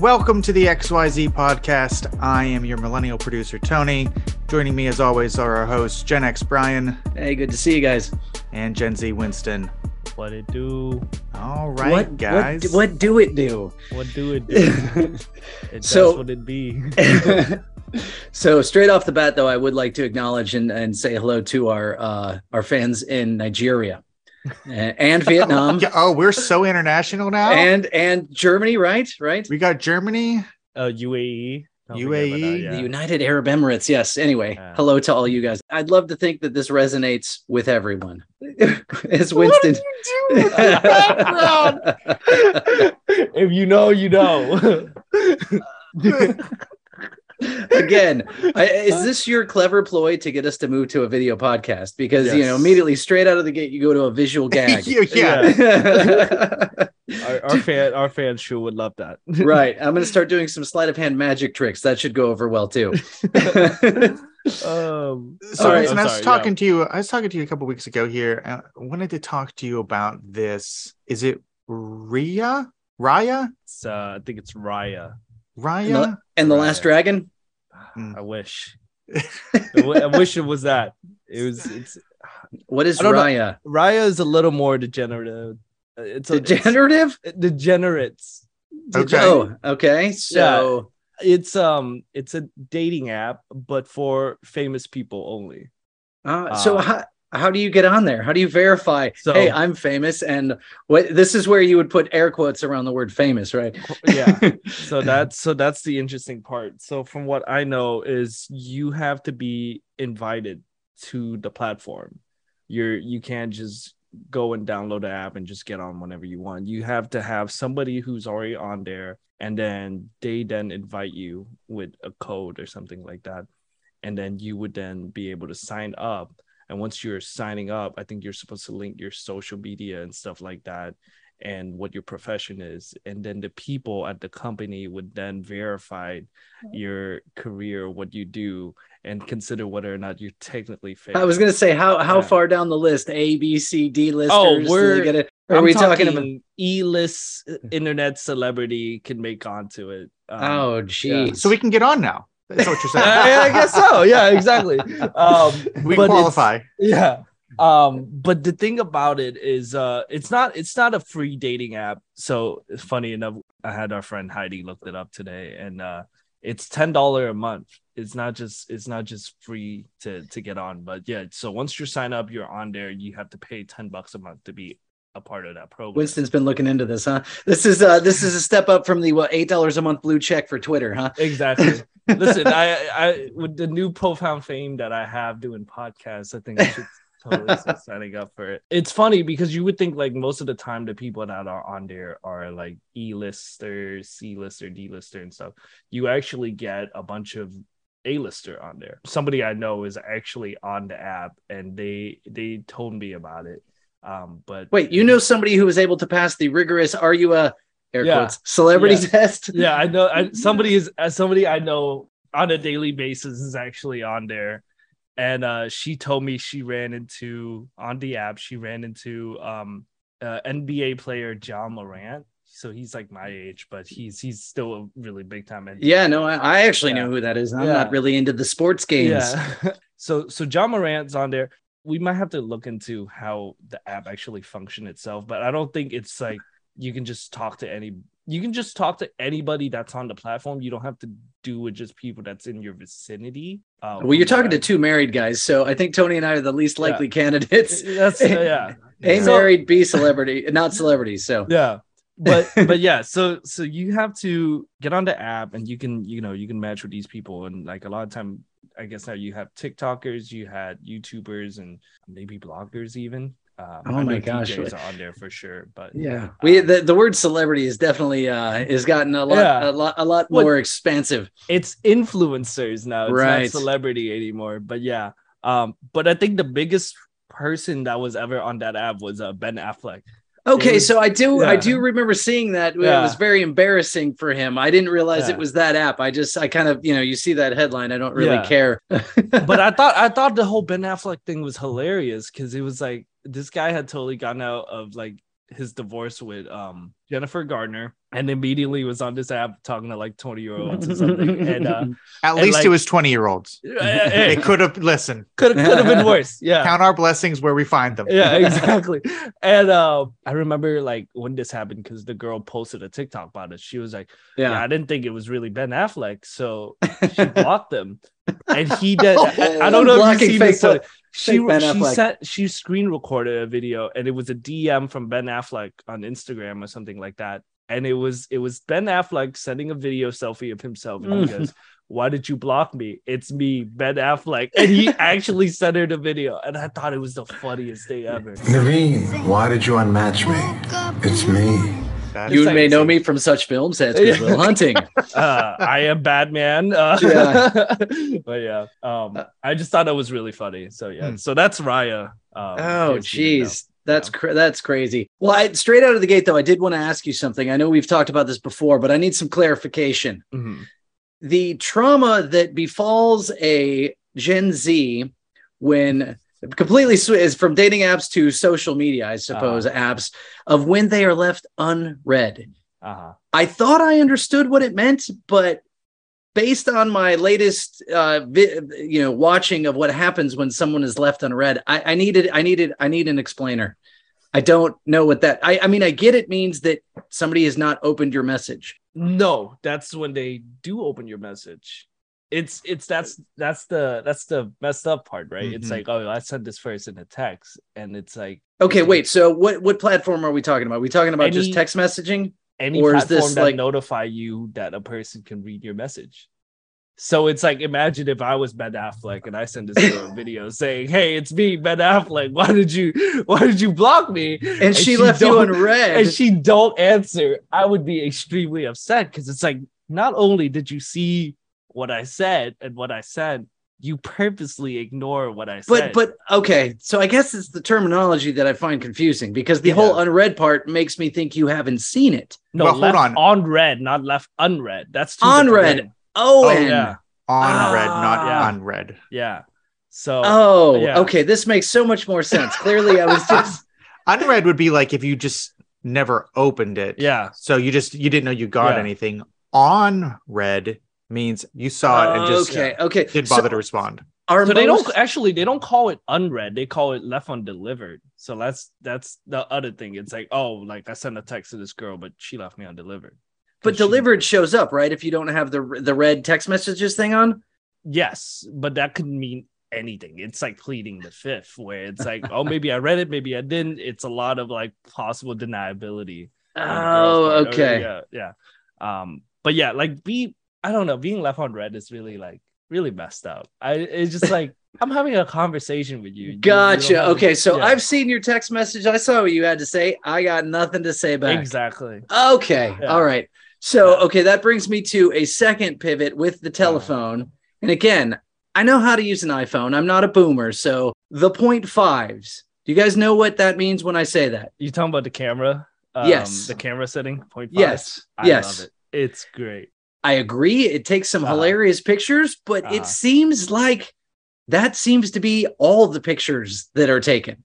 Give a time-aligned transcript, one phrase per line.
[0.00, 2.16] Welcome to the XYZ podcast.
[2.22, 4.08] I am your millennial producer, Tony.
[4.48, 7.82] Joining me, as always, are our hosts, Gen X Brian Hey, good to see you
[7.82, 8.10] guys.
[8.52, 9.70] and Gen Z Winston.
[10.16, 11.06] What it do?
[11.34, 12.62] All right, what, guys.
[12.64, 13.74] What, what do it do?
[13.90, 15.16] What do it do?
[15.72, 16.82] It So- what it be.
[18.32, 21.42] so straight off the bat, though, I would like to acknowledge and, and say hello
[21.42, 24.09] to our uh, our fans in Nigeria a-
[24.66, 27.52] and Vietnam Yeah, oh, we're so international now.
[27.52, 29.08] and and Germany, right?
[29.20, 29.46] Right.
[29.50, 30.44] we got Germany.
[30.76, 31.64] Uh, UAE.
[31.88, 32.82] Don't UAE, about that, The.
[32.82, 33.88] United Arab Emirates.
[33.88, 34.16] Yes.
[34.16, 34.74] Anyway, Yeah.
[34.76, 35.60] hello to all you guys.
[35.70, 38.22] I'd love to think that this resonates with everyone.
[39.10, 39.74] As Winston.
[43.34, 44.88] if you know, you know.
[47.70, 48.22] Again,
[48.54, 51.96] I, is this your clever ploy to get us to move to a video podcast?
[51.96, 54.86] Because you know, immediately straight out of the gate, you go to a visual gag.
[54.86, 56.68] yeah.
[57.26, 59.18] our, our fan, our fans sure would love that.
[59.26, 59.76] right.
[59.78, 61.80] I'm going to start doing some sleight of hand magic tricks.
[61.82, 62.92] That should go over well too.
[64.64, 66.82] um, So, All right, Winston, I'm I was sorry, talking to you.
[66.84, 68.42] I was talking to you a couple weeks ago here.
[68.44, 70.94] I wanted to talk to you about this.
[71.06, 72.70] Is it Ria?
[73.00, 73.48] Raya?
[73.64, 75.14] It's, uh, I think it's Raya.
[75.60, 76.16] Raya?
[76.36, 76.60] and the Right.
[76.62, 77.30] Last Dragon.
[77.96, 78.16] Mm.
[78.16, 78.76] I wish.
[79.14, 80.94] I w- I wish it was that.
[81.28, 81.66] It was.
[81.66, 81.98] It's
[82.66, 83.20] What is I don't know.
[83.22, 83.58] Raya?
[83.66, 85.56] Raya is a little more degenerative.
[85.98, 87.18] Uh, It's a it's- Degenerative?
[87.38, 88.46] degenerates.
[88.94, 89.18] Okay.
[89.20, 90.12] Oh, okay.
[90.12, 95.70] So It's um it's a dating app, but for famous people only.
[96.24, 98.22] Uh, so Uh, how how do you get on there?
[98.22, 99.10] How do you verify?
[99.14, 102.84] So- hey, I'm famous, and what this is where you would put air quotes around
[102.84, 103.76] the word famous, right?
[104.06, 104.52] Yeah.
[104.66, 106.82] so that's so that's the interesting part.
[106.82, 110.62] So from what I know is you have to be invited
[111.02, 112.18] to the platform.
[112.68, 113.94] You're you can't just
[114.30, 116.66] go and download the app and just get on whenever you want.
[116.66, 121.46] You have to have somebody who's already on there and then they then invite you
[121.66, 123.46] with a code or something like that.
[124.02, 126.32] And then you would then be able to sign up.
[126.70, 130.14] And once you're signing up, I think you're supposed to link your social media and
[130.14, 130.94] stuff like that
[131.42, 136.20] and what your profession is and then the people at the company would then verify
[136.70, 141.18] your career what you do and consider whether or not you're technically famous.
[141.20, 142.28] I was gonna say how how Yeah.
[142.32, 143.08] far down the list?
[143.08, 144.36] A, B, C, D listers.
[144.38, 145.30] Oh, we're- get it?
[145.48, 146.22] Are I'm we talking, about?
[146.22, 151.40] An E-list internet celebrity can make onto it um, Oh, geez.
[151.42, 152.26] So we can get on now.
[152.50, 153.04] That's what you're saying.
[153.08, 154.02] I, I guess so.
[154.02, 154.78] Yeah exactly.
[154.78, 155.52] Um
[155.84, 156.60] we qualify.
[156.78, 157.22] yeah.
[157.58, 161.76] Um but the thing about it is uh it's not it's not a free dating
[161.76, 162.02] app.
[162.14, 166.02] So it's funny enough i had our friend heidi looked it up today and uh
[166.42, 167.68] it's ten dollar a month.
[167.96, 171.78] It's not just it's not just free to to get on but yeah so once
[171.78, 174.52] you sign up you're on there you have to pay 10 bucks a month to
[174.54, 174.78] be
[175.14, 175.94] a part of that program.
[175.94, 177.22] Winston's been looking into this, huh?
[177.46, 180.02] This is uh this is a step up from the what eight dollars a month
[180.02, 181.10] blue check for Twitter, huh?
[181.18, 181.82] exactly.
[182.08, 186.60] Listen i i with the new profound fame that i have doing podcasts i think
[186.60, 186.86] i should
[187.22, 188.62] totally start signing up for it.
[188.70, 191.64] It's funny because you would think like most of the time the people that are
[191.64, 195.52] on there are like e-listers c-lister d-lister and stuff.
[195.90, 197.52] You actually get a bunch of
[198.04, 199.00] a-lister on there.
[199.06, 203.62] Somebody i know is actually on the app and they they told me about it
[204.02, 207.34] um but Wait, you know somebody who was able to pass the rigorous "Are you
[207.34, 207.54] a
[207.92, 208.14] air Yeah.
[208.14, 209.08] quotes celebrity Yeah.
[209.08, 213.40] test?" yeah i know I, somebody is uh, somebody i know on a daily basis
[213.40, 214.62] is actually on there
[215.16, 219.84] and uh she told me she ran into on the app she ran into um
[220.22, 224.86] uh, nba player Ja Morant so he's like my age but he's he's still a
[225.00, 227.04] really big time NBA Yeah, no, I, I actually Yeah.
[227.04, 227.52] know who that is.
[227.52, 229.34] I'm not really into the sports games.
[229.96, 231.50] So so Ja Morant's on there.
[231.84, 235.72] We might have to look into how the app actually function itself, but I don't
[235.72, 236.40] think it's like
[236.76, 237.94] you can just talk to any
[238.26, 240.62] you can just talk to anybody that's on the platform.
[240.62, 241.10] You don't have to
[241.42, 243.60] do with just people that's in your vicinity.
[243.82, 246.40] Uh, Well, you're talking to two married guys, so I think Tony and I are
[246.40, 247.82] the least likely candidates.
[247.82, 248.74] That's yeah.
[249.02, 251.24] A So- married, B celebrity, not celebrities.
[251.24, 251.78] So yeah
[252.20, 256.04] but but yeah so so you have to get on the app and you can
[256.04, 258.44] you know you can match with these people and like a lot of time
[258.80, 261.78] i guess now you have tiktokers you had youtubers and
[262.08, 264.52] maybe bloggers even um, Oh my gosh.
[264.56, 268.26] DJs on there for sure but yeah, we um, the, the word celebrity is definitely
[268.26, 269.68] uh has gotten a lot Yeah.
[269.68, 271.28] a lot a lot What- more expansive.
[271.46, 273.42] it's influencers now it's Right.
[273.42, 275.12] not celebrity anymore but yeah
[275.44, 276.96] um but i think the biggest
[277.28, 280.02] person that was ever on that app was uh, ben affleck
[280.46, 282.74] Okay, was- so I do I do remember seeing that.
[282.74, 283.02] It Yeah.
[283.02, 284.56] was very embarrassing for him.
[284.58, 285.34] I didn't realize Yeah.
[285.34, 286.00] it was that app.
[286.00, 287.92] I just I kind of you know you see that headline.
[287.92, 288.46] I don't really Yeah.
[288.46, 288.80] care.
[288.88, 292.80] but I thought I thought the whole Ben Affleck thing was hilarious because it was
[292.80, 295.16] like this guy had totally gotten out of like
[295.50, 300.16] his divorce with um Jennifer Garner and immediately was on this app talking to like
[300.16, 301.28] 20 year olds or something.
[301.54, 301.84] And uh
[302.22, 303.60] At And, least like- it was 20 year olds.
[303.62, 306.38] hey, It could have, listen, could have could have been worse.
[306.42, 306.62] Yeah.
[306.64, 308.06] count our blessings where we find them.
[308.10, 309.00] yeah, exactly.
[309.42, 313.52] And uh, I remember like when this happened because the girl posted a TikTok about
[313.52, 313.60] it.
[313.60, 314.62] She was like, "Yeah, Yeah.
[314.62, 316.76] I didn't think it was really Ben Affleck, so
[317.14, 318.00] she blocked him."
[318.48, 319.18] And he did.
[319.18, 320.60] I, I don't know if you've seen this.
[320.60, 320.78] Tony.
[320.80, 324.88] fake She Ben she sent she screen recorded a video, and it was a DM
[324.88, 327.42] from Ben Affleck on Instagram or something like that.
[327.68, 331.20] And it was it was Ben Affleck sending a video selfie of himself, and he
[331.34, 331.38] Mm.
[331.38, 331.54] goes.
[331.92, 333.00] Why did you block me?
[333.04, 334.50] It's me, Ben Affleck.
[334.56, 336.38] And he actually sent her the video.
[336.38, 338.36] And I thought it was the funniest thing ever.
[338.36, 340.38] Naveen, why did you unmatch me?
[341.02, 341.89] It's me.
[342.12, 344.76] That's- You like- may know me from such films as Good Will Hunting.
[344.76, 346.72] uh, I am Batman.
[346.72, 347.48] Uh, Yeah.
[348.24, 350.70] but yeah, um, I just thought it was really funny.
[350.70, 351.16] So yeah, Hmm.
[351.16, 352.12] so that's Raya.
[352.34, 353.46] Um, Oh, if you didn't know.
[353.46, 353.64] jeez.
[353.86, 355.08] That's cra- that's crazy.
[355.20, 357.50] Well, I, straight out of the gate, though, I did want to ask you something.
[357.50, 360.22] I know we've talked about this before, but I need some clarification.
[360.32, 360.64] Mhm.
[361.22, 365.10] The trauma that befalls a Gen Z
[365.60, 366.18] when
[366.56, 370.12] completely sw- is from dating apps to social media, I suppose, apps
[370.46, 372.52] of when they are left unread.
[372.82, 373.12] Uh-huh.
[373.32, 375.62] I thought I understood what it meant, but
[376.34, 380.96] based on my latest uh vi- you know watching of what happens when someone is
[380.96, 383.76] left unread I, I needed i needed i need an explainer
[384.32, 387.58] i don't know what that I, I mean i get it means that somebody has
[387.58, 391.88] not opened your message No, that's when they do open your message.
[392.30, 395.52] It's it's that's that's the that's the messed up part, right?
[395.52, 395.70] It's Mhm.
[395.70, 399.30] like, oh, I sent this first in a text, and it's like okay wait so
[399.30, 402.82] what what platform are we talking about are we talking about just text messaging any
[402.82, 406.28] Or is this that like- notify you that a person can read your message.
[406.98, 410.14] So it's like imagine if I was Ben Affleck and I send this girl a
[410.14, 412.30] video saying, "Hey, it's me, Ben Affleck.
[412.32, 412.92] Why did you
[413.24, 417.38] why did you block me?" and, she, left you don't- unread And she don't answer.
[417.50, 421.34] I would be extremely upset because it's like not only did you see
[421.74, 423.46] what I said and what I said,
[423.82, 425.92] you purposely ignore what I said.
[425.94, 429.70] but but okay so i guess it's the terminology that i find confusing because the
[429.70, 429.76] Yeah.
[429.76, 433.16] whole unread part makes me think you haven't seen it no, Well, hold on.
[433.16, 434.88] on red, not left unread.
[434.90, 435.92] That's two different Unread.
[436.14, 436.96] oh, Oh, yeah,
[437.28, 438.00] On red, Ah.
[438.02, 438.48] not Yeah.
[438.48, 438.96] unread.
[439.10, 439.42] yeah.
[439.88, 440.98] So Oh, Yeah.
[441.00, 441.22] okay.
[441.22, 442.54] This makes so much more sense.
[442.56, 443.64] Clearly, I was just
[444.06, 446.96] Unread would be like if you just never opened it.
[446.98, 448.80] yeah, So you just you didn't know you got Yeah.
[448.80, 449.22] anything.
[449.52, 450.80] On read
[451.10, 452.74] means you saw it and just okay.
[452.78, 453.04] Okay.
[453.04, 454.02] didn't So bother to respond.
[454.28, 458.00] Are so they don't actually they don't call it unread they call it left undelivered
[458.14, 461.56] so that's that's the other thing it's like oh like i sent a text to
[461.56, 463.18] this girl but she left me undelivered
[463.64, 466.94] but she- delivered shows up right if you don't have the the red text messages
[466.94, 467.42] thing on.
[467.84, 472.44] yes but that could mean anything it's like pleading the fifth where it's like oh
[472.44, 476.68] maybe i read it maybe i didn't it's a lot of like possible deniability on
[476.68, 477.46] the girl's Oh, part.
[477.46, 477.80] Or, okay.
[477.80, 478.32] yeah yeah
[479.02, 482.40] um but yeah like be i don't know being left on red is really like
[482.68, 486.38] really messed up i it's just like i'm having a conversation with you You- you
[486.38, 487.06] Gotcha.
[487.10, 487.64] Okay, so yeah.
[487.66, 488.86] I've seen your text message.
[488.86, 489.96] I saw what you had to say.
[490.04, 491.38] I got nothing to say back.
[491.40, 492.76] exactly Okay.
[492.80, 492.86] Yeah.
[492.86, 493.28] All right.
[493.58, 494.04] So, Yeah.
[494.04, 497.32] okay, that brings me to a second pivot with the telephone.
[497.60, 498.18] And again,
[498.54, 499.74] I know how to use an iPhone.
[499.74, 500.52] I'm not a boomer.
[500.52, 502.44] So, the point fives.
[502.64, 504.52] Do you guys know what that means when I say that?
[504.58, 505.66] You talking about the camera?
[505.96, 506.46] Um, Yes.
[506.46, 507.18] The camera setting.
[507.28, 507.58] Point five.
[507.60, 508.06] Yes.
[508.16, 508.60] I yes.
[508.60, 508.98] love it.
[508.98, 509.70] It's great.
[510.02, 510.68] I agree.
[510.68, 511.34] It takes some Uh-huh.
[511.34, 512.74] hilarious pictures, but Uh-huh.
[512.76, 513.92] it seems like
[514.48, 517.44] that seems to be all the pictures that are taken.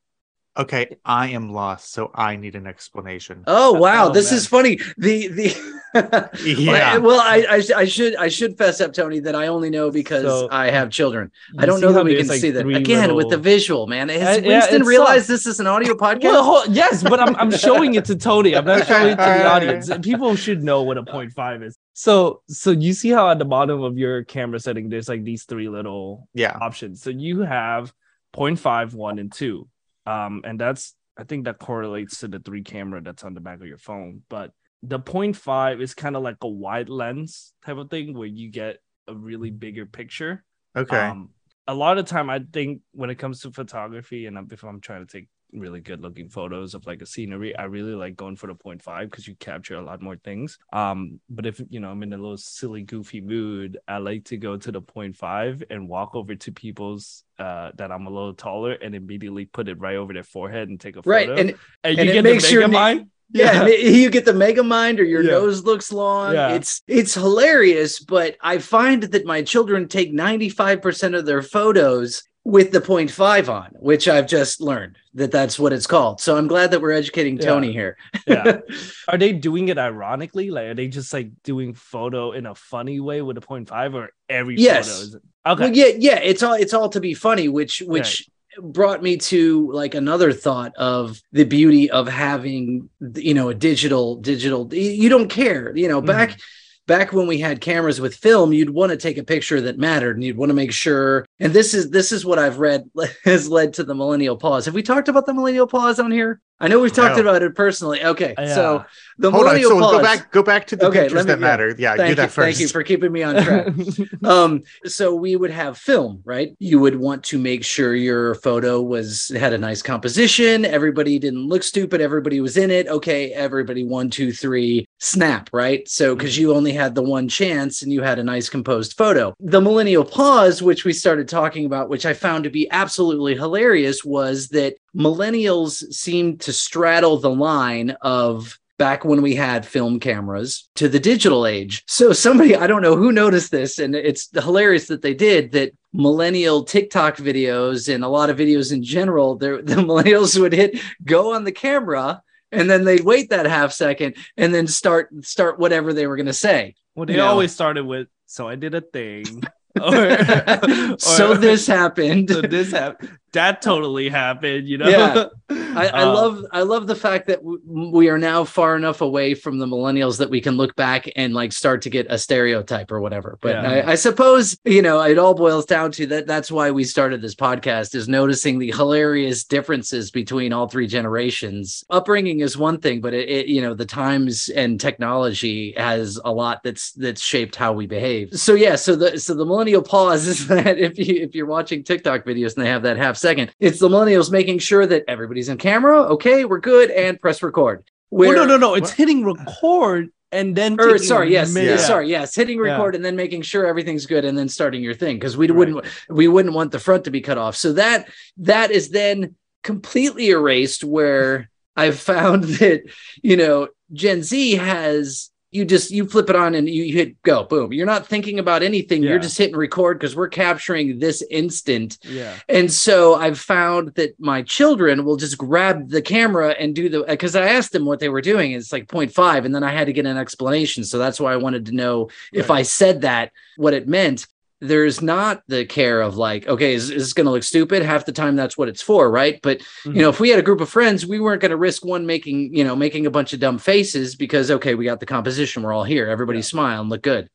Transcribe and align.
Okay, 0.57 0.95
I 1.03 1.29
am 1.31 1.50
lost, 1.51 1.91
so 1.91 2.12
I 2.15 2.38
need 2.38 2.55
an 2.55 2.65
explanation. 2.65 3.43
Oh 3.45 3.74
wow, 3.74 4.07
Oh, 4.07 4.13
this 4.13 4.31
man. 4.31 4.38
is 4.38 4.47
funny. 4.47 4.79
The 4.97 5.27
the 5.27 6.29
Yeah. 6.45 6.97
Well, 6.97 7.19
I, 7.19 7.45
I 7.50 7.63
I 7.81 7.85
should 7.85 8.15
I 8.15 8.29
should 8.29 8.57
fess 8.57 8.79
up, 8.79 8.93
Tony, 8.93 9.19
that 9.21 9.35
I 9.35 9.47
only 9.47 9.69
know 9.69 9.91
because 9.91 10.24
So- 10.24 10.47
I 10.51 10.69
have 10.69 10.89
children. 10.91 11.29
I 11.57 11.65
don't 11.65 11.81
know 11.81 11.91
that 11.91 12.05
we 12.05 12.15
can 12.15 12.27
like, 12.27 12.39
see 12.39 12.51
that 12.51 12.62
three 12.62 12.75
again 12.75 13.15
with 13.15 13.29
the 13.29 13.38
visual 13.38 13.85
man. 13.88 14.07
Has 14.09 14.38
Uh, 14.38 14.41
yeah, 14.41 14.47
Winston 14.59 14.81
it 14.83 14.85
realized 14.85 15.25
sucks. 15.25 15.43
this 15.43 15.45
is 15.45 15.59
an 15.59 15.67
audio 15.67 15.93
podcast? 15.93 16.24
Well, 16.24 16.43
hold- 16.43 16.69
yes, 16.75 17.03
but 17.03 17.19
I'm 17.19 17.35
I'm 17.35 17.51
showing 17.51 17.95
it 17.95 18.05
to 18.05 18.15
Tony. 18.15 18.55
I'm 18.55 18.65
not 18.65 18.88
showing 18.88 19.07
it 19.07 19.15
to 19.17 19.24
the 19.24 19.45
audience. 19.45 19.89
People 20.03 20.35
should 20.38 20.63
know 20.63 20.83
what 20.83 20.97
a 20.97 21.03
point 21.03 21.33
five 21.33 21.63
is. 21.63 21.77
So 21.93 22.41
so 22.47 22.71
you 22.71 22.93
see 22.93 23.09
how 23.09 23.29
at 23.29 23.39
the 23.39 23.45
bottom 23.45 23.81
of 23.83 23.97
your 23.97 24.24
camera 24.24 24.59
setting 24.59 24.88
there's 24.88 25.09
like 25.09 25.24
these 25.25 25.43
three 25.43 25.67
little 25.67 26.29
Yeah. 26.33 26.57
options. 26.62 27.01
So 27.01 27.09
you 27.09 27.41
have 27.41 27.93
0.5, 28.33 28.93
1, 28.93 29.19
and 29.19 29.31
2. 29.31 29.67
Um, 30.05 30.41
and 30.43 30.59
that's 30.59 30.95
I 31.17 31.24
think 31.24 31.45
that 31.45 31.59
correlates 31.59 32.19
to 32.19 32.27
the 32.27 32.39
three 32.39 32.63
camera 32.63 33.01
that's 33.01 33.24
on 33.24 33.33
the 33.33 33.39
back 33.41 33.62
of 33.62 33.67
your 33.67 33.77
phone. 33.77 34.21
But 34.29 34.51
the 34.83 35.00
0.5 35.00 35.81
is 35.81 35.93
kind 35.93 36.15
of 36.15 36.24
like 36.24 36.38
a 36.41 36.47
wide 36.47 36.89
lens 36.89 37.53
type 37.65 37.77
of 37.77 37.89
thing 37.89 38.13
where 38.13 38.27
you 38.27 38.51
get 38.51 38.77
a 39.07 39.15
really 39.15 39.50
bigger 39.50 39.85
picture. 39.85 40.43
Okay. 40.75 40.97
Um, 40.97 41.29
a 41.67 41.74
lot 41.74 41.97
of 41.97 42.05
time, 42.05 42.29
I 42.29 42.41
think 42.51 42.81
when 42.91 43.09
it 43.09 43.15
comes 43.15 43.41
to 43.41 43.51
photography, 43.51 44.25
and 44.27 44.51
if 44.51 44.63
I'm 44.63 44.81
trying 44.81 45.05
to 45.05 45.12
take 45.12 45.27
really 45.53 45.79
good 45.79 46.01
looking 46.01 46.27
photos 46.29 46.73
of 46.73 46.85
like 46.85 47.01
a 47.01 47.05
scenery, 47.05 47.55
I 47.55 47.63
really 47.63 47.93
like 47.93 48.15
going 48.15 48.35
for 48.35 48.47
the 48.47 48.55
0.5 48.55 49.09
because 49.09 49.27
you 49.27 49.35
capture 49.35 49.75
a 49.75 49.81
lot 49.81 50.01
more 50.01 50.17
things. 50.17 50.57
Um, 50.73 51.19
but 51.29 51.45
if 51.45 51.61
you 51.69 51.79
know 51.79 51.89
I'm 51.89 52.03
in 52.03 52.13
a 52.13 52.17
little 52.17 52.37
silly, 52.37 52.83
goofy 52.83 53.21
mood, 53.21 53.77
I 53.87 53.97
like 53.99 54.25
to 54.25 54.37
go 54.37 54.57
to 54.57 54.71
the 54.71 54.81
0.5 54.81 55.63
and 55.69 55.87
walk 55.87 56.15
over 56.15 56.35
to 56.35 56.51
people's 56.51 57.23
uh 57.39 57.71
that 57.75 57.91
I'm 57.91 58.07
a 58.07 58.09
little 58.09 58.33
taller 58.33 58.73
and 58.73 58.95
immediately 58.95 59.45
put 59.45 59.67
it 59.67 59.79
right 59.79 59.97
over 59.97 60.13
their 60.13 60.23
forehead 60.23 60.69
and 60.69 60.79
take 60.79 60.95
a 60.95 61.03
photo. 61.03 61.09
right. 61.09 61.29
And 61.29 61.39
and 61.39 61.57
and 61.83 61.97
you 61.97 62.03
it 62.03 62.13
get 62.13 62.23
makes 62.23 62.45
the 62.45 62.51
your 62.53 62.61
mega 62.61 62.71
na- 62.73 62.79
mind. 62.79 63.09
yeah, 63.33 63.59
and 63.61 63.69
it- 63.69 63.93
you 63.95 64.09
get 64.09 64.25
the 64.25 64.33
mega 64.33 64.63
mind 64.63 64.99
or 64.99 65.03
your 65.03 65.21
Yeah. 65.23 65.31
nose 65.31 65.63
looks 65.63 65.91
long. 65.91 66.33
Yeah. 66.33 66.55
It's 66.55 66.81
it's 66.87 67.13
hilarious, 67.13 67.99
but 67.99 68.37
I 68.41 68.57
find 68.59 69.03
that 69.03 69.25
my 69.25 69.41
children 69.41 69.87
take 69.87 70.13
95% 70.13 71.15
of 71.17 71.25
their 71.25 71.41
photos 71.41 72.23
with 72.45 72.71
the 72.71 72.79
0.5 72.79 73.49
on, 73.49 73.71
which 73.79 74.07
I've 74.07 74.27
just 74.27 74.61
learned 74.61 74.97
that 75.15 75.31
that's 75.31 75.57
what 75.57 75.73
it's 75.73 75.87
called. 75.87 76.21
So 76.21 76.37
I'm 76.37 76.47
glad 76.47 76.71
that 76.71 76.81
we're 76.81 76.91
educating 76.91 77.37
Yeah. 77.37 77.45
Tony 77.45 77.71
here. 77.71 77.97
Yeah. 78.27 78.59
Are 79.07 79.17
they 79.17 79.33
doing 79.33 79.69
it 79.69 79.79
ironically? 79.79 80.51
Like, 80.51 80.67
are 80.67 80.73
they 80.75 80.87
just 80.87 81.11
like 81.11 81.31
doing 81.43 81.73
photo 81.73 82.33
in 82.33 82.45
a 82.45 82.53
funny 82.53 82.99
way 82.99 83.23
with 83.23 83.37
a 83.37 83.41
point 83.41 83.67
0.5 83.67 83.95
or 83.95 84.11
every 84.29 84.57
Yes. 84.57 84.87
photo 84.87 85.01
is 85.01 85.15
okay? 85.47 85.63
Well, 85.63 85.75
yeah, 85.75 85.91
yeah, 85.97 86.19
it's 86.19 86.43
all 86.43 86.53
it's 86.53 86.73
all 86.73 86.89
to 86.89 86.99
be 86.99 87.15
funny, 87.15 87.47
which 87.47 87.81
which 87.81 88.29
brought 88.61 89.01
me 89.01 89.17
to 89.17 89.71
like 89.71 89.95
another 89.95 90.31
thought 90.31 90.75
of 90.75 91.21
the 91.31 91.43
beauty 91.45 91.89
of 91.89 92.07
having 92.07 92.89
you 93.15 93.33
know 93.33 93.49
a 93.49 93.53
digital 93.53 94.15
digital 94.15 94.73
you 94.73 95.09
don't 95.09 95.27
care 95.27 95.75
you 95.75 95.89
know 95.89 95.99
back 96.01 96.29
mm. 96.29 96.41
Back 96.87 97.13
when 97.13 97.27
we 97.27 97.39
had 97.39 97.61
cameras 97.61 97.99
with 98.01 98.15
film 98.15 98.53
you'd 98.53 98.69
want 98.69 98.91
to 98.91 98.97
take 98.97 99.17
a 99.17 99.23
picture 99.23 99.61
that 99.61 99.77
mattered 99.77 100.15
and 100.15 100.23
you'd 100.23 100.37
want 100.37 100.49
to 100.49 100.55
make 100.55 100.71
sure 100.71 101.25
and 101.39 101.53
this 101.53 101.73
is 101.73 101.89
this 101.89 102.11
is 102.11 102.25
what 102.25 102.39
i've 102.39 102.59
read 102.59 102.89
has 103.23 103.49
led 103.49 103.73
to 103.73 103.83
the 103.83 103.95
millennial 103.95 104.37
pause. 104.37 104.65
Have 104.65 104.75
we 104.75 104.83
talked 104.83 105.07
about 105.07 105.25
the 105.25 105.33
millennial 105.33 105.67
pause 105.67 105.99
on 105.99 106.11
here 106.11 106.41
i 106.59 106.67
know 106.67 106.79
we've 106.79 106.93
talked 106.93 107.15
No. 107.17 107.21
about 107.21 107.41
it 107.43 107.53
personally 107.55 108.03
okay 108.03 108.33
Yeah. 108.38 108.55
so 108.55 108.85
the 109.17 109.31
Hold 109.31 109.45
on. 109.47 109.53
millennial 109.55 109.69
So 109.71 109.79
pause 109.79 109.91
go 109.93 110.01
back. 110.03 110.31
Go 110.31 110.43
back 110.43 110.67
to 110.67 110.75
the 110.75 110.88
Okay, 110.88 111.03
pictures 111.03 111.24
me- 111.24 111.27
that 111.31 111.39
yeah. 111.39 111.47
matter. 111.47 111.75
Yeah, 111.77 111.93
do 111.93 111.97
thank 112.00 112.09
you, 112.09 112.15
that 112.15 112.31
first. 112.31 112.45
thank 112.45 112.59
you 112.59 112.67
for 112.67 112.83
keeping 112.83 113.12
me 113.13 113.24
on 113.24 113.41
track 113.43 113.67
um 114.25 114.62
so 114.85 115.15
we 115.15 115.35
would 115.35 115.51
have 115.51 115.77
film 115.77 116.21
right 116.25 116.55
you 116.59 116.79
would 116.79 116.97
want 116.97 117.24
to 117.25 117.38
make 117.38 117.63
sure 117.63 117.95
your 117.95 118.35
photo 118.35 118.81
was 118.81 119.31
had 119.38 119.53
a 119.53 119.57
nice 119.57 119.81
composition 119.81 120.65
everybody 120.65 121.17
didn't 121.19 121.47
look 121.47 121.63
stupid 121.63 122.01
everybody 122.01 122.41
was 122.41 122.57
in 122.57 122.71
it 122.71 122.88
okay 122.88 123.31
everybody 123.31 123.83
one 123.83 124.09
two 124.09 124.31
three 124.33 124.85
snap 125.00 125.50
right 125.53 125.88
so 125.89 126.15
because 126.15 126.38
you 126.38 126.53
only 126.53 126.71
had 126.74 126.93
the 126.95 127.01
one 127.03 127.27
chance 127.29 127.81
and 127.81 127.91
you 127.93 128.01
had 128.01 128.19
a 128.19 128.24
nice 128.24 128.50
composed 128.50 128.97
photo 128.97 129.33
the 129.39 129.62
millennial 129.62 130.03
pause 130.05 130.62
which 130.62 130.83
we 130.85 130.91
started 130.93 131.27
talking 131.27 131.65
about 131.65 131.89
which 131.89 132.05
i 132.05 132.13
found 132.13 132.43
to 132.43 132.50
be 132.50 132.69
absolutely 132.71 133.33
hilarious 133.35 134.03
was 134.03 134.50
that 134.50 134.75
millennials 134.95 135.83
seem 135.93 136.37
to 136.39 136.53
straddle 136.53 137.17
the 137.17 137.29
line 137.29 137.91
of 138.01 138.59
back 138.77 139.05
when 139.05 139.21
we 139.21 139.35
had 139.35 139.65
film 139.65 139.99
cameras 139.99 140.69
to 140.75 140.89
the 140.89 140.99
digital 140.99 141.47
age. 141.47 141.83
So 141.87 142.11
somebody, 142.11 142.55
I 142.55 142.67
don't 142.67 142.81
know 142.81 142.95
who 142.95 143.11
noticed 143.11 143.51
this, 143.51 143.79
and 143.79 143.95
it's 143.95 144.29
hilarious 144.33 144.87
that 144.87 145.01
they 145.01 145.13
did 145.13 145.51
that 145.53 145.71
millennial 145.93 146.63
TikTok 146.63 147.17
videos 147.17 147.93
and 147.93 148.03
a 148.03 148.09
lot 148.09 148.29
of 148.29 148.37
videos 148.37 148.73
in 148.73 148.83
general, 148.83 149.35
the 149.37 149.61
millennials 149.63 150.39
would 150.39 150.53
hit 150.53 150.79
go 151.03 151.33
on 151.33 151.43
the 151.43 151.51
camera 151.51 152.21
and 152.51 152.69
then 152.69 152.83
they'd 152.83 153.03
wait 153.03 153.29
that 153.29 153.45
half 153.45 153.71
second 153.71 154.15
and 154.37 154.53
then 154.53 154.67
start 154.67 155.09
start 155.25 155.59
whatever 155.59 155.93
they 155.93 156.07
were 156.07 156.15
going 156.15 156.25
to 156.25 156.33
say. 156.33 156.75
well, 156.95 157.05
they 157.05 157.13
you 157.13 157.17
know. 157.17 157.27
always 157.27 157.51
started 157.51 157.85
with, 157.85 158.07
"So 158.25 158.47
I 158.47 158.55
did 158.55 158.75
a 158.75 158.81
thing." 158.81 159.43
or, 159.81 160.95
so 160.99 161.33
this 161.33 161.67
happened. 161.67 162.29
so 162.29 162.41
this 162.41 162.71
happened. 162.71 163.17
That 163.35 163.61
totally 163.61 164.09
happened. 164.09 164.67
You 164.67 164.79
know. 164.79 164.89
Yeah. 164.89 165.25
I, 165.77 165.87
I 165.87 166.01
Uh, 166.03 166.13
love 166.13 166.45
I 166.51 166.61
love 166.63 166.87
the 166.87 166.95
fact 166.95 167.27
that 167.27 167.37
w- 167.37 167.61
we 167.93 168.09
are 168.09 168.17
now 168.17 168.43
far 168.45 168.75
enough 168.75 169.01
away 169.01 169.35
from 169.35 169.59
the 169.59 169.67
millennials 169.67 170.17
that 170.17 170.29
we 170.29 170.41
can 170.41 170.57
look 170.57 170.75
back 170.75 171.07
and 171.15 171.33
like 171.33 171.51
start 171.51 171.81
to 171.83 171.89
get 171.89 172.07
a 172.09 172.17
stereotype 172.17 172.91
or 172.91 172.99
whatever. 172.99 173.37
But 173.41 173.51
Yeah. 173.55 173.69
I, 173.85 173.91
I 173.91 173.95
suppose 173.95 174.57
you 174.65 174.81
know 174.81 175.01
it 175.01 175.19
all 175.19 175.35
boils 175.35 175.65
down 175.65 175.91
to 175.93 176.07
that. 176.07 176.25
That's 176.27 176.49
why 176.51 176.71
we 176.71 176.83
started 176.83 177.21
this 177.21 177.35
podcast 177.35 177.93
is 177.93 178.07
noticing 178.07 178.57
the 178.57 178.71
hilarious 178.71 179.43
differences 179.43 180.09
between 180.11 180.51
all 180.53 180.67
three 180.67 180.87
generations. 180.87 181.83
Upbringing 181.89 182.39
is 182.39 182.57
one 182.57 182.79
thing, 182.79 183.01
but 183.01 183.13
it, 183.13 183.29
it 183.29 183.47
you 183.47 183.61
know 183.61 183.73
the 183.75 183.85
times 183.85 184.49
and 184.49 184.79
technology 184.79 185.73
has 185.77 186.19
a 186.25 186.31
lot 186.31 186.63
that's 186.63 186.93
that's 186.93 187.21
shaped 187.21 187.55
how 187.55 187.73
we 187.73 187.85
behave. 187.85 188.29
So 188.33 188.53
yeah, 188.55 188.75
so 188.77 188.95
the 188.95 189.19
so 189.19 189.33
the 189.35 189.45
millennial 189.45 189.81
pause 189.83 190.25
is 190.25 190.47
that 190.55 190.77
if 190.79 190.97
you 190.97 191.21
if 191.21 191.35
you're 191.35 191.45
watching 191.45 191.83
TikTok 191.83 192.25
videos 192.25 192.55
and 192.55 192.65
they 192.65 192.69
have 192.69 192.83
that 192.83 192.97
half 192.97 193.17
second, 193.25 193.51
it's 193.60 193.79
the 193.79 193.89
millennials 193.89 194.32
making 194.32 194.60
sure 194.60 194.86
that 194.86 195.03
everybody's 195.08 195.50
in 195.50 195.58
camera. 195.58 196.03
Okay, 196.15 196.46
we're 196.46 196.60
good, 196.60 196.91
and 196.91 197.20
press 197.20 197.41
record. 197.41 197.84
Well, 198.12 198.29
Where, 198.29 198.38
no, 198.38 198.46
no, 198.46 198.58
no. 198.58 198.75
It's 198.75 198.91
hitting 198.91 199.25
record 199.25 200.10
and 200.32 200.55
then. 200.55 200.79
Er, 200.79 200.96
or 200.96 200.98
sorry, 201.00 201.32
yes, 201.32 201.53
minute. 201.53 201.79
sorry, 201.79 202.10
yes, 202.10 202.36
hitting 202.36 202.58
Yeah. 202.58 202.72
record 202.74 202.96
and 202.96 203.03
then 203.03 203.15
making 203.15 203.41
sure 203.41 203.65
everything's 203.65 204.05
good, 204.05 204.25
and 204.25 204.38
then 204.38 204.48
starting 204.48 204.84
your 204.84 204.94
thing 204.94 205.17
because 205.17 205.36
we 205.36 205.48
Right. 205.48 205.58
wouldn't 205.58 205.86
we 206.10 206.27
wouldn't 206.27 206.53
want 206.53 206.72
the 206.72 206.79
front 206.79 207.05
to 207.05 207.12
be 207.12 207.22
cut 207.22 207.38
off. 207.38 207.55
So 207.55 207.74
that 207.74 208.08
that 208.38 208.72
is 208.72 208.89
then 208.89 209.36
completely 209.63 210.29
erased. 210.29 210.84
Where 210.84 211.50
I've 211.75 212.00
found 212.00 212.44
that 212.60 212.84
you 213.24 213.38
know 213.38 213.70
Gen 213.91 214.22
Z 214.24 214.55
has 214.55 215.32
you 215.55 215.65
just 215.65 215.89
you 215.89 216.07
flip 216.07 216.29
it 216.29 216.35
on 216.35 216.53
and 216.55 216.69
you 216.69 216.93
hit 216.93 217.21
go 217.24 217.43
boom. 217.43 217.71
You're 217.74 217.85
not 217.85 218.05
thinking 218.05 218.39
about 218.39 218.62
anything. 218.62 219.01
Yeah. 219.01 219.12
You're 219.12 219.19
just 219.19 219.38
hitting 219.38 219.55
record 219.55 219.97
because 219.97 220.15
we're 220.15 220.27
capturing 220.27 221.00
this 221.00 221.24
instant 221.31 221.97
Yeah. 222.03 222.33
and 222.50 222.71
so 222.71 223.15
I've 223.15 223.39
found 223.39 223.93
that 223.95 224.19
my 224.19 224.41
children 224.41 225.05
will 225.05 225.15
just 225.15 225.38
grab 225.38 225.89
the 225.89 226.01
camera 226.01 226.50
and 226.59 226.75
do 226.75 226.89
the 226.89 227.03
because 227.07 227.35
I 227.35 227.47
asked 227.47 227.71
them 227.71 227.85
what 227.85 228.00
they 228.00 228.09
were 228.09 228.21
doing. 228.21 228.51
It's 228.51 228.71
like 228.74 228.88
0.5, 228.88 229.45
and 229.45 229.55
then 229.55 229.63
I 229.63 229.71
had 229.71 229.88
to 229.88 229.93
get 229.93 230.05
an 230.05 230.17
explanation. 230.17 230.83
So 230.83 230.97
that's 230.97 231.19
why 231.19 231.33
I 231.33 231.38
wanted 231.38 231.67
to 231.67 231.71
know 231.75 232.09
if 232.33 232.51
I 232.51 232.62
said 232.63 233.01
that, 233.01 233.31
what 233.57 233.74
it 233.74 233.88
meant. 233.88 234.27
There's 234.62 235.01
not 235.01 235.43
the 235.47 235.65
care 235.65 236.01
of 236.01 236.15
like, 236.15 236.47
okay, 236.47 236.74
is, 236.74 236.89
is 236.89 237.03
this 237.03 237.13
going 237.13 237.25
to 237.25 237.31
look 237.31 237.43
stupid? 237.43 237.83
Half 237.83 238.05
the 238.05 238.12
time, 238.12 238.35
that's 238.35 238.57
what 238.57 238.69
it's 238.69 238.81
for, 238.81 239.12
right? 239.12 239.39
But 239.43 239.62
you 239.83 239.91
know, 239.93 240.09
mm-hmm. 240.09 240.09
if 240.09 240.19
we 240.19 240.29
had 240.29 240.39
a 240.39 240.43
group 240.43 240.62
of 240.62 240.69
friends, 240.69 241.05
we 241.05 241.19
weren't 241.19 241.41
going 241.41 241.51
to 241.51 241.57
risk 241.57 241.85
one 241.85 242.05
making, 242.05 242.55
you 242.55 242.63
know, 242.63 242.75
making 242.75 243.05
a 243.05 243.12
bunch 243.12 243.33
of 243.33 243.39
dumb 243.39 243.57
faces 243.57 244.15
because 244.15 244.50
okay, 244.51 244.75
we 244.75 244.85
got 244.85 245.00
the 245.00 245.05
composition, 245.05 245.62
we're 245.62 245.74
all 245.74 245.83
here, 245.83 246.07
everybody 246.07 246.39
Yeah. 246.39 246.43
smile 246.43 246.81
and 246.81 246.89
look 246.89 247.03
good. 247.03 247.29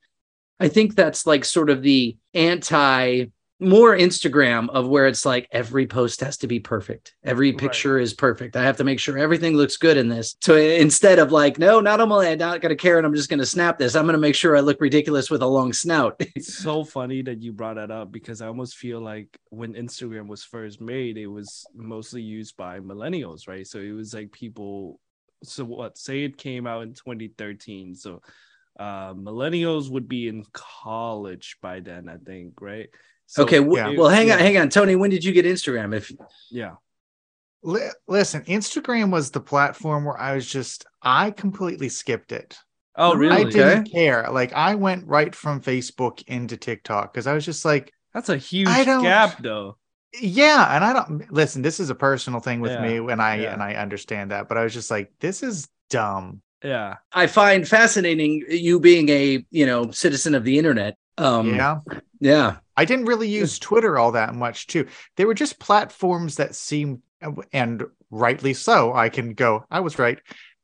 I 0.59 0.69
think 0.69 0.95
that's 0.95 1.27
like 1.27 1.45
sort 1.45 1.71
of 1.71 1.83
the 1.83 2.17
anti 2.35 3.27
more 3.61 3.97
Instagram 3.97 4.69
of 4.71 4.89
where 4.89 5.07
it's 5.07 5.25
like 5.27 5.49
every 5.53 5.87
post 5.87 6.21
has 6.21 6.39
to 6.39 6.47
be 6.47 6.61
perfect. 6.61 7.15
Every 7.23 7.51
Right. 7.51 7.59
picture 7.59 7.99
is 7.99 8.15
perfect. 8.15 8.57
I 8.57 8.63
have 8.63 8.79
to 8.79 8.85
make 8.85 8.99
sure 8.99 9.19
everything 9.19 9.55
looks 9.57 9.77
good 9.77 9.97
in 9.97 10.09
this. 10.09 10.37
So 10.41 10.57
instead 10.57 11.19
of 11.19 11.31
like, 11.33 11.59
no, 11.59 11.81
not 11.81 12.01
only 12.01 12.27
I'm 12.27 12.33
I 12.33 12.35
not 12.37 12.61
going 12.61 12.71
to 12.71 12.77
care 12.77 12.97
and 12.99 13.07
I'm 13.07 13.15
just 13.15 13.29
going 13.29 13.39
to 13.41 13.47
snap 13.47 13.79
this, 13.79 13.95
I'm 13.95 14.05
going 14.05 14.15
to 14.15 14.19
make 14.19 14.35
sure 14.35 14.57
I 14.57 14.61
look 14.61 14.81
ridiculous 14.81 15.31
with 15.31 15.43
a 15.43 15.47
long 15.47 15.73
snout. 15.73 16.21
It's 16.35 16.55
so 16.55 16.85
funny 16.85 17.23
that 17.23 17.43
you 17.43 17.53
brought 17.53 17.77
that 17.77 17.91
up 17.91 18.11
because 18.11 18.41
I 18.41 18.47
almost 18.47 18.77
feel 18.77 19.01
like 19.01 19.29
when 19.51 19.75
Instagram 19.75 20.27
was 20.27 20.43
first 20.43 20.81
made, 20.81 21.19
it 21.19 21.27
was 21.27 21.69
mostly 21.75 22.23
used 22.23 22.57
by 22.57 22.81
millennials, 22.81 23.47
right? 23.47 23.67
So 23.67 23.79
it 23.79 23.93
was 23.93 24.15
like 24.15 24.33
people. 24.33 25.01
So 25.45 25.65
what? 25.65 25.99
Say 25.99 26.25
it 26.25 26.37
came 26.37 26.67
out 26.67 26.83
in 26.83 26.95
2013. 26.95 27.95
So 27.95 28.23
uh, 28.79 29.13
millennials 29.15 29.91
would 29.91 30.09
be 30.09 30.29
in 30.29 30.45
college 30.53 31.59
by 31.61 31.81
then, 31.81 32.09
I 32.09 32.17
think, 32.17 32.61
right? 32.61 32.89
So 33.33 33.45
okay. 33.45 33.59
w- 33.59 33.77
yeah. 33.77 33.97
Well, 33.97 34.09
hang 34.09 34.29
on, 34.33 34.41
hang 34.41 34.59
on, 34.59 34.71
Tony. 34.71 34.97
When 34.97 35.09
did 35.11 35.23
you 35.25 35.31
get 35.33 35.45
Instagram? 35.45 35.95
If 35.95 36.11
Yeah. 36.51 36.73
Li- 37.63 37.91
listen, 38.09 38.43
Instagram 38.45 39.13
was 39.13 39.31
the 39.31 39.41
platform 39.41 40.05
where 40.05 40.19
I 40.19 40.35
was 40.35 40.51
just 40.51 40.85
I 41.01 41.31
completely 41.31 41.89
skipped 41.89 42.33
it. 42.33 42.59
Oh, 42.97 43.13
I 43.13 43.17
really? 43.17 43.37
I 43.37 43.45
didn't 43.45 43.85
care. 43.93 44.27
Like 44.33 44.53
I 44.53 44.75
went 44.75 45.07
right 45.07 45.33
from 45.33 45.61
Facebook 45.61 46.25
into 46.27 46.57
TikTok 46.57 47.15
because 47.15 47.29
I 47.29 47.35
was 47.35 47.45
just 47.45 47.65
like, 47.65 47.93
That's 48.15 48.31
a 48.31 48.37
huge 48.37 48.67
I 48.69 48.83
don't- 48.83 49.03
gap, 49.05 49.41
though. 49.41 49.77
yeah, 50.21 50.75
and 50.75 50.85
I 50.85 50.93
don't 50.93 51.31
listen. 51.33 51.63
This 51.63 51.79
is 51.79 51.89
a 51.89 51.95
personal 51.95 52.41
thing 52.41 52.61
with 52.61 52.73
Yeah, 52.73 52.83
me, 52.83 53.13
and 53.13 53.23
I 53.23 53.37
yeah. 53.37 53.53
and 53.53 53.63
I 53.63 53.75
understand 53.75 54.33
that, 54.33 54.49
but 54.49 54.59
I 54.59 54.65
was 54.65 54.75
just 54.75 54.91
like, 54.91 55.13
this 55.21 55.45
is 55.45 55.69
dumb. 55.89 56.43
Yeah. 56.65 56.97
I 57.13 57.27
find 57.29 57.67
fascinating 57.67 58.45
you 58.49 58.81
being 58.81 59.09
a 59.09 59.47
you 59.51 59.67
know 59.67 59.93
citizen 59.93 60.35
of 60.35 60.43
the 60.43 60.59
internet. 60.59 60.97
Um, 61.17 61.55
yeah, 61.55 61.79
yeah, 62.19 62.57
I 62.81 62.85
didn't 62.85 63.07
really 63.07 63.29
use 63.29 63.59
Twitter 63.59 63.99
all 63.99 64.13
that 64.13 64.35
much 64.35 64.67
too. 64.67 64.87
They 65.17 65.25
were 65.27 65.35
just 65.35 65.59
platforms 65.59 66.37
that 66.37 66.55
seemed, 66.55 67.03
uh, 67.23 67.33
and 67.53 67.85
rightly 68.11 68.55
so. 68.55 68.93
I 68.95 69.09
can 69.11 69.35
go. 69.35 69.65
I 69.71 69.81
was 69.81 69.99
right. 69.99 70.19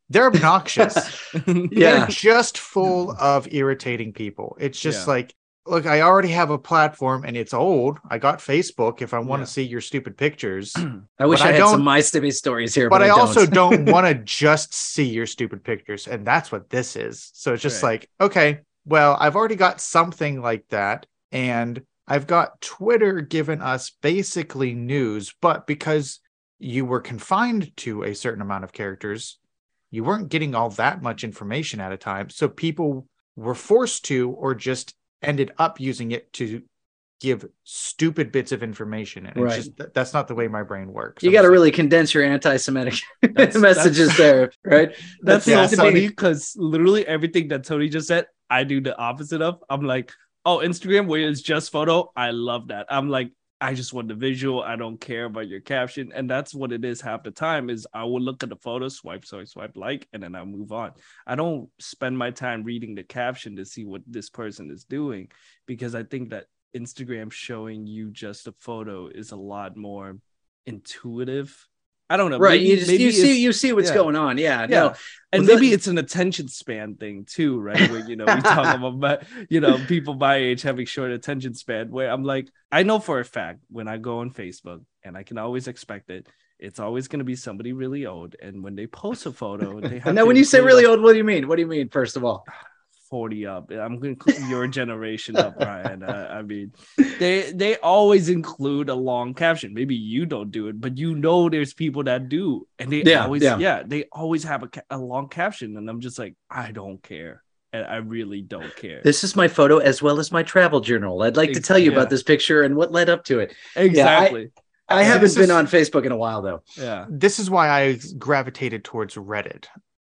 They're 0.08 0.26
obnoxious. 0.26 0.96
yeah. 1.46 2.06
They're 2.06 2.06
just 2.06 2.58
full 2.58 3.10
of 3.34 3.52
irritating 3.52 4.12
people. 4.12 4.56
It's 4.58 4.80
just 4.80 5.06
Yeah. 5.06 5.14
like, 5.14 5.34
look, 5.66 5.84
I 5.84 6.00
already 6.02 6.28
have 6.30 6.50
a 6.50 6.58
platform 6.58 7.24
and 7.26 7.36
it's 7.36 7.52
old. 7.52 7.98
I 8.08 8.18
got 8.18 8.38
Facebook 8.38 9.02
if 9.02 9.12
I 9.12 9.18
want 9.18 9.40
Yeah. 9.40 9.46
to 9.46 9.50
see 9.52 9.62
your 9.64 9.80
stupid 9.80 10.16
pictures, 10.16 10.74
I 11.18 11.26
wish 11.26 11.40
I, 11.40 11.48
I 11.48 11.52
had 11.52 11.68
some 11.68 11.84
don't- 11.84 11.94
MySpace 11.94 12.34
stories 12.34 12.74
here, 12.74 12.88
but 12.88 13.00
but, 13.00 13.06
I 13.06 13.10
also 13.10 13.44
don't. 13.46 13.84
don't 13.84 13.92
want 13.92 14.06
to 14.06 14.14
just 14.24 14.72
see 14.72 15.08
your 15.18 15.26
stupid 15.26 15.64
pictures. 15.64 16.06
And 16.06 16.24
that's 16.26 16.52
what 16.52 16.70
this 16.70 16.96
is. 16.96 17.30
So 17.34 17.52
it's 17.54 17.62
just 17.62 17.82
Right. 17.82 18.00
like, 18.00 18.10
okay, 18.26 18.60
well, 18.86 19.16
I've 19.18 19.34
already 19.36 19.56
got 19.56 19.80
something 19.80 20.40
like 20.40 20.64
that. 20.68 21.06
And 21.32 21.82
I've 22.08 22.26
got 22.26 22.60
Twitter 22.60 23.20
giving 23.20 23.60
us 23.60 23.90
basically 23.90 24.74
news, 24.74 25.34
but 25.40 25.66
because 25.66 26.20
you 26.58 26.84
were 26.84 27.00
confined 27.00 27.76
to 27.78 28.02
a 28.04 28.14
certain 28.14 28.42
amount 28.42 28.64
of 28.64 28.72
characters, 28.72 29.38
you 29.90 30.04
weren't 30.04 30.28
getting 30.28 30.54
all 30.54 30.70
that 30.70 31.02
much 31.02 31.24
information 31.24 31.80
at 31.80 31.92
a 31.92 31.96
time. 31.96 32.30
So 32.30 32.48
people 32.48 33.08
were 33.34 33.54
forced 33.54 34.04
to, 34.06 34.30
or 34.30 34.54
just 34.54 34.94
ended 35.22 35.52
up 35.58 35.80
using 35.80 36.12
it 36.12 36.32
to 36.34 36.62
give 37.20 37.46
stupid 37.64 38.30
bits 38.30 38.52
of 38.52 38.62
information. 38.62 39.26
And 39.26 39.36
Right. 39.44 39.58
it's 39.58 39.68
just, 39.68 39.94
that's 39.94 40.12
not 40.12 40.28
the 40.28 40.34
way 40.34 40.48
my 40.48 40.62
brain 40.62 40.92
works. 40.92 41.22
you 41.22 41.32
got 41.32 41.42
to 41.42 41.50
really 41.50 41.70
condense 41.70 42.12
your 42.14 42.22
anti-Semitic 42.24 42.94
That's- 43.22 43.56
messages 43.56 44.14
there, 44.16 44.52
right? 44.64 44.94
That's 45.22 45.46
Yeah, 45.46 45.66
so 45.66 45.76
so- 45.76 45.82
funny 45.84 46.08
because 46.08 46.54
literally 46.58 47.06
everything 47.06 47.48
that 47.48 47.64
Tony 47.64 47.88
just 47.88 48.06
said, 48.08 48.26
I 48.50 48.64
do 48.64 48.80
the 48.80 48.96
opposite 48.96 49.40
of. 49.42 49.62
I'm 49.68 49.80
like, 49.82 50.12
oh, 50.46 50.58
Instagram 50.58 51.08
where 51.08 51.28
it's 51.28 51.42
just 51.42 51.72
photo. 51.72 52.10
I 52.16 52.30
love 52.30 52.68
that. 52.68 52.86
I'm 52.88 53.10
like, 53.10 53.32
I 53.60 53.74
just 53.74 53.92
want 53.92 54.06
the 54.08 54.14
visual. 54.14 54.62
I 54.62 54.76
don't 54.76 55.00
care 55.00 55.24
about 55.24 55.48
your 55.48 55.60
caption. 55.60 56.12
And 56.14 56.30
that's 56.30 56.54
what 56.54 56.72
it 56.72 56.84
is 56.84 57.00
half 57.00 57.24
the 57.24 57.32
time 57.32 57.68
is 57.68 57.86
I 57.92 58.04
will 58.04 58.20
look 58.20 58.42
at 58.42 58.50
the 58.50 58.56
photo, 58.56 58.88
swipe, 58.88 59.24
swipe, 59.24 59.48
swipe, 59.48 59.76
like, 59.76 60.06
and 60.12 60.22
then 60.22 60.36
I 60.36 60.44
move 60.44 60.72
on. 60.72 60.92
I 61.26 61.34
don't 61.34 61.68
spend 61.80 62.16
my 62.16 62.30
time 62.30 62.62
reading 62.62 62.94
the 62.94 63.02
caption 63.02 63.56
to 63.56 63.64
see 63.64 63.84
what 63.84 64.02
this 64.06 64.30
person 64.30 64.70
is 64.70 64.84
doing 64.84 65.28
because 65.66 65.94
I 65.96 66.04
think 66.04 66.30
that 66.30 66.46
Instagram 66.76 67.32
showing 67.32 67.86
you 67.86 68.10
just 68.10 68.46
a 68.46 68.52
photo 68.52 69.08
is 69.08 69.32
a 69.32 69.36
lot 69.36 69.76
more 69.76 70.16
intuitive. 70.66 71.66
I 72.08 72.16
don't 72.16 72.30
know. 72.30 72.38
right. 72.38 72.60
maybe- 72.60 72.70
you 72.70 72.76
just, 72.76 72.90
you 72.90 73.12
see 73.12 73.40
you 73.42 73.52
see 73.52 73.72
what's 73.72 73.88
yeah. 73.88 73.94
going 73.94 74.16
on. 74.16 74.38
Yeah. 74.38 74.62
yeah. 74.62 74.66
No. 74.66 74.94
and 75.32 75.46
Well, 75.46 75.56
maybe 75.56 75.68
the- 75.68 75.74
it's 75.74 75.86
an 75.86 75.98
attention 75.98 76.48
span 76.48 76.94
thing 76.94 77.24
too, 77.24 77.58
right? 77.60 77.90
Where 77.90 78.08
you 78.08 78.16
know 78.16 78.26
we 78.26 78.40
talk 78.40 78.80
about 78.82 79.24
you 79.48 79.60
know 79.60 79.78
people 79.86 80.14
my 80.14 80.36
age 80.36 80.62
having 80.62 80.86
short 80.86 81.10
attention 81.10 81.54
span. 81.54 81.90
Where 81.90 82.10
I'm 82.10 82.22
like, 82.22 82.48
I 82.70 82.84
know 82.84 82.98
for 82.98 83.18
a 83.18 83.24
fact 83.24 83.60
when 83.70 83.88
I 83.88 83.96
go 83.96 84.20
on 84.20 84.30
Facebook, 84.30 84.82
and 85.02 85.16
I 85.16 85.22
can 85.24 85.38
always 85.38 85.68
expect 85.68 86.10
it. 86.10 86.28
It's 86.58 86.80
always 86.80 87.08
going 87.08 87.18
to 87.18 87.24
be 87.24 87.36
somebody 87.36 87.72
really 87.72 88.06
old, 88.06 88.34
and 88.40 88.62
when 88.64 88.76
they 88.76 88.86
post 88.86 89.26
a 89.26 89.32
photo, 89.32 89.80
they 89.80 89.98
have 89.98 90.06
And 90.06 90.16
then 90.16 90.26
when 90.26 90.36
you 90.36 90.44
say 90.44 90.60
really 90.60 90.84
like, 90.84 90.92
old, 90.92 91.02
what 91.02 91.12
do 91.12 91.18
you 91.18 91.24
mean? 91.24 91.48
What 91.48 91.56
do 91.56 91.62
you 91.62 91.68
mean? 91.68 91.88
First 91.90 92.16
of 92.16 92.24
all, 92.24 92.46
40 93.10 93.46
up. 93.46 93.70
I'm 93.70 93.98
going 93.98 94.00
to 94.00 94.08
include 94.30 94.48
your 94.48 94.66
generation 94.66 95.36
up, 95.36 95.56
Ryan. 95.58 96.02
Uh, 96.02 96.28
I 96.30 96.42
mean, 96.42 96.72
they 97.18 97.52
they 97.52 97.76
always 97.78 98.28
include 98.28 98.88
a 98.88 98.94
long 98.94 99.34
caption. 99.34 99.74
Maybe 99.74 99.94
you 99.94 100.26
don't 100.26 100.50
do 100.50 100.68
it, 100.68 100.80
but 100.80 100.98
you 100.98 101.14
know 101.14 101.48
there's 101.48 101.74
people 101.74 102.04
that 102.04 102.28
do, 102.28 102.66
and 102.78 102.90
they 102.90 103.02
Yeah, 103.02 103.24
always 103.24 103.42
yeah. 103.42 103.58
yeah. 103.58 103.82
they 103.86 104.04
always 104.12 104.44
have 104.44 104.62
a, 104.64 104.70
a 104.90 104.98
long 104.98 105.28
caption, 105.28 105.76
and 105.76 105.88
I'm 105.88 106.00
just 106.00 106.18
like, 106.18 106.34
I 106.50 106.72
don't 106.72 107.02
care, 107.02 107.42
and 107.72 107.86
I 107.86 107.96
really 107.96 108.42
don't 108.42 108.74
care. 108.76 109.00
this 109.04 109.22
is 109.24 109.36
my 109.36 109.48
photo 109.48 109.78
as 109.78 110.02
well 110.02 110.18
as 110.18 110.32
my 110.32 110.42
travel 110.42 110.80
journal. 110.80 111.22
I'd 111.22 111.36
like 111.36 111.52
to 111.52 111.60
tell 111.60 111.78
you 111.78 111.90
Yeah. 111.92 111.98
about 111.98 112.10
this 112.10 112.22
picture 112.22 112.62
and 112.62 112.74
what 112.76 112.92
led 112.92 113.08
up 113.08 113.24
to 113.24 113.38
it. 113.40 113.54
exactly. 113.76 114.50
I 114.88 115.00
Yeah, 115.00 115.06
haven't 115.08 115.22
this 115.22 115.34
been 115.34 115.44
is- 115.44 115.50
on 115.50 115.66
Facebook 115.66 116.04
in 116.06 116.12
a 116.12 116.16
while 116.16 116.42
though. 116.42 116.62
Yeah. 116.76 117.06
this 117.08 117.38
is 117.38 117.50
why 117.50 117.68
I 117.70 117.98
gravitated 118.18 118.84
towards 118.84 119.14
Reddit. 119.16 119.66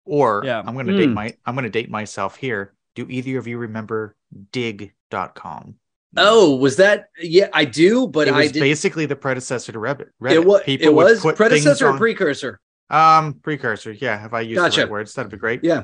Or 0.06 0.42
Yeah. 0.46 0.60
I'm 0.66 0.76
gonna 0.76 0.96
date 0.98 1.08
Hmm. 1.08 1.14
my 1.14 1.34
I'm 1.46 1.56
gonna 1.56 1.70
date 1.70 1.90
myself 1.90 2.36
here. 2.38 2.74
Do 2.98 3.06
either 3.10 3.38
of 3.38 3.46
you 3.46 3.60
remember 3.60 4.16
digg.com? 4.52 5.76
Oh, 6.16 6.56
was 6.56 6.78
that? 6.78 7.10
Yeah, 7.22 7.50
I 7.54 7.64
do, 7.66 8.08
but 8.08 8.28
it 8.28 8.34
I 8.34 8.48
did. 8.48 8.60
basically 8.60 9.06
the 9.06 9.16
predecessor 9.16 9.72
to 9.72 9.78
Reddit. 9.78 10.08
Reddit. 10.20 10.32
It 10.32 10.46
was. 10.46 10.64
People 10.64 10.88
It 10.88 10.94
would 10.96 11.04
was 11.24 11.36
predecessor 11.36 11.90
or 11.90 11.98
precursor. 11.98 12.60
um 12.90 13.36
precursor. 13.44 13.92
Yeah, 13.92 14.26
if 14.26 14.34
I 14.34 14.42
use 14.42 14.56
the 14.58 14.64
Gotcha. 14.64 14.82
right 14.82 14.90
words, 14.90 15.14
that'd 15.14 15.32
be 15.32 15.38
great. 15.38 15.64
Yeah. 15.64 15.84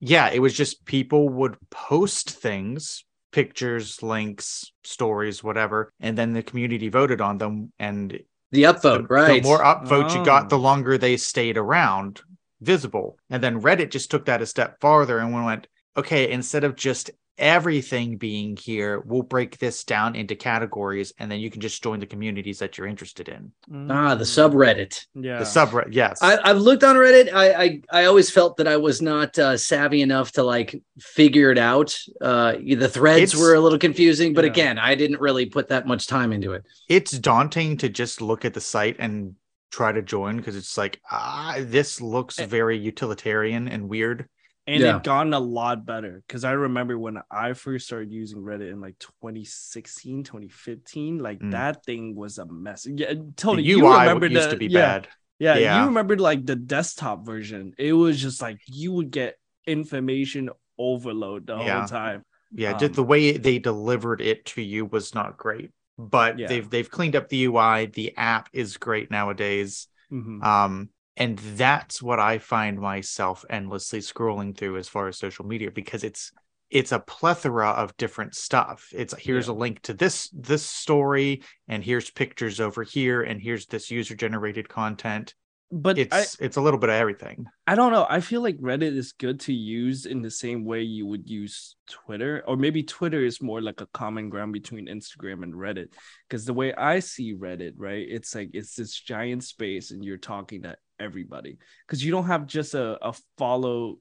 Yeah, 0.00 0.30
it 0.30 0.38
was 0.38 0.54
just 0.54 0.86
people 0.86 1.28
would 1.28 1.56
post 1.70 2.30
things, 2.30 3.04
pictures, 3.32 4.02
links, 4.02 4.72
stories, 4.82 5.44
whatever, 5.44 5.92
and 6.00 6.16
then 6.16 6.32
the 6.32 6.42
community 6.42 6.88
voted 6.88 7.20
on 7.20 7.36
them. 7.36 7.70
And 7.78 8.18
The 8.52 8.62
upvote, 8.62 9.08
the, 9.08 9.14
right? 9.14 9.42
the 9.42 9.46
more 9.48 9.58
upvote 9.62 10.14
you 10.14 10.20
Oh. 10.20 10.24
got, 10.24 10.48
the 10.48 10.58
longer 10.58 10.96
they 10.96 11.18
stayed 11.18 11.58
around 11.58 12.22
visible. 12.62 13.18
And 13.28 13.42
then 13.42 13.60
Reddit 13.60 13.90
just 13.90 14.10
took 14.10 14.24
that 14.24 14.40
a 14.40 14.46
step 14.46 14.80
farther 14.80 15.18
and 15.18 15.34
went, 15.34 15.66
okay, 15.96 16.30
instead 16.30 16.64
of 16.64 16.76
just 16.76 17.10
everything 17.38 18.16
being 18.16 18.56
here, 18.56 19.00
we'll 19.00 19.20
break 19.22 19.58
this 19.58 19.84
down 19.84 20.16
into 20.16 20.34
categories, 20.34 21.12
and 21.18 21.30
then 21.30 21.38
you 21.38 21.50
can 21.50 21.60
just 21.60 21.82
join 21.82 22.00
the 22.00 22.06
communities 22.06 22.58
that 22.60 22.78
you're 22.78 22.86
interested 22.86 23.28
in. 23.28 23.52
ah, 23.90 24.14
the 24.14 24.24
subreddit. 24.24 25.04
Yeah. 25.14 25.38
The 25.40 25.44
subreddit, 25.44 25.88
yes. 25.92 26.18
I, 26.22 26.38
I've 26.42 26.56
looked 26.58 26.82
on 26.82 26.96
Reddit. 26.96 27.30
I, 27.34 27.52
I 27.64 27.80
I 27.92 28.04
always 28.06 28.30
felt 28.30 28.56
that 28.56 28.66
I 28.66 28.78
was 28.78 29.02
not 29.02 29.38
uh, 29.38 29.56
savvy 29.58 30.00
enough 30.00 30.32
to 30.32 30.42
like 30.42 30.80
figure 30.98 31.50
it 31.50 31.58
out. 31.58 31.98
Uh, 32.22 32.52
the 32.52 32.88
threads 32.88 33.34
It's- 33.34 33.40
were 33.40 33.54
a 33.54 33.60
little 33.60 33.78
confusing, 33.78 34.32
but 34.32 34.44
Yeah. 34.44 34.50
again, 34.52 34.78
I 34.78 34.94
didn't 34.94 35.20
really 35.20 35.44
put 35.46 35.68
that 35.68 35.86
much 35.86 36.06
time 36.06 36.32
into 36.32 36.52
it. 36.54 36.64
it's 36.88 37.12
daunting 37.18 37.76
to 37.78 37.88
just 37.90 38.22
look 38.22 38.44
at 38.46 38.54
the 38.54 38.60
site 38.62 38.96
and 38.98 39.34
try 39.70 39.92
to 39.92 40.00
join 40.00 40.36
because 40.38 40.56
it's 40.56 40.78
like 40.78 41.00
ah 41.10 41.56
this 41.58 42.00
looks 42.00 42.38
Eh. 42.40 42.46
very 42.46 42.78
utilitarian 42.78 43.68
and 43.68 43.88
weird 43.90 44.26
and 44.66 44.82
Yeah. 44.82 44.96
it 44.96 45.02
gotten 45.02 45.32
a 45.32 45.38
lot 45.40 45.86
better 45.86 46.22
because 46.26 46.44
i 46.44 46.52
remember 46.52 46.98
when 46.98 47.18
i 47.30 47.52
first 47.52 47.86
started 47.86 48.12
using 48.12 48.38
reddit 48.38 48.70
in 48.72 48.80
like 48.80 48.98
2016 48.98 50.24
2015 50.24 51.18
like 51.18 51.40
Mm. 51.40 51.50
that 51.50 51.84
thing 51.84 52.14
was 52.16 52.38
a 52.38 52.46
mess 52.46 52.86
yeah 52.86 53.12
tony 53.36 53.62
the 53.62 53.68
you 53.70 53.78
ui 53.78 53.98
remember 53.98 54.28
used 54.28 54.44
the, 54.44 54.50
to 54.50 54.56
be 54.56 54.68
yeah, 54.68 54.80
bad 54.80 55.08
yeah 55.38 55.56
Yeah. 55.56 55.76
you 55.76 55.86
remember 55.86 56.16
like 56.16 56.44
the 56.46 56.56
desktop 56.56 57.24
version 57.24 57.72
it 57.78 57.92
was 57.92 58.20
just 58.20 58.42
like 58.42 58.58
you 58.66 58.92
would 58.92 59.10
get 59.10 59.36
information 59.66 60.50
overload 60.78 61.46
the 61.46 61.56
Yeah. 61.56 61.76
whole 61.78 61.86
time 61.88 62.24
yeah 62.54 62.72
Um, 62.72 62.92
the 62.92 63.02
way 63.02 63.32
they 63.36 63.58
delivered 63.58 64.20
it 64.20 64.44
to 64.46 64.62
you 64.62 64.84
was 64.86 65.14
not 65.14 65.36
great 65.36 65.70
but 65.98 66.36
they've 66.48 66.68
they've 66.68 66.90
cleaned 66.90 67.16
up 67.16 67.28
the 67.28 67.44
ui 67.44 67.86
the 67.86 68.16
app 68.16 68.48
is 68.52 68.76
great 68.76 69.10
nowadays 69.10 69.88
Mhm. 70.10 70.42
um 70.44 70.88
and 71.16 71.38
that's 71.38 72.02
what 72.02 72.18
i 72.20 72.38
find 72.38 72.78
myself 72.78 73.44
endlessly 73.50 74.00
scrolling 74.00 74.56
through 74.56 74.76
as 74.76 74.88
far 74.88 75.08
as 75.08 75.18
social 75.18 75.46
media 75.46 75.70
because 75.70 76.04
it's 76.04 76.32
it's 76.68 76.90
a 76.92 76.98
plethora 76.98 77.68
of 77.68 77.96
different 77.96 78.34
stuff 78.34 78.88
it's 78.92 79.14
here's 79.18 79.46
Yeah. 79.46 79.52
a 79.52 79.56
link 79.56 79.82
to 79.82 79.94
this 79.94 80.28
this 80.32 80.64
story 80.64 81.42
and 81.68 81.82
here's 81.82 82.10
pictures 82.10 82.60
over 82.60 82.82
here 82.82 83.22
and 83.22 83.40
here's 83.40 83.66
this 83.66 83.90
user 83.90 84.14
generated 84.16 84.68
content 84.68 85.34
but 85.72 85.98
it's 85.98 86.14
I, 86.40 86.44
it's 86.44 86.56
a 86.56 86.60
little 86.60 86.78
bit 86.78 86.90
of 86.90 86.94
everything 86.94 87.46
I 87.66 87.74
don't 87.74 87.90
know. 87.90 88.06
I 88.08 88.20
feel 88.20 88.40
like 88.40 88.56
Reddit 88.58 88.96
is 88.96 89.10
good 89.10 89.40
to 89.40 89.52
use 89.52 90.06
in 90.06 90.22
the 90.22 90.30
same 90.30 90.64
way 90.64 90.82
you 90.82 91.04
would 91.06 91.28
use 91.28 91.74
Twitter, 91.90 92.44
or 92.46 92.56
maybe 92.56 92.84
Twitter 92.84 93.24
is 93.24 93.42
more 93.42 93.60
like 93.60 93.80
a 93.80 93.86
common 93.86 94.28
ground 94.30 94.52
between 94.52 94.86
Instagram 94.86 95.42
and 95.42 95.52
Reddit. 95.52 95.88
Because 96.28 96.44
the 96.44 96.54
way 96.54 96.72
I 96.72 97.00
see 97.00 97.34
Reddit, 97.34 97.72
right, 97.76 98.06
it's 98.08 98.32
like 98.36 98.50
it's 98.52 98.76
this 98.76 98.94
giant 98.94 99.42
space 99.42 99.90
and 99.90 100.04
you're 100.04 100.16
talking 100.18 100.62
to 100.62 100.76
everybody. 100.98 101.58
Because 101.86 102.04
you 102.04 102.10
don't 102.10 102.26
have 102.26 102.46
just 102.46 102.74
a, 102.74 102.98
a 103.06 103.14
follow, 103.38 103.98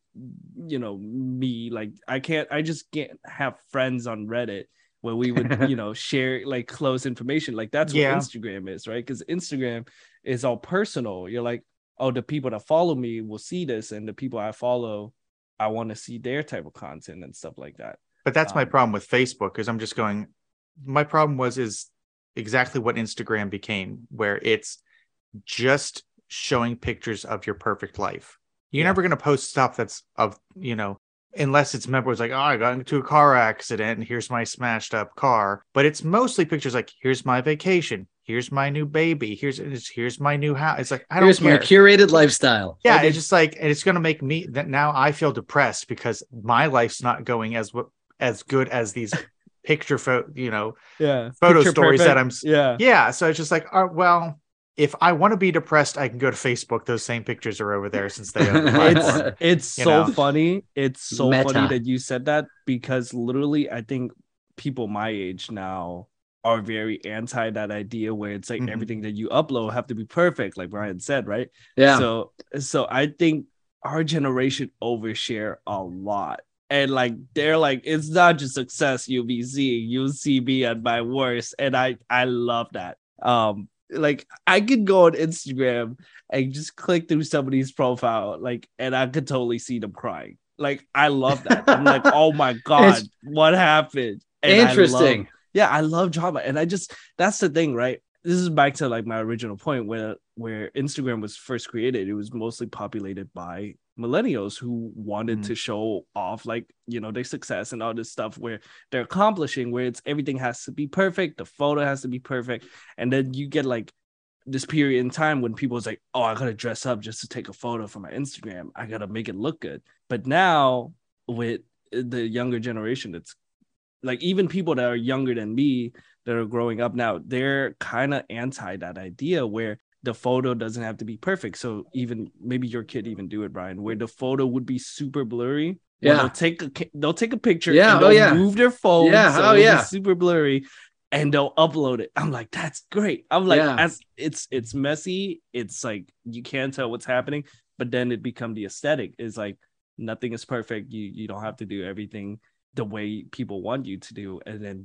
you 0.68 0.80
know, 0.80 0.98
me. 0.98 1.70
Like 1.72 1.92
I 2.08 2.20
can't, 2.20 2.48
I 2.52 2.62
just 2.62 2.92
can't 2.92 3.20
have 3.26 3.60
friends 3.72 4.08
on 4.08 4.28
Reddit 4.28 4.66
where 5.02 5.16
we 5.16 5.32
would, 5.32 5.58
you 5.70 5.76
know, 5.76 5.94
share 5.94 6.46
like 6.46 6.68
close 6.68 7.06
information. 7.06 7.56
Like 7.56 7.72
that's 7.72 7.94
Yeah. 7.94 8.14
what 8.14 8.24
Instagram 8.24 8.70
is, 8.70 8.88
right? 8.88 9.06
Because 9.06 9.24
Instagram 9.30 9.88
is 10.24 10.44
all 10.44 10.58
personal. 10.58 11.30
You're 11.30 11.44
like, 11.44 11.64
oh, 11.98 12.12
the 12.12 12.24
people 12.24 12.52
that 12.52 12.66
follow 12.68 12.96
me 12.96 13.22
will 13.22 13.38
see 13.38 13.66
this, 13.66 13.92
and 13.92 14.08
the 14.08 14.14
people 14.14 14.40
I 14.40 14.52
follow, 14.52 15.14
I 15.60 15.68
want 15.68 15.90
to 15.90 15.96
see 15.96 16.18
their 16.18 16.44
type 16.44 16.66
of 16.66 16.74
content 16.74 17.24
and 17.24 17.36
stuff 17.36 17.54
like 17.58 17.78
that. 17.78 18.00
But 18.26 18.34
that's 18.34 18.56
my 18.56 18.64
Um, 18.64 18.70
problem 18.70 18.92
with 18.92 19.08
Facebook 19.08 19.54
because 19.54 19.70
I'm 19.70 19.80
just 19.80 19.96
going. 19.96 20.28
My 20.84 21.04
problem 21.06 21.38
was 21.38 21.58
is 21.58 21.90
exactly 22.36 22.82
what 22.82 22.96
Instagram 22.96 23.50
became, 23.50 24.08
where 24.10 24.38
it's 24.42 24.82
just 25.46 26.04
showing 26.28 26.76
pictures 26.76 27.26
of 27.26 27.46
your 27.46 27.56
perfect 27.56 28.00
life. 28.00 28.38
You're 28.72 28.84
Yeah. 28.84 28.90
never 28.90 29.02
going 29.02 29.12
to 29.12 29.18
post 29.18 29.50
stuff 29.50 29.76
that's 29.78 30.04
of 30.16 30.38
you 30.56 30.76
know, 30.76 30.98
unless 31.38 31.76
it's 31.76 31.88
members 31.88 32.20
like, 32.20 32.32
oh, 32.32 32.38
I 32.38 32.58
got 32.58 32.74
into 32.74 32.98
a 32.98 33.04
car 33.04 33.36
accident 33.36 34.00
and 34.00 34.08
here's 34.08 34.30
my 34.30 34.44
smashed 34.44 34.94
up 34.94 35.16
car. 35.16 35.64
But 35.74 35.86
it's 35.86 36.04
mostly 36.04 36.46
pictures 36.46 36.74
like, 36.74 36.92
here's 37.02 37.26
my 37.26 37.42
vacation, 37.42 38.08
here's 38.24 38.52
my 38.52 38.70
new 38.70 38.86
baby, 38.86 39.36
here's 39.36 39.58
here's 39.90 40.20
my 40.20 40.36
new 40.36 40.56
house. 40.56 40.80
It's 40.80 40.92
like 40.92 41.06
I 41.10 41.20
don't 41.20 41.28
Here's 41.28 41.40
care. 41.40 41.58
my 41.58 41.58
curated 41.66 42.12
lifestyle. 42.12 42.80
Yeah, 42.84 42.98
And 42.98 43.08
it's 43.08 43.16
just 43.16 43.32
like 43.32 43.56
and 43.60 43.70
it's 43.70 43.84
gonna 43.84 44.00
make 44.00 44.22
me 44.22 44.48
that 44.52 44.68
now 44.68 44.92
I 44.96 45.12
feel 45.12 45.32
depressed 45.32 45.88
because 45.88 46.24
my 46.32 46.68
life's 46.68 47.02
not 47.02 47.24
going 47.24 47.56
as 47.56 47.74
what 47.74 47.88
as 48.20 48.44
good 48.44 48.70
as 48.70 48.94
these 48.94 49.14
picture 49.66 49.98
photo, 49.98 50.30
you 50.36 50.52
know, 50.52 50.76
Yeah, 51.00 51.32
photo 51.40 51.60
Picture 51.60 51.72
stories 51.72 52.00
that 52.04 52.18
I'm. 52.18 52.30
Yeah, 52.44 52.78
Yeah, 52.80 53.12
so 53.12 53.28
it's 53.28 53.38
just 53.38 53.52
like, 53.52 53.66
uh, 53.74 53.88
well, 53.92 54.40
if 54.78 54.94
I 55.02 55.14
want 55.14 55.32
to 55.32 55.38
be 55.38 55.52
depressed, 55.52 55.98
I 55.98 56.10
can 56.10 56.18
go 56.18 56.30
to 56.30 56.36
Facebook. 56.38 56.86
Those 56.86 57.04
same 57.04 57.24
pictures 57.24 57.62
are 57.62 57.74
over 57.74 57.90
there 57.90 58.10
since 58.10 58.32
they 58.32 58.50
own 58.50 58.64
the 58.66 58.72
platform. 58.72 59.34
it's 59.40 59.40
it's 59.40 59.68
so 59.68 60.06
know? 60.06 60.12
funny. 60.14 60.66
It's 60.76 61.02
so 61.02 61.30
Meta. 61.32 61.44
funny 61.44 61.68
that 61.68 61.86
you 61.86 61.98
said 61.98 62.26
that 62.26 62.46
because 62.66 63.14
literally, 63.14 63.70
I 63.72 63.82
think 63.82 64.12
people 64.58 64.88
my 64.88 65.10
age 65.10 65.52
now 65.52 66.08
are 66.44 66.62
very 66.62 67.04
anti 67.06 67.50
that 67.52 67.72
idea 67.72 68.14
where 68.14 68.32
it's 68.34 68.50
like 68.50 68.62
Mhm. 68.62 68.70
everything 68.70 69.02
that 69.02 69.16
you 69.16 69.30
upload 69.30 69.74
have 69.74 69.88
to 69.88 69.96
be 69.96 70.06
perfect, 70.06 70.58
like 70.58 70.70
Brian 70.70 71.00
said, 71.00 71.28
right? 71.28 71.50
Yeah. 71.78 71.98
So 71.98 72.34
so 72.60 72.88
I 72.90 73.08
think 73.08 73.46
our 73.84 74.04
generation 74.04 74.72
overshare 74.82 75.58
a 75.68 75.82
lot. 75.82 76.42
And 76.70 76.92
like 76.92 77.14
they're 77.34 77.58
like, 77.58 77.82
it's 77.86 78.10
not 78.10 78.38
just 78.40 78.56
success 78.56 79.08
you'll 79.08 79.26
be 79.26 79.44
seeing, 79.44 79.90
you'll 79.90 80.10
see 80.10 80.40
me 80.40 80.66
at 80.66 80.82
my 80.82 81.02
worst. 81.02 81.56
And 81.60 81.76
I 81.78 81.98
I 82.10 82.26
love 82.26 82.68
that. 82.74 82.98
Um 83.22 83.70
like 83.92 84.26
I 84.48 84.62
could 84.62 84.86
go 84.86 85.06
on 85.06 85.14
Instagram 85.14 86.00
and 86.30 86.54
just 86.54 86.76
click 86.76 87.08
through 87.08 87.24
somebody's 87.24 87.72
profile, 87.72 88.38
like, 88.40 88.68
and 88.80 88.96
I 88.96 89.08
could 89.08 89.28
totally 89.28 89.60
see 89.60 89.80
them 89.80 89.92
crying. 89.92 90.38
Like 90.58 90.86
I 90.96 91.10
love 91.10 91.44
that. 91.44 91.68
I'm 91.68 91.84
like, 91.84 92.02
oh 92.06 92.32
my 92.32 92.54
god, 92.54 92.84
It's- 92.98 93.10
what 93.24 93.54
happened? 93.54 94.24
And 94.42 94.54
I 94.54 94.58
love- 94.58 94.70
Interesting. 94.70 95.28
yeah, 95.54 95.70
I 95.70 95.82
love 95.82 96.12
drama. 96.12 96.40
And 96.40 96.58
I 96.58 96.66
just 96.66 96.94
that's 97.18 97.40
the 97.40 97.50
thing, 97.50 97.74
right? 97.76 98.00
This 98.24 98.36
is 98.36 98.50
back 98.50 98.76
to 98.76 98.90
like 98.90 99.06
my 99.06 99.20
original 99.20 99.58
point 99.58 99.86
where 99.88 100.16
where 100.36 100.70
Instagram 100.76 101.22
was 101.22 101.36
first 101.38 101.70
created, 101.70 102.08
it 102.08 102.14
was 102.14 102.34
mostly 102.34 102.68
populated 102.68 103.34
by 103.34 103.76
millennials 103.98 104.58
who 104.60 104.92
wanted 104.94 105.40
Mhm. 105.40 105.46
to 105.48 105.56
show 105.56 106.06
off 106.14 106.46
like 106.46 106.70
you 106.86 107.00
know 107.00 107.12
their 107.12 107.24
success 107.24 107.72
and 107.72 107.82
all 107.82 107.94
this 107.94 108.12
stuff 108.12 108.38
where 108.38 108.60
they're 108.92 109.02
accomplishing 109.10 109.72
where 109.72 109.86
it's 109.86 110.02
everything 110.06 110.38
has 110.38 110.66
to 110.66 110.72
be 110.74 110.86
perfect 110.86 111.38
the 111.38 111.46
photo 111.46 111.82
has 111.82 112.02
to 112.02 112.10
be 112.10 112.20
perfect. 112.20 112.66
And 112.98 113.12
then 113.12 113.34
you 113.34 113.48
get 113.48 113.66
like 113.66 113.94
this 114.46 114.66
period 114.66 115.00
in 115.00 115.10
time 115.10 115.42
when 115.42 115.54
people 115.56 115.76
was 115.76 115.86
like 115.86 116.02
oh 116.14 116.24
i 116.24 116.34
gotta 116.36 116.54
dress 116.54 116.86
up 116.86 117.00
just 117.00 117.22
to 117.22 117.28
take 117.30 117.48
a 117.48 117.54
photo 117.54 117.88
for 117.88 118.02
my 118.02 118.12
instagram. 118.12 118.70
I 118.76 118.86
gotta 118.86 119.08
make 119.08 119.30
it 119.30 119.36
look 119.36 119.62
good. 119.62 119.82
But 120.10 120.28
now 120.28 120.94
with 121.28 121.62
the 121.92 122.28
younger 122.28 122.60
generation 122.60 123.16
it's 123.16 123.34
like 124.04 124.22
even 124.22 124.50
people 124.50 124.76
that 124.76 124.86
are 124.86 124.96
younger 124.96 125.34
than 125.34 125.56
me 125.56 125.94
that 126.26 126.36
are 126.36 126.46
growing 126.46 126.82
up 126.82 126.94
now 126.94 127.22
they're 127.26 127.76
kind 127.80 128.14
of 128.14 128.24
anti 128.30 128.76
that 128.76 128.98
idea 128.98 129.48
where 129.48 129.80
the 130.06 130.14
photo 130.14 130.54
doesn't 130.54 130.84
have 130.90 130.98
to 130.98 131.06
be 131.06 131.18
perfect 131.18 131.58
so 131.58 131.70
even 131.94 132.18
maybe 132.52 132.68
your 132.68 132.84
kid 132.84 133.08
even 133.08 133.28
do 133.28 133.44
it 133.44 133.52
brian 133.58 133.82
where 133.86 133.96
the 134.04 134.08
photo 134.08 134.46
would 134.54 134.66
be 134.66 134.78
super 134.80 135.24
blurry 135.34 135.70
Yeah. 136.02 136.16
they'll 136.18 136.30
take 136.46 136.58
a 136.62 136.70
they'll 137.00 137.14
take 137.24 137.34
a 137.34 137.38
picture 137.50 137.74
Yeah, 137.74 137.96
and 137.96 138.04
oh, 138.04 138.08
they'll 138.10 138.18
yeah. 138.18 138.34
move 138.34 138.56
their 138.62 138.72
phone 138.84 139.12
Yeah, 139.12 139.30
so 139.36 139.42
oh, 139.50 139.54
yeah. 139.54 139.82
super 139.96 140.16
blurry 140.24 140.66
and 141.12 141.34
they'll 141.34 141.54
upload 141.66 142.00
it 142.06 142.12
i'm 142.20 142.32
like 142.38 142.50
that's 142.52 142.80
great 142.92 143.26
i'm 143.32 143.46
like 143.52 143.60
Yeah. 143.64 143.76
as 143.86 144.00
it's 144.28 144.48
it's 144.58 144.74
messy 144.74 145.42
it's 145.54 145.84
like 145.90 146.06
you 146.36 146.44
can't 146.44 146.74
tell 146.74 146.90
what's 146.92 147.06
happening 147.16 147.44
but 147.80 147.92
then 147.92 148.12
it 148.12 148.22
become 148.32 148.54
the 148.54 148.66
aesthetic 148.66 149.16
is 149.18 149.38
like 149.38 149.58
nothing 149.98 150.34
is 150.34 150.46
perfect 150.46 150.92
you 150.92 151.06
you 151.20 151.26
don't 151.32 151.44
have 151.50 151.58
to 151.62 151.66
do 151.76 151.80
everything 151.92 152.40
the 152.74 152.86
way 152.96 153.24
people 153.38 153.62
want 153.62 153.86
you 153.86 153.98
to 154.08 154.12
do 154.14 154.40
and 154.46 154.60
then 154.66 154.78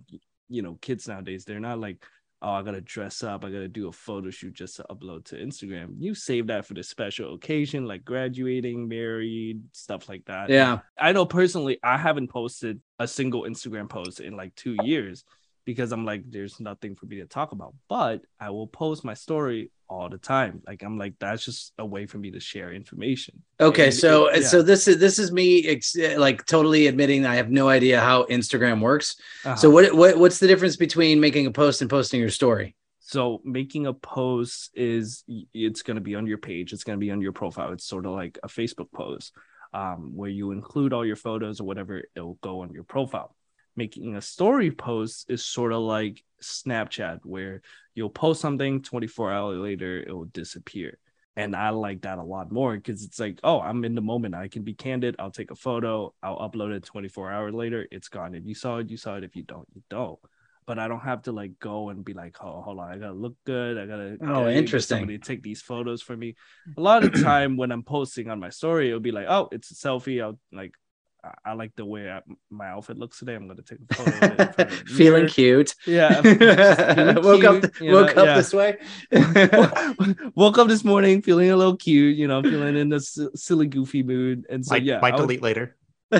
you 0.48 0.62
know 0.62 0.74
kids 0.86 1.08
nowadays 1.08 1.44
they're 1.44 1.66
not 1.70 1.78
like 1.86 1.98
oh 2.42 2.52
i 2.52 2.62
gotta 2.62 2.80
dress 2.80 3.22
up 3.22 3.44
i 3.44 3.50
gotta 3.50 3.68
do 3.68 3.88
a 3.88 3.92
photo 3.92 4.30
shoot 4.30 4.52
just 4.52 4.76
to 4.76 4.86
upload 4.90 5.24
to 5.24 5.36
instagram. 5.36 5.94
You 5.98 6.14
save 6.14 6.46
that 6.48 6.64
for 6.66 6.74
the 6.74 6.82
special 6.82 7.34
occasion 7.34 7.86
like 7.86 8.04
graduating 8.04 8.88
married 8.88 9.62
stuff 9.72 10.08
like 10.08 10.24
that. 10.26 10.50
Yeah. 10.50 10.80
i 10.98 11.12
know 11.12 11.26
personally 11.26 11.78
i 11.82 11.96
haven't 11.96 12.28
posted 12.28 12.80
a 12.98 13.06
single 13.06 13.42
instagram 13.42 13.88
post 13.88 14.20
in 14.20 14.36
like 14.36 14.54
two 14.54 14.76
years 14.82 15.24
because 15.64 15.92
i'm 15.92 16.04
like 16.04 16.22
there's 16.30 16.60
nothing 16.60 16.94
for 16.94 17.06
me 17.06 17.16
to 17.16 17.26
talk 17.26 17.52
about. 17.52 17.74
But 17.88 18.22
i 18.38 18.50
will 18.50 18.66
post 18.66 19.04
my 19.04 19.14
story 19.14 19.70
all 19.90 20.08
the 20.08 20.18
time 20.18 20.62
like 20.68 20.82
i'm 20.84 20.96
like 20.96 21.14
that's 21.18 21.44
just 21.44 21.72
a 21.78 21.84
way 21.84 22.06
for 22.06 22.16
me 22.18 22.30
to 22.30 22.38
share 22.40 22.72
information 22.72 23.42
Okay, 23.58 23.86
And 23.86 23.94
so 23.94 24.28
it- 24.28 24.44
so 24.44 24.62
this 24.62 24.88
is 24.88 24.96
this 24.98 25.18
is 25.18 25.30
me 25.32 25.66
ex- 25.66 25.96
like 26.16 26.46
totally 26.46 26.86
admitting 26.86 27.26
I 27.26 27.34
have 27.34 27.50
no 27.50 27.68
idea 27.68 28.00
how 28.00 28.24
Instagram 28.24 28.80
works. 28.80 29.16
Uh-huh. 29.44 29.56
So 29.56 29.68
what 29.68 29.92
what 29.94 30.16
what's 30.16 30.38
the 30.38 30.46
difference 30.46 30.76
between 30.76 31.20
making 31.20 31.44
a 31.46 31.50
post 31.50 31.82
and 31.82 31.90
posting 31.90 32.20
your 32.20 32.30
story? 32.30 32.74
So 33.00 33.42
making 33.44 33.86
a 33.86 33.92
post 33.92 34.70
is 34.74 35.24
it's 35.52 35.82
going 35.82 35.96
to 35.96 36.00
be 36.10 36.14
on 36.14 36.26
your 36.26 36.38
page. 36.38 36.72
It's 36.72 36.84
going 36.84 36.98
to 36.98 37.04
be 37.06 37.10
on 37.10 37.20
your 37.20 37.32
profile. 37.32 37.72
It's 37.72 37.84
sort 37.84 38.06
of 38.06 38.12
like 38.12 38.38
a 38.42 38.48
Facebook 38.48 38.90
post 38.92 39.32
um, 39.74 40.12
where 40.14 40.30
you 40.30 40.52
include 40.52 40.92
all 40.94 41.04
your 41.04 41.16
photos 41.16 41.60
or 41.60 41.64
whatever. 41.64 42.02
It'll 42.16 42.38
go 42.40 42.60
on 42.62 42.72
your 42.72 42.84
profile. 42.84 43.34
Making 43.80 44.16
a 44.16 44.20
story 44.20 44.70
post 44.70 45.30
is 45.30 45.42
sort 45.42 45.72
of 45.72 45.80
like 45.80 46.22
Snapchat, 46.42 47.20
where 47.24 47.62
you'll 47.94 48.10
post 48.10 48.42
something 48.42 48.82
24 48.82 49.32
hours 49.32 49.58
later, 49.58 50.04
it 50.06 50.12
will 50.12 50.26
disappear. 50.26 50.98
And 51.34 51.56
I 51.56 51.70
like 51.70 52.02
that 52.02 52.18
a 52.18 52.22
lot 52.22 52.52
more 52.52 52.76
because 52.76 53.02
it's 53.02 53.18
like, 53.18 53.40
oh, 53.42 53.58
I'm 53.58 53.86
in 53.86 53.94
the 53.94 54.02
moment. 54.02 54.34
I 54.34 54.48
can 54.48 54.64
be 54.64 54.74
candid. 54.74 55.16
I'll 55.18 55.30
take 55.30 55.50
a 55.50 55.54
photo. 55.54 56.12
I'll 56.22 56.36
upload 56.46 56.76
it 56.76 56.84
24 56.84 57.32
hours 57.32 57.54
later. 57.54 57.88
It's 57.90 58.08
gone. 58.08 58.34
If 58.34 58.44
you 58.44 58.54
saw 58.54 58.76
it, 58.76 58.90
you 58.90 58.98
saw 58.98 59.16
it. 59.16 59.24
If 59.24 59.34
you 59.34 59.44
don't, 59.44 59.66
you 59.74 59.82
don't 59.88 60.18
but 60.66 60.78
I 60.78 60.86
don't 60.86 61.00
have 61.00 61.22
to 61.22 61.32
like 61.32 61.58
go 61.58 61.88
and 61.88 62.04
be 62.04 62.12
like, 62.12 62.36
oh, 62.40 62.62
hold 62.62 62.78
on, 62.78 62.92
I 62.92 62.96
gotta 62.96 63.12
look 63.12 63.34
good. 63.44 63.76
I 63.76 63.86
gotta 63.86 64.18
Oh, 64.22 64.44
get 64.46 64.56
interesting. 64.56 64.98
Somebody 64.98 65.18
to 65.18 65.24
take 65.24 65.42
these 65.42 65.62
photos 65.62 66.00
for 66.00 66.16
me. 66.16 66.36
A 66.76 66.80
lot 66.80 67.02
of 67.02 67.12
time 67.22 67.56
when 67.56 67.72
I'm 67.72 67.82
posting 67.82 68.30
on 68.30 68.38
my 68.38 68.50
story, 68.50 68.86
it'll 68.88 69.00
be 69.00 69.10
like, 69.10 69.26
oh, 69.28 69.48
it's 69.50 69.72
a 69.72 69.74
selfie. 69.74 70.22
I'll 70.22 70.38
like, 70.52 70.74
I, 71.22 71.50
I 71.50 71.52
like 71.54 71.74
the 71.76 71.84
way 71.84 72.10
I, 72.10 72.20
my 72.50 72.68
outfit 72.68 72.98
looks 72.98 73.18
today. 73.18 73.34
I'm 73.34 73.46
gonna 73.48 73.62
take 73.62 73.78
a 73.90 73.94
photo. 73.94 74.10
Of 74.10 74.40
it 74.50 74.60
in 74.60 74.66
of 74.66 74.72
Feeling 74.88 75.12
mirror. 75.22 75.28
cute. 75.28 75.74
Yeah. 75.86 76.20
woke 77.20 77.44
up 77.44 77.60
cute, 77.60 77.80
you 77.80 77.92
woke 77.92 78.14
know, 78.16 78.22
up 78.22 78.26
yeah. 78.28 78.36
this 78.36 78.52
way. 78.52 78.78
Woke 80.34 80.58
up 80.58 80.68
this 80.68 80.84
morning 80.84 81.22
feeling 81.22 81.50
a 81.50 81.56
little 81.56 81.76
cute, 81.76 82.16
you 82.16 82.26
know, 82.28 82.42
feeling 82.42 82.76
in 82.76 82.88
this 82.88 83.18
silly, 83.34 83.66
goofy 83.66 84.02
mood, 84.02 84.46
and 84.50 84.64
so 84.64 84.74
Might, 84.74 84.82
yeah, 84.84 85.00
might 85.00 85.14
I 85.14 85.16
would- 85.16 85.22
delete 85.22 85.42
later. 85.42 85.76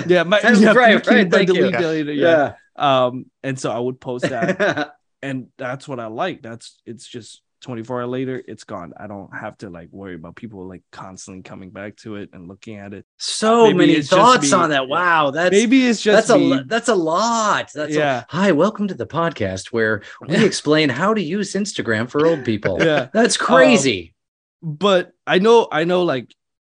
yeah, 0.07 0.23
my, 0.23 0.39
That's 0.39 0.59
yeah, 0.61 0.71
right, 0.73 0.91
cute, 1.03 1.07
right, 1.07 1.29
but 1.29 1.37
thank 1.37 1.49
you. 1.49 1.55
delete 1.55 1.73
Yeah. 1.73 1.79
later, 1.87 2.13
yeah. 2.13 2.53
yeah. 2.77 3.05
Um, 3.05 3.25
and 3.43 3.59
so 3.59 3.71
I 3.71 3.79
would 3.79 3.99
post 3.99 4.29
that, 4.29 4.95
and 5.21 5.47
that's 5.57 5.87
what 5.87 5.99
I 5.99 6.07
like. 6.07 6.41
That's 6.41 6.79
it's 6.85 7.05
just 7.07 7.41
24 7.61 8.01
hours 8.01 8.09
later, 8.09 8.43
it's 8.47 8.63
gone. 8.63 8.93
I 8.97 9.07
don't 9.07 9.29
have 9.35 9.57
to 9.59 9.69
like 9.69 9.89
worry 9.91 10.15
about 10.15 10.35
people 10.35 10.67
like 10.67 10.81
constantly 10.91 11.43
coming 11.43 11.69
back 11.69 11.95
to 11.97 12.15
it 12.15 12.29
and 12.33 12.47
looking 12.47 12.77
at 12.77 12.93
it. 12.93 13.05
So 13.17 13.67
Maybe 13.67 13.77
many 13.77 14.01
thoughts 14.01 14.51
me. 14.51 14.57
on 14.57 14.69
that. 14.71 14.87
Wow, 14.87 15.31
that's 15.31 15.51
Maybe 15.51 15.85
it's 15.87 16.01
just 16.01 16.27
that's 16.27 16.29
a 16.31 16.37
me. 16.39 16.55
lo- 16.55 16.63
that's 16.65 16.89
a 16.89 16.95
lot. 16.95 17.71
That's 17.73 17.95
Yeah. 17.95 18.19
A, 18.21 18.25
hi, 18.29 18.51
welcome 18.51 18.87
to 18.87 18.93
the 18.95 19.05
podcast 19.07 19.67
where 19.67 20.01
we 20.27 20.43
explain 20.43 20.89
how 20.89 21.13
to 21.13 21.21
use 21.21 21.53
Instagram 21.53 22.09
for 22.09 22.25
old 22.25 22.43
people. 22.43 22.77
yeah, 22.83 23.09
That's 23.13 23.39
um, 23.39 23.45
crazy. 23.45 24.15
but 24.61 25.13
I 25.27 25.39
know, 25.39 25.67
I 25.71 25.83
know, 25.83 26.03
like 26.03 26.33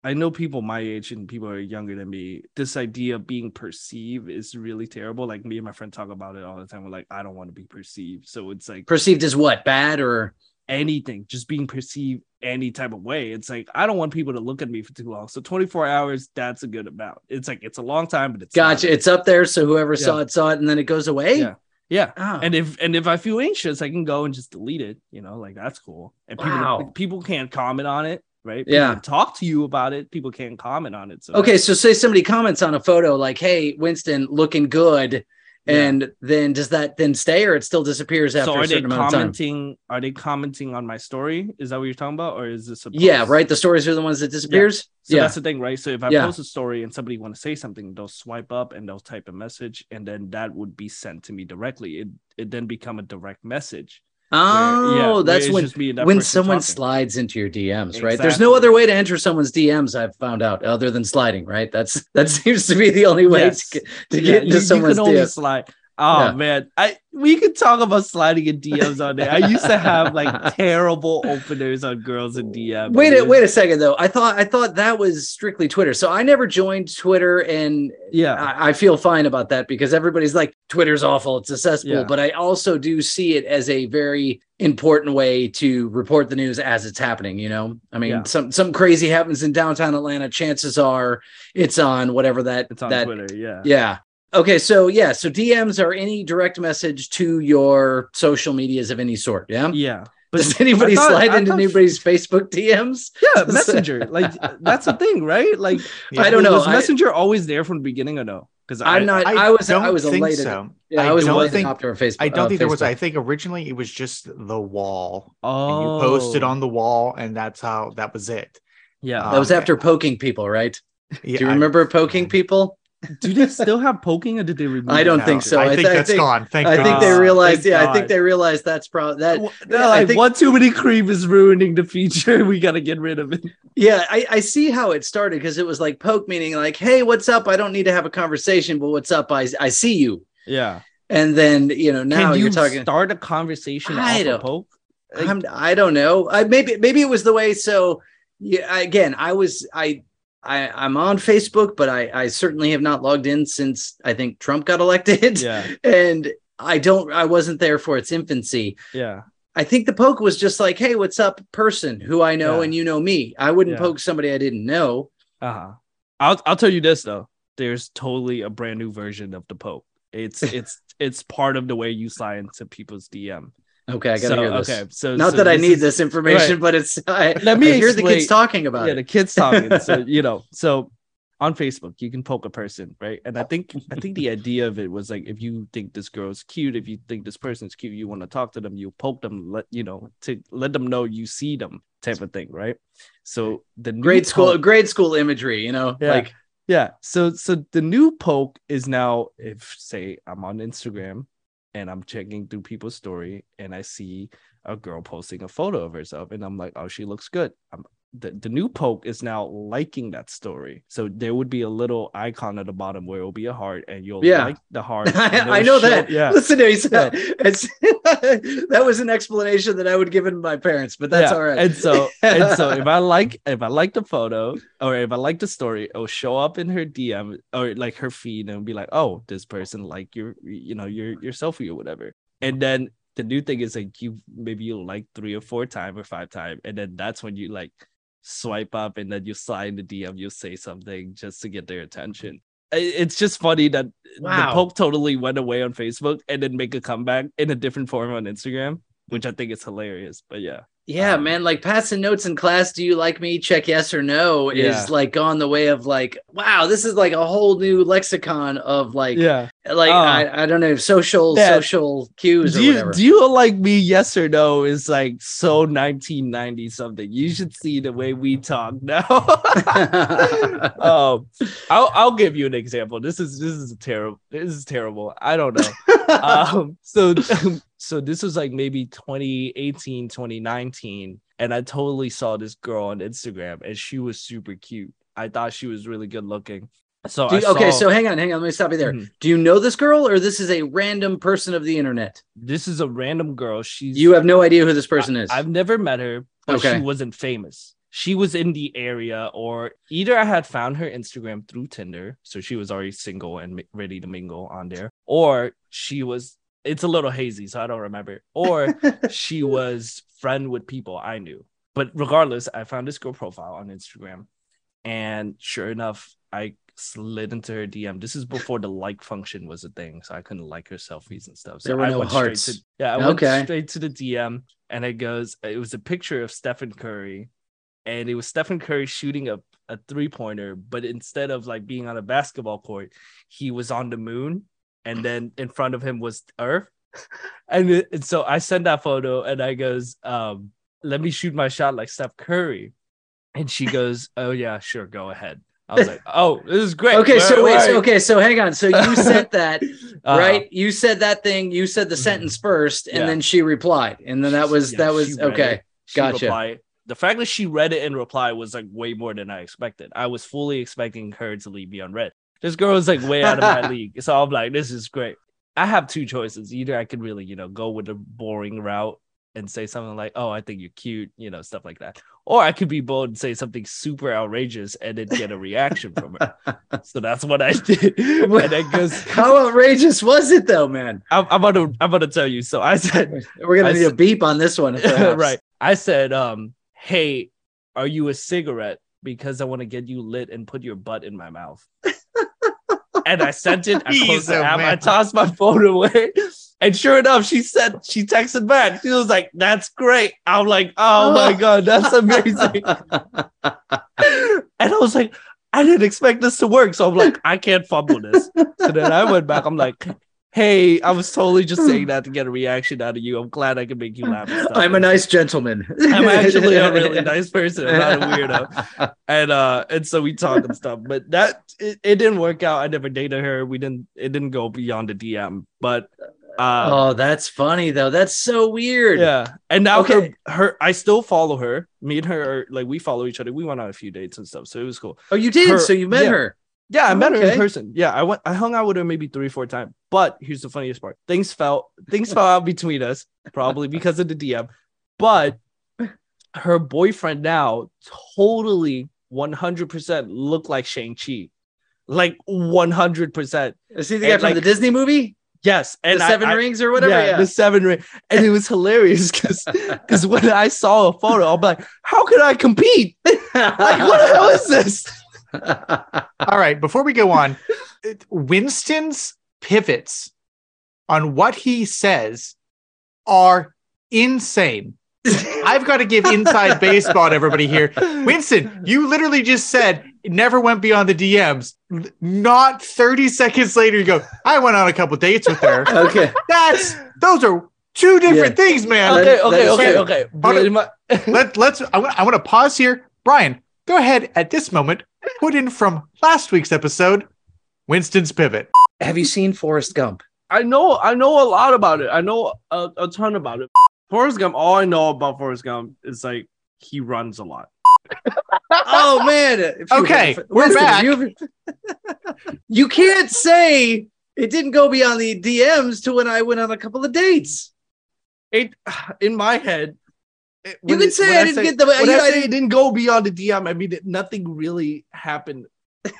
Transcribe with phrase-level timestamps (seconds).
[0.06, 2.42] I know people my age and people are younger than me.
[2.56, 5.26] This idea of being perceived is really terrible.
[5.26, 6.84] Like me and my friend talk about it all the time.
[6.84, 8.28] We're like, I don't want to be perceived.
[8.28, 9.64] So it's like Perceived as what?
[9.64, 10.34] Bad or
[10.68, 13.32] anything, just being perceived any type of way.
[13.32, 15.28] It's like I don't want people to look at me for too long.
[15.28, 17.18] So 24 hours, that's a good amount.
[17.28, 18.86] It's like it's a long time, but it's gotcha.
[18.86, 20.04] not- It's up there, so whoever Yeah.
[20.04, 21.38] saw it saw it, and then it goes away.
[21.38, 21.54] Yeah.
[21.88, 22.12] yeah.
[22.16, 22.40] Oh.
[22.42, 24.98] And if and if I feel anxious, I can go and just delete it.
[25.10, 26.12] You know, like that's cool.
[26.28, 26.92] And people Wow.
[26.94, 28.64] people can't comment on it, right?
[28.64, 28.94] People Yeah.
[28.96, 30.10] talk to you about it.
[30.10, 31.24] People can't comment on it.
[31.24, 35.24] So okay, so say somebody comments on a photo like, "Hey, Winston, looking good,"
[35.66, 38.74] and then does that then stay, or it still disappears after so a are they
[38.74, 39.20] certain amount of time?
[39.20, 39.76] commenting?
[39.88, 41.50] Are they commenting on my story?
[41.58, 43.48] Is that what you're talking about, or is this a Yeah, right.
[43.48, 44.88] The stories are the ones that disappears.
[45.02, 45.78] So yeah, that's the thing, right?
[45.78, 46.26] So if I Yeah.
[46.26, 49.28] post a story and somebody want to say something, they'll swipe up and they'll type
[49.28, 51.98] a message, and then that would be sent to me directly.
[52.00, 54.02] It it then become a direct message.
[54.30, 56.62] Where- oh, yeah, that's when just me and that when someone talking.
[56.74, 58.18] slides into your DMs, right?
[58.18, 59.94] There's no other way to enter someone's DMs.
[59.94, 61.70] I've found out other than sliding, right?
[61.70, 63.68] That's that seems to be the only way Yes.
[63.70, 65.32] to get, to Yeah, get into you, you someone's can only DMs.
[65.34, 65.68] slide.
[65.96, 66.32] Oh Yeah.
[66.32, 69.30] man, I we could talk about sliding in DMs on there.
[69.30, 72.92] I used to have like terrible openers on girls in DMs.
[72.94, 73.94] Wait a wait a second though.
[73.98, 75.94] I thought I thought that was strictly Twitter.
[75.94, 80.34] So I never joined Twitter, and yeah, I, I feel fine about that because everybody's
[80.34, 81.92] like Twitter's awful, it's a cesspool.
[81.92, 82.04] Yeah.
[82.04, 86.58] But I also do see it as a very important way to report the news
[86.58, 87.38] as it's happening.
[87.38, 88.22] You know, I mean, Yeah.
[88.24, 90.28] some some crazy happens in downtown Atlanta.
[90.28, 91.20] Chances are
[91.54, 93.28] it's on whatever that it's on that Twitter.
[93.32, 93.62] Yeah.
[93.64, 93.98] yeah.
[94.34, 99.16] Okay, so yeah, so DMs are any direct message to your social medias of any
[99.16, 99.46] sort.
[99.48, 99.68] Yeah.
[99.72, 100.04] yeah.
[100.32, 103.12] Does anybody thought- slide I into thought- anybody's Facebook DMs?
[103.22, 104.06] Yeah, Messenger.
[104.06, 105.56] Like that's the thing, right?
[105.58, 105.80] Like
[106.18, 106.52] I don't know.
[106.54, 108.48] Was I- Messenger always there from the beginning or no?
[108.66, 109.26] Because I'm not.
[109.26, 109.70] I, was.
[109.70, 110.38] I was a think late.
[110.38, 110.70] so.
[110.88, 112.16] Yeah, I, I was don't think- adopter of Facebook.
[112.20, 112.82] I don't uh, think there was.
[112.82, 115.34] I think originally it was just the wall.
[115.42, 118.58] Oh, And you posted on the wall, and that's how that was it.
[119.02, 119.30] Yeah.
[119.30, 120.80] that was um, after poking people, right?
[121.22, 122.78] Yeah, Do you I- remember poking people?
[123.20, 124.90] Do they still have poking or did they remove?
[124.90, 125.58] I don't it think so.
[125.60, 126.44] I I think th- I think- gone.
[126.46, 126.72] Thank you.
[126.72, 127.20] I think they God.
[127.20, 127.62] realized.
[127.62, 129.40] Thank Yeah, I think they realized that's probably that.
[129.66, 132.44] They're I like, think- one too many cream is ruining the feature.
[132.54, 133.44] We gotta get rid of it.
[133.76, 137.02] Yeah, I, I see how it started because it was like poke, meaning like, hey,
[137.02, 137.48] what's up?
[137.48, 139.32] I don't need to have a conversation, but what's up?
[139.32, 140.24] I I see you.
[140.46, 140.80] Yeah.
[141.10, 142.82] And then you know now Can you you're talking.
[142.82, 144.68] start a conversation I off a don't- poke?
[145.16, 146.28] Like, I'm, I don't know.
[146.28, 147.54] I maybe maybe it was the way.
[147.54, 148.02] So
[148.40, 150.02] yeah, again, I was I
[150.44, 154.38] I I'm on Facebook, but I I certainly have not logged in since I think
[154.38, 155.40] Trump got elected.
[155.40, 158.76] yeah, and I don't I wasn't there for its infancy.
[158.92, 159.22] yeah,
[159.56, 162.64] I think the poke was just like, hey, what's up, person who I know Yeah.
[162.64, 163.34] and you know me.
[163.38, 163.80] I wouldn't Yeah.
[163.82, 165.10] poke somebody I didn't know.
[165.40, 165.72] uh-huh.
[166.20, 167.28] I'll I'll tell you this though.
[167.56, 169.84] There's totally a brand new version of the poke.
[170.12, 173.50] It's it's it's part of the way you sign into people's DM.
[173.90, 174.70] Okay, I gotta so, hear this.
[174.70, 177.72] Okay, so Not so that I need is- this information, but it's I, Let me
[177.72, 178.96] I hear the kids talking about yeah, it.
[178.96, 179.78] the kids talking.
[179.80, 180.90] so you know, so
[181.40, 183.20] on Facebook, you can poke a person, right?
[183.26, 186.08] And I think I think the idea of it was like if you think this
[186.08, 188.90] girl's cute, if you think this person's cute, you want to talk to them, you
[188.92, 192.48] poke them, let you know, to let them know you see them, type of thing,
[192.50, 192.76] right?
[193.24, 196.10] So the new grade school, poke- grade school imagery, you know, Yeah.
[196.12, 196.32] like
[196.66, 196.90] yeah.
[197.02, 201.26] So so the new poke is now if say I'm on Instagram
[201.74, 204.30] and I'm checking through people's story and I see
[204.64, 207.52] a girl posting a photo of herself and I'm like, oh, she looks good.
[207.72, 207.84] I'm,
[208.16, 210.84] the, the new poke is now liking that story.
[210.86, 213.52] So there would be a little icon at the bottom where it will be a
[213.52, 214.44] heart and you'll Yeah.
[214.44, 215.10] like the heart.
[215.16, 216.08] I, I know show- that.
[216.10, 216.30] Yeah.
[216.30, 216.76] Listen to me.
[216.92, 217.10] Yeah.
[217.12, 217.68] it's
[218.70, 221.42] that was an explanation that I would give to my parents, but that's Yeah, all
[221.42, 221.58] right.
[221.58, 225.16] And so and so if I like if I like the photo or if I
[225.16, 228.72] like the story, it'll show up in her DM or like her feed and be
[228.72, 232.14] like, oh, this person like your you know your your selfie or whatever.
[232.40, 235.96] And then the new thing is like you maybe you like three or four time
[235.98, 237.72] or five time, and then that's when you like
[238.22, 241.82] swipe up and then you sign the DM, you say something just to get their
[241.82, 242.40] attention.
[242.76, 243.86] It's just funny that
[244.20, 244.46] Wow.
[244.46, 247.88] the Pope totally went away on Facebook and then make a comeback in a different
[247.88, 250.22] form on Instagram, which I think is hilarious.
[250.28, 250.60] But yeah.
[250.86, 253.38] Yeah, Um, man, like passing notes in class, do you like me?
[253.38, 254.82] Check yes or no Yeah.
[254.82, 258.58] is like gone the way of like, wow, this is like a whole new lexicon
[258.58, 259.48] of like, Yeah.
[259.64, 259.94] like Oh.
[259.94, 261.54] I, I don't know, social Yeah.
[261.54, 262.92] social cues Do or you whatever.
[262.92, 263.78] do you like me?
[263.78, 267.10] Yes or no is like so 1990 something.
[267.10, 269.06] You should see the way we talk now.
[270.80, 271.26] um,
[271.70, 273.00] I'll I'll give you an example.
[273.00, 274.20] This is this is terrible.
[274.30, 275.14] This is terrible.
[275.18, 276.14] I don't know.
[276.22, 277.14] um, so
[277.84, 283.60] so this was like maybe 2018, 2019, and I totally saw this girl on Instagram,
[283.64, 284.92] and she was super cute.
[285.16, 286.68] I thought she was really good looking.
[287.06, 288.40] So I you- okay, so hang on, hang on.
[288.40, 288.92] Let me stop you there.
[288.94, 289.10] Mhm.
[289.20, 292.22] Do you know this girl, or this is a random person of the internet?
[292.34, 293.62] this is a random girl.
[293.62, 295.30] She's You have no idea who this person is.
[295.30, 296.76] I've never met her, but Okay.
[296.76, 297.74] she wasn't famous.
[297.90, 302.40] She was in the area, or either I had found her Instagram through Tinder, so
[302.40, 306.36] she was already single and ready to mingle on there, or she was.
[306.64, 308.22] It's a little hazy, so I don't remember.
[308.34, 308.68] Or
[309.10, 311.44] she was friend with people I knew.
[311.74, 314.26] But regardless, I found this girl profile on Instagram,
[314.84, 318.00] and sure enough, I slid into her DM.
[318.00, 321.26] This is before the like function was a thing, so I couldn't like her selfies
[321.28, 321.62] and stuff.
[321.62, 322.42] So There were I no went hearts.
[322.42, 325.36] straight to yeah, I went straight to the DM, and it goes.
[325.42, 327.28] It was a picture of Stephen Curry,
[327.86, 331.88] and it was Stephen Curry shooting a a three pointer, but instead of like being
[331.88, 332.92] on a basketball court,
[333.28, 334.44] he was on the moon,
[334.84, 336.68] and then in front of him was Earth.
[337.48, 340.50] And, it- and so I send that photo and I goes, um,
[340.82, 342.72] let me shoot my shot like Steph Curry.
[343.34, 345.40] And she goes, Oh yeah, sure, go ahead.
[345.68, 346.96] I was like, Oh, this is great.
[346.98, 348.54] okay, so wait, so okay, so hang on.
[348.54, 349.62] So you sent that,
[350.06, 350.52] Uh, right?
[350.52, 351.98] You said that thing, you said the Mhm.
[351.98, 353.06] sentence first, and Yeah.
[353.06, 353.96] then she replied.
[354.06, 355.62] And then that was yeah, that was okay.
[355.96, 356.26] Gotcha.
[356.26, 356.58] replied.
[356.86, 359.90] The fact that she read it and replied was like way more than I expected.
[359.96, 362.12] I was fully expecting her to leave me unread.
[362.44, 364.02] This girl is like way out of my league.
[364.02, 365.16] So I'm like, this is great.
[365.56, 366.52] I have two choices.
[366.52, 369.00] Either I could really, you know, go with the boring route
[369.34, 372.42] and say something like, "Oh, I think you're cute," you know, stuff like that, or
[372.42, 376.18] I could be bold and say something super outrageous and then get a reaction from
[376.20, 376.34] her.
[376.82, 377.98] So that's what I did.
[377.98, 381.02] and then goes, How outrageous was it though, man?
[381.10, 382.42] I'm, I'm gonna, I'm gonna tell you.
[382.42, 384.74] So I said, We're gonna I need a beep on this one.
[384.74, 385.38] right.
[385.62, 387.30] I said, um, hey,
[387.74, 388.80] are you a cigarette?
[389.02, 391.66] Because I want to get you lit and put your butt in my mouth.
[393.06, 393.82] And I sent it.
[393.86, 394.58] I He's closed the app.
[394.58, 396.12] I tossed my phone away.
[396.60, 398.82] And sure enough, she said she texted back.
[398.82, 401.12] She was like, "That's great." I'm like, "Oh, oh.
[401.12, 405.14] my god, that's amazing!" and I was like,
[405.52, 408.92] "I didn't expect this to work." So I'm like, "I can't fumble this." So then
[408.92, 409.44] I went back.
[409.44, 409.86] I'm like,
[410.34, 413.18] Hey, I was totally just saying that to get a reaction out of you.
[413.20, 414.28] I'm glad I could make you laugh.
[414.52, 415.64] I'm a nice gentleman.
[415.80, 417.68] I'm actually a really nice person.
[417.68, 418.94] I'm not a weirdo.
[419.06, 420.80] And uh, and so we talk and stuff.
[420.82, 422.58] But that it, it didn't work out.
[422.58, 423.46] I never dated her.
[423.46, 423.86] We didn't.
[423.94, 425.46] It didn't go beyond the DM.
[425.60, 425.88] But
[426.36, 427.90] uh, Oh, that's funny though.
[427.90, 428.98] That's so weird.
[428.98, 429.36] yeah.
[429.48, 430.14] And now Okay.
[430.26, 431.68] her, her, I still follow her.
[431.80, 433.32] Me and her, are, like we follow each other.
[433.32, 434.98] We went on a few dates and stuff, so it was cool.
[435.12, 435.48] Oh, you did.
[435.48, 436.10] Her- so you met yeah.
[436.10, 436.36] her.
[436.70, 437.72] Yeah, I oh, met her in person.
[437.74, 438.22] Yeah, I went.
[438.24, 439.72] I hung out with her maybe three, four times.
[439.90, 444.08] But here's the funniest part: things fell, things fell out between us, probably because of
[444.08, 444.48] the DM.
[444.98, 445.38] But
[446.34, 447.70] her boyfriend now
[448.16, 451.28] totally 100% looked like Shang Chi,
[451.86, 453.54] like 100%.
[453.70, 455.16] Is he the guy from like, the Disney movie?
[455.42, 456.92] Yes, and the Seven I- Rings or whatever?
[456.92, 457.16] yeah, Yeah.
[457.18, 461.40] the seven ring, and it was hilarious because because when I saw a photo, I'm
[461.40, 462.96] like, how could I compete?
[463.34, 464.86] Like, what the hell is this?
[465.34, 467.36] All right, before we go on,
[468.10, 470.10] Winston's pivots
[470.88, 472.34] on what he says
[473.06, 473.54] are
[473.90, 474.76] insane.
[475.44, 477.72] I've got to give inside baseball to everybody here.
[477.76, 481.54] Winston, you literally just said it never went beyond the DMs.
[482.00, 485.64] Not 30 seconds later, you go, I went on a couple dates with her.
[485.68, 486.10] okay.
[486.28, 488.92] That's those are two different things, man.
[488.94, 489.80] Okay, that okay, okay, true.
[489.82, 490.04] okay.
[490.22, 490.68] Hold Really, my-
[491.06, 492.88] Let, let's I want, I want to pause here.
[493.04, 494.84] Brian, go ahead at this moment,
[495.20, 497.06] put in from last week's episode,
[497.66, 498.50] Winston's pivot.
[498.80, 500.02] Have you seen Forrest Gump?
[500.30, 501.88] I know I know a lot about it.
[501.92, 503.50] I know a, a ton about it.
[503.90, 506.26] Forrest Gump, all I know about Forrest Gump is like
[506.58, 507.48] he runs a lot.
[508.50, 509.40] Oh man.
[509.40, 510.84] If you- Okay, we're Winston, back.
[510.84, 511.14] You,
[512.48, 513.86] you can't say
[514.16, 517.52] it didn't go beyond the DMs to when I went on a couple of dates.
[518.30, 518.54] It
[519.00, 519.76] in my head.
[520.44, 522.10] It- You when can say when I didn't get the- When you- I I say
[522.12, 525.46] didn't- it didn't go beyond the DM, I mean it, nothing really happened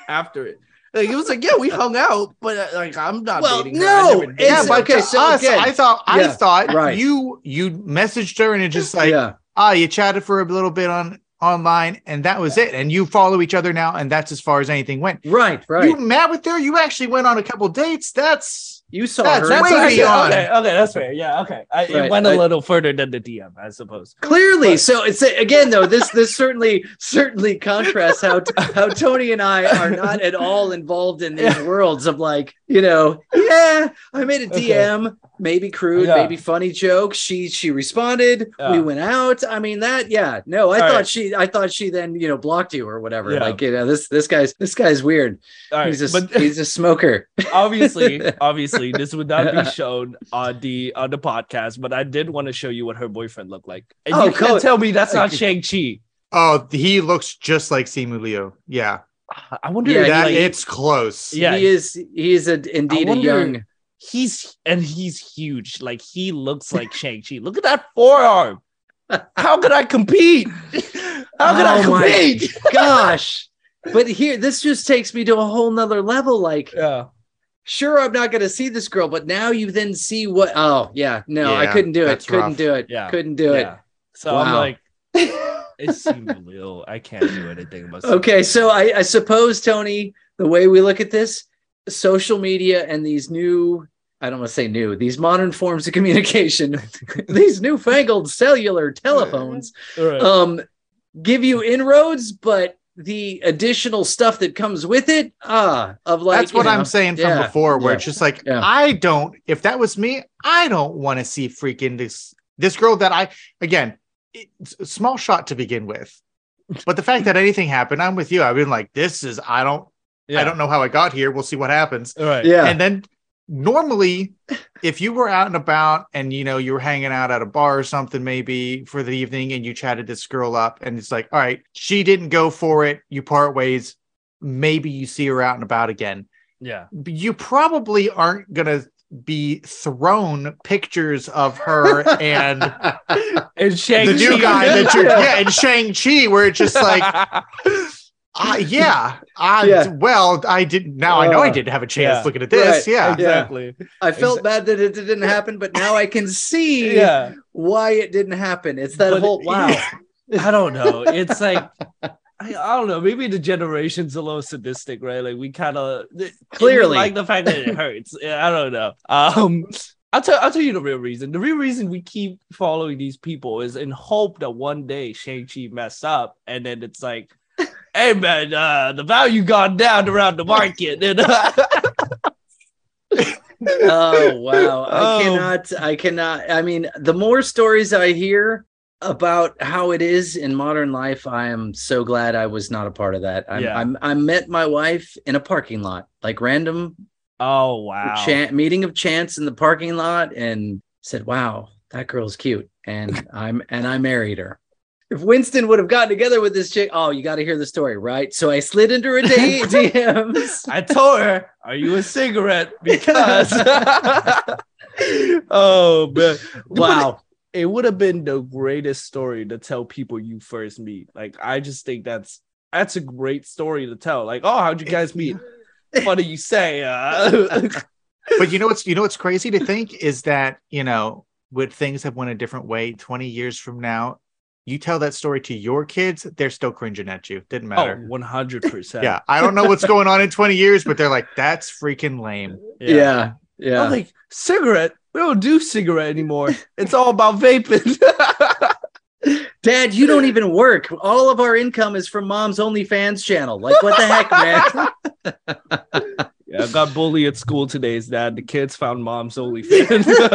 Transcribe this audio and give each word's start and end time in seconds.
after 0.09 0.47
it. 0.47 0.59
Like 0.93 1.09
it 1.09 1.17
was 1.17 1.29
like, 1.29 1.43
yeah, 1.43 1.57
we 1.59 1.69
hung 1.83 1.97
out, 1.97 2.35
but 2.41 2.57
uh, 2.57 2.67
like 2.77 2.97
I'm 2.97 3.25
not 3.25 3.43
Well, 3.43 3.63
dating 3.65 3.81
no, 3.81 4.21
never 4.21 4.33
dated 4.33 4.41
Yeah, 4.41 4.65
but 4.69 4.83
okay, 4.83 4.95
to 4.97 5.03
so 5.03 5.21
us, 5.21 5.43
again- 5.43 5.59
I 5.59 5.73
thought 5.73 6.03
I 6.07 6.21
Yeah, 6.21 6.33
thought 6.33 6.73
right. 6.73 6.97
you 6.97 7.41
you 7.43 7.71
messaged 7.71 8.39
her 8.39 8.55
and 8.55 8.63
it 8.63 8.69
just 8.69 8.95
like 8.95 9.11
yeah. 9.11 9.33
ah 9.57 9.73
you 9.73 9.89
chatted 9.89 10.23
for 10.25 10.41
a 10.41 10.45
little 10.45 10.71
bit 10.71 10.89
on 10.91 11.19
online 11.43 12.01
and 12.07 12.25
that 12.25 12.41
was 12.41 12.57
it 12.57 12.73
and 12.75 12.91
you 12.91 13.05
follow 13.05 13.43
each 13.43 13.53
other 13.55 13.73
now 13.73 13.95
and 13.95 14.11
that's 14.11 14.33
as 14.33 14.41
far 14.41 14.61
as 14.61 14.71
anything 14.71 15.01
went. 15.01 15.21
Right, 15.27 15.63
right. 15.69 15.85
You 15.91 15.97
met 15.97 16.31
with 16.31 16.45
her. 16.47 16.59
You 16.59 16.79
actually 16.79 17.09
went 17.09 17.27
on 17.27 17.37
a 17.37 17.43
couple 17.43 17.69
dates. 17.69 18.13
That's 18.13 18.74
You 18.95 19.09
saw 19.09 19.25
That's 19.25 19.49
her. 19.49 19.49
way 19.49 19.57
That's 19.57 19.71
person. 19.71 19.85
okay, 19.87 19.97
beyond. 19.97 20.33
okay, 20.33 20.49
okay, 20.51 20.63
that's 20.73 20.93
fair. 20.93 21.13
Yeah, 21.13 21.41
okay. 21.41 21.65
I, 21.73 21.79
Right, 21.81 21.91
It 21.91 22.11
went 22.13 22.27
a 22.27 22.31
I- 22.31 22.37
little 22.37 22.63
further 22.63 22.93
than 22.93 23.11
the 23.11 23.19
DM, 23.19 23.51
I 23.61 23.71
suppose. 23.71 24.15
Clearly, 24.21 24.75
But- 24.75 24.81
so 24.81 25.03
it's 25.05 25.21
again 25.21 25.71
though. 25.71 25.85
This 25.87 26.09
this 26.11 26.37
certainly 26.37 26.85
certainly 27.01 27.57
contrasts 27.59 28.21
how 28.23 28.41
how 28.75 28.87
Tony 28.89 29.33
and 29.33 29.43
I 29.43 29.65
are 29.81 29.91
not 29.91 30.21
at 30.21 30.37
all 30.37 30.71
involved 30.71 31.23
in 31.23 31.35
these 31.35 31.59
worlds 31.63 32.07
of 32.07 32.21
like 32.21 32.55
you 32.69 32.81
know 32.83 33.21
yeah 33.35 33.89
I 34.13 34.25
made 34.25 34.43
a 34.43 34.47
Okay. 34.47 34.61
DM 35.39 35.41
maybe 35.41 35.71
crude 35.71 36.07
Yeah. 36.07 36.17
maybe 36.17 36.37
funny 36.37 36.71
joke 36.71 37.13
she 37.15 37.49
she 37.49 37.71
responded 37.71 38.53
Yeah. 38.59 38.73
we 38.73 38.81
went 38.81 39.01
out 39.01 39.43
I 39.49 39.59
mean 39.59 39.81
that 39.81 40.11
yeah 40.11 40.41
no 40.47 40.71
I 40.71 40.81
All 40.81 40.89
thought 40.89 40.95
right. 40.97 41.07
she 41.09 41.35
I 41.35 41.47
thought 41.47 41.73
she 41.73 41.91
then 41.91 42.15
you 42.15 42.29
know 42.29 42.39
blocked 42.39 42.73
you 42.75 42.89
or 42.89 43.01
whatever 43.01 43.33
Yeah. 43.33 43.41
like 43.41 43.61
you 43.61 43.73
know 43.73 43.85
this 43.87 44.09
this 44.09 44.27
guy's 44.29 44.55
this 44.55 44.75
guy's 44.75 45.03
weird 45.03 45.41
All 45.73 45.79
right, 45.81 45.89
he's 45.89 46.03
a 46.03 46.21
but 46.21 46.33
he's 46.41 46.59
a 46.59 46.65
smoker 46.65 47.29
obviously, 47.53 48.21
obviously, 48.41 48.93
this 48.93 49.15
would 49.15 49.29
not 49.29 49.53
be 49.53 49.71
shown 49.81 50.17
on 50.33 50.61
the 50.61 50.93
on 50.95 51.11
the 51.11 51.19
podcast, 51.19 51.81
but 51.81 51.93
I 51.93 52.05
did 52.05 52.31
want 52.31 52.47
to 52.47 52.53
show 52.53 52.69
you 52.69 52.87
what 52.87 52.97
her 52.97 53.09
boyfriend 53.09 53.51
looked 53.51 53.69
like. 53.69 53.85
And 54.07 54.15
Oh, 54.15 54.27
you 54.27 54.33
can't 54.33 54.61
tell 54.61 54.79
me 54.79 54.93
that's 54.93 55.15
not 55.15 55.33
Shang 55.33 55.63
Chi. 55.63 56.01
oh 56.33 56.67
he 56.71 57.01
looks 57.01 57.37
just 57.37 57.71
like 57.71 57.87
Simu 57.87 58.21
Liu. 58.21 58.53
Yeah, 58.69 59.01
I 59.63 59.71
wonder. 59.71 59.91
Yeah, 59.91 60.01
if, 60.03 60.09
that 60.09 60.25
like, 60.27 60.35
it's 60.35 60.65
close. 60.65 61.35
Yeah. 61.35 61.57
he 61.57 61.67
is 61.67 61.93
he 61.95 62.33
is 62.35 62.49
a, 62.49 62.55
indeed 62.77 63.09
a 63.09 63.17
young 63.17 63.65
he's 64.11 64.57
and 64.67 64.83
he's 64.83 65.19
huge. 65.35 65.81
Like 65.81 66.01
he 66.03 66.33
looks 66.33 66.73
like 66.73 66.93
Shang 66.93 67.23
Chi. 67.23 67.39
Look 67.41 67.57
at 67.57 67.63
that 67.65 67.87
forearm. 67.95 68.61
How 69.37 69.59
could 69.61 69.73
I 69.73 69.85
compete? 69.85 70.49
How 71.39 71.57
could 71.57 71.67
I 71.67 71.85
Oh 71.85 71.91
my- 71.91 72.03
compete? 72.09 72.57
gosh 72.73 73.49
but 73.93 74.09
here 74.09 74.39
this 74.39 74.63
just 74.63 74.87
takes 74.87 75.13
me 75.13 75.25
to 75.25 75.37
a 75.37 75.45
whole 75.45 75.71
nother 75.71 76.01
level 76.01 76.39
like 76.41 76.73
Yeah. 76.73 77.07
sure 77.65 78.01
i'm 78.01 78.13
not 78.13 78.31
going 78.31 78.41
to 78.41 78.49
see 78.49 78.71
this 78.71 78.89
girl 78.89 79.09
but 79.09 79.27
now 79.27 79.51
you 79.51 79.71
then 79.71 79.93
see 79.95 80.27
what 80.27 80.53
oh 80.57 80.91
yeah 80.95 81.23
no 81.27 81.55
i 81.55 81.67
couldn't 81.67 81.93
do 81.93 82.03
it 82.05 82.07
that's 82.07 82.25
couldn't 82.25 82.45
rough. 82.53 82.57
do 82.57 82.75
it 82.75 82.87
Yeah. 82.89 83.11
couldn't 83.11 83.35
do 83.35 83.53
it 83.53 83.61
Yeah. 83.61 83.77
So 84.15 84.35
I'm 84.39 84.55
like, 84.55 84.79
it 85.15 85.93
seemed 85.95 86.31
a 86.31 86.39
little. 86.39 86.85
I 86.89 86.99
can't 87.01 87.29
do 87.29 87.51
anything 87.51 87.85
about. 87.85 88.05
okay 88.05 88.43
so 88.43 88.71
I, 88.71 88.93
I 88.97 89.03
suppose 89.03 89.61
tony 89.61 90.15
the 90.39 90.49
way 90.49 90.67
we 90.67 90.81
look 90.81 91.01
at 91.01 91.11
this 91.11 91.45
social 91.89 92.39
media 92.39 92.87
and 92.87 93.05
these 93.05 93.29
new 93.31 93.87
i 94.25 94.31
don't 94.31 94.41
want 94.41 94.49
to 94.49 94.55
say 94.55 94.69
new 94.69 94.97
these 94.97 95.19
modern 95.19 95.53
forms 95.53 95.87
of 95.87 95.93
communication 95.93 96.81
these 97.29 97.61
newfangled 97.61 98.31
cellular 98.31 98.91
telephones 98.91 99.73
All 99.99 100.05
right. 100.05 100.21
um 100.21 100.61
give 101.23 101.45
you 101.45 101.63
inroads 101.63 102.33
but 102.33 102.79
the 102.97 103.41
additional 103.45 104.05
stuff 104.05 104.39
that 104.39 104.55
comes 104.55 104.87
with 104.87 105.09
it 105.09 105.33
ah 105.43 105.97
of 106.07 106.23
like 106.23 106.41
That's 106.41 106.55
what 106.55 106.67
know, 106.67 106.71
I'm 106.71 106.85
saying 106.85 107.17
from 107.17 107.27
yeah, 107.27 107.47
before, 107.47 107.79
where 107.79 107.93
yeah, 107.93 107.97
it's 107.97 108.05
just 108.05 108.21
like 108.21 108.43
yeah. 108.47 108.61
I 108.63 108.93
don't. 108.93 109.37
If 109.47 109.63
that 109.63 109.79
was 109.79 109.99
me, 109.99 110.23
I 110.45 110.69
don't 110.69 110.95
want 110.95 111.19
to 111.19 111.25
see 111.25 111.49
freaking 111.49 111.99
this 111.99 112.35
this 112.57 112.77
girl 112.77 112.97
that 112.99 113.11
I 113.11 113.31
again, 113.61 113.99
it's 114.33 114.77
a 114.79 114.87
small 114.87 115.17
shot 115.17 115.49
to 115.49 115.57
begin 115.57 115.87
with, 115.87 116.21
but 116.87 116.95
the 116.95 117.03
fact 117.03 117.25
that 117.25 117.37
anything 117.37 117.69
happened, 117.69 118.01
I'm 118.01 118.15
with 118.15 118.31
you. 118.31 118.45
I've 118.45 118.57
been 118.57 118.71
like, 118.71 118.93
this 118.93 119.25
is 119.25 119.41
I 119.45 119.65
don't 119.65 119.89
yeah. 120.29 120.41
I 120.41 120.45
don't 120.45 120.57
know 120.57 120.69
how 120.69 120.83
I 120.83 120.89
got 120.89 121.13
here. 121.13 121.31
We'll 121.31 121.43
see 121.43 121.57
what 121.57 121.71
happens. 121.71 122.15
All 122.17 122.27
right. 122.27 122.45
yeah 122.45 122.67
And 122.67 122.81
then 122.81 123.03
normally, 123.49 124.35
if 124.83 125.01
you 125.01 125.13
were 125.13 125.29
out 125.29 125.47
and 125.47 125.57
about 125.57 126.07
and 126.13 126.33
you 126.33 126.45
know 126.45 126.59
you 126.59 126.73
were 126.73 126.81
hanging 126.81 127.13
out 127.13 127.31
at 127.31 127.43
a 127.43 127.47
bar 127.47 127.79
or 127.79 127.83
something, 127.83 128.23
maybe 128.23 128.85
for 128.85 129.03
the 129.03 129.17
evening, 129.17 129.53
and 129.53 129.65
you 129.65 129.75
chatted 129.75 130.07
this 130.07 130.27
girl 130.27 130.57
up, 130.57 130.79
and 130.83 130.99
it's 130.99 131.13
like, 131.13 131.29
all 131.33 131.39
right, 131.39 131.63
she 131.73 132.03
didn't 132.03 132.31
go 132.31 132.51
for 132.51 132.85
it. 132.85 133.01
You 133.09 133.23
part 133.23 133.55
ways. 133.55 133.97
Maybe 134.41 134.91
you 134.91 135.07
see 135.07 135.27
her 135.27 135.41
out 135.41 135.55
and 135.55 135.63
about 135.63 135.89
again. 135.89 136.29
Yeah. 136.61 136.87
You 137.07 137.33
probably 137.33 138.11
aren't 138.11 138.53
gonna 138.53 138.85
be 139.25 139.61
thrown 139.61 140.57
pictures 140.65 141.29
of 141.29 141.57
her 141.59 142.03
and 142.21 142.75
And 143.57 143.79
Shang 143.79 144.07
the 144.07 144.15
new 144.15 144.41
guy 144.41 144.67
that 144.67 144.95
you're 144.95 145.05
yeah, 145.07 145.39
and 145.39 145.53
Shang 145.53 145.95
Chi, 145.95 146.27
where 146.27 146.47
it's 146.47 146.59
just 146.59 146.75
like, 146.75 147.03
uh, 148.35 148.57
yeah, 148.67 149.19
I 149.37 149.67
Yeah. 149.67 149.87
well, 149.89 150.43
I 150.47 150.65
didn't. 150.65 150.97
Now 150.97 151.21
I 151.21 151.29
know 151.29 151.41
I 151.41 151.51
didn't 151.51 151.73
have 151.73 151.83
a 151.83 151.87
chance 151.87 152.19
yeah. 152.19 152.23
looking 152.25 152.43
at 152.43 152.51
this. 152.51 152.87
Right. 152.87 152.93
Yeah, 152.95 153.13
exactly. 153.15 153.75
I 154.01 154.13
felt 154.13 154.43
bad 154.43 154.67
that 154.67 154.81
it 154.81 154.95
didn't 154.95 155.23
happen, 155.23 155.59
but 155.59 155.73
now 155.75 155.95
I 155.95 156.07
can 156.07 156.27
see 156.29 156.97
Yeah. 156.97 157.35
why 157.53 157.93
it 157.93 158.13
didn't 158.13 158.39
happen. 158.39 158.79
It's 158.79 158.97
that 158.97 159.11
But- 159.11 159.21
whole 159.21 159.43
wow. 159.43 159.75
I 160.41 160.51
don't 160.51 160.73
know. 160.73 161.03
It's 161.03 161.41
like 161.41 161.63
I, 162.03 162.11
I 162.41 162.77
don't 162.77 162.89
know. 162.89 163.01
Maybe 163.01 163.29
the 163.29 163.39
generation's 163.39 164.17
a 164.17 164.23
little 164.23 164.43
sadistic, 164.43 165.03
right? 165.03 165.21
Like 165.21 165.37
we 165.37 165.51
kind 165.53 165.77
of 165.77 166.07
Clearly. 166.55 166.97
like 166.97 167.15
the 167.15 167.25
fact 167.27 167.47
that 167.47 167.57
it 167.59 167.75
hurts. 167.77 168.17
Yeah, 168.21 168.45
I 168.47 168.51
don't 168.51 168.73
know. 168.73 168.93
Um, 169.09 169.65
I'll 170.13 170.23
tell 170.23 170.39
I'll 170.41 170.51
tell 170.51 170.63
you 170.63 170.73
the 170.73 170.81
real 170.81 170.99
reason. 170.99 171.31
The 171.33 171.41
real 171.41 171.57
reason 171.57 171.91
we 171.91 172.01
keep 172.01 172.41
following 172.53 172.99
these 172.99 173.17
people 173.17 173.61
is 173.61 173.77
in 173.77 173.91
hope 173.91 174.39
that 174.41 174.51
one 174.51 174.87
day 174.87 175.13
Shang 175.13 175.47
Chi 175.47 175.69
mess 175.71 176.03
up, 176.05 176.37
and 176.47 176.65
then 176.65 176.83
it's 176.83 177.03
like, 177.03 177.35
hey 177.95 178.13
man, 178.15 178.53
uh, 178.53 178.93
the 178.93 179.05
value 179.05 179.43
gone 179.43 179.77
down 179.77 180.09
around 180.09 180.37
the 180.37 180.45
market, 180.45 181.03
and 181.03 181.21
uh, 181.21 181.53
oh 183.83 184.41
wow 184.41 184.87
Oh. 184.91 185.19
i 185.19 185.23
cannot 185.23 185.73
i 185.81 185.97
cannot 185.97 186.51
i 186.51 186.61
mean 186.61 186.91
the 186.97 187.15
more 187.15 187.41
stories 187.41 187.93
i 187.95 188.13
hear 188.13 188.67
about 189.01 189.61
how 189.63 189.93
it 189.93 190.03
is 190.03 190.37
in 190.37 190.55
modern 190.55 190.93
life 190.93 191.27
i 191.27 191.49
am 191.49 191.73
so 191.73 192.05
glad 192.05 192.35
i 192.35 192.47
was 192.47 192.71
not 192.71 192.87
a 192.87 192.91
part 192.91 193.15
of 193.15 193.23
that 193.23 193.47
I'm, 193.49 193.63
Yeah. 193.63 193.79
I'm, 193.79 193.97
i 194.03 194.13
met 194.15 194.49
my 194.49 194.67
wife 194.67 195.17
in 195.25 195.37
a 195.37 195.41
parking 195.41 195.83
lot 195.83 196.09
like 196.23 196.41
random 196.41 196.97
Oh 197.41 197.83
wow. 197.83 198.15
meeting 198.53 198.85
of 198.85 198.95
chance 198.95 199.39
in 199.39 199.45
the 199.45 199.53
parking 199.53 199.97
lot 199.97 200.35
and 200.37 200.83
said 201.03 201.25
wow 201.25 201.69
that 201.91 202.07
girl's 202.07 202.37
cute 202.37 202.69
and 202.87 203.27
i'm 203.33 203.63
and 203.71 203.87
i 203.87 203.97
married 203.99 204.39
her 204.39 204.59
if 205.11 205.21
winston 205.21 205.69
would 205.69 205.79
have 205.79 205.89
gotten 205.89 206.09
together 206.09 206.41
with 206.41 206.55
this 206.55 206.71
chick 206.71 206.91
oh 206.93 207.11
you 207.11 207.23
got 207.23 207.37
to 207.37 207.45
hear 207.45 207.59
the 207.59 207.67
story 207.67 207.97
right 207.97 208.33
so 208.35 208.51
i 208.51 208.61
slid 208.61 208.91
into 208.91 209.09
her 209.09 209.23
D- 209.23 209.29
dms 209.63 210.69
I 210.69 210.81
told 210.81 211.21
her, 211.21 211.51
"Are 211.65 211.75
you 211.75 211.95
a 211.97 212.03
cigarette?" 212.03 212.73
Because 212.83 213.53
oh 215.51 216.13
man, 216.15 216.37
wow 216.69 217.21
it 217.55 217.67
would 217.67 217.85
have 217.85 217.97
been 217.97 218.25
the 218.25 218.41
greatest 218.41 219.05
story 219.05 219.47
to 219.47 219.59
tell 219.59 219.85
people 219.85 220.19
you 220.19 220.41
first 220.41 220.81
meet. 220.81 221.09
Like 221.15 221.37
I 221.41 221.61
just 221.61 221.87
think 221.87 222.05
that's 222.05 222.43
that's 222.73 222.97
a 222.97 223.01
great 223.01 223.47
story 223.47 223.87
to 223.87 223.95
tell. 223.95 224.25
Like, 224.25 224.43
oh, 224.45 224.59
how'd 224.59 224.81
you 224.81 224.87
guys 224.87 225.15
meet? 225.15 225.37
Funny 226.03 226.25
you 226.25 226.37
say. 226.37 226.83
Uh, 226.83 227.69
but 228.39 228.51
you 228.51 228.59
know 228.59 228.67
what's 228.67 228.87
you 228.87 228.97
know 228.97 229.03
what's 229.03 229.17
crazy 229.17 229.53
to 229.53 229.65
think 229.65 229.95
is 229.95 230.23
that 230.23 230.59
you 230.69 230.83
know 230.83 231.25
would 231.53 231.73
things 231.73 232.03
have 232.03 232.17
went 232.17 232.33
a 232.33 232.35
different 232.35 232.67
way 232.67 232.93
20 232.93 233.29
years 233.29 233.57
from 233.57 233.79
now 233.79 234.19
you 234.67 234.79
tell 234.79 234.99
that 234.99 235.15
story 235.15 235.41
to 235.41 235.55
your 235.55 235.85
kids 235.85 236.23
they're 236.37 236.51
still 236.51 236.73
cringing 236.73 237.09
at 237.09 237.29
you 237.29 237.43
didn't 237.49 237.73
oh, 237.73 237.77
matter 237.77 238.05
one 238.07 238.23
hundred 238.23 238.63
percent. 238.63 239.05
yeah 239.05 239.21
i 239.29 239.41
don't 239.41 239.55
know 239.55 239.65
what's 239.65 239.85
going 239.85 240.09
on 240.09 240.21
in 240.21 240.31
20 240.31 240.55
years 240.55 240.85
but 240.85 240.97
they're 240.97 241.09
like 241.09 241.27
that's 241.37 241.71
freaking 241.71 242.21
lame 242.21 242.59
yeah 242.81 243.35
yeah, 243.59 243.83
I'm 243.83 243.91
like 243.91 244.13
cigarette. 244.31 244.93
We 245.13 245.21
don't 245.21 245.41
do 245.41 245.61
cigarette 245.61 246.09
anymore. 246.11 246.51
It's 246.77 246.95
all 246.95 247.11
about 247.11 247.37
vaping. 247.37 247.99
dad 249.63 249.95
you 249.95 250.07
don't 250.07 250.27
even 250.27 250.53
work 250.53 250.93
all 251.01 251.31
of 251.31 251.41
our 251.41 251.57
income 251.57 251.97
is 251.97 252.07
from 252.07 252.27
mom's 252.27 252.59
onlyfans 252.59 253.25
channel 253.25 253.59
like 253.59 253.83
what 253.83 253.97
the 253.97 254.07
heck 254.07 254.31
man 254.31 254.63
yeah, 256.47 256.65
I 256.65 256.67
got 256.69 256.93
bullied 256.95 257.27
at 257.27 257.37
school 257.37 257.67
today. 257.67 257.99
dad. 258.01 258.37
the 258.37 258.43
kids 258.43 258.77
found 258.77 259.03
mom's 259.03 259.37
OnlyFans? 259.37 260.05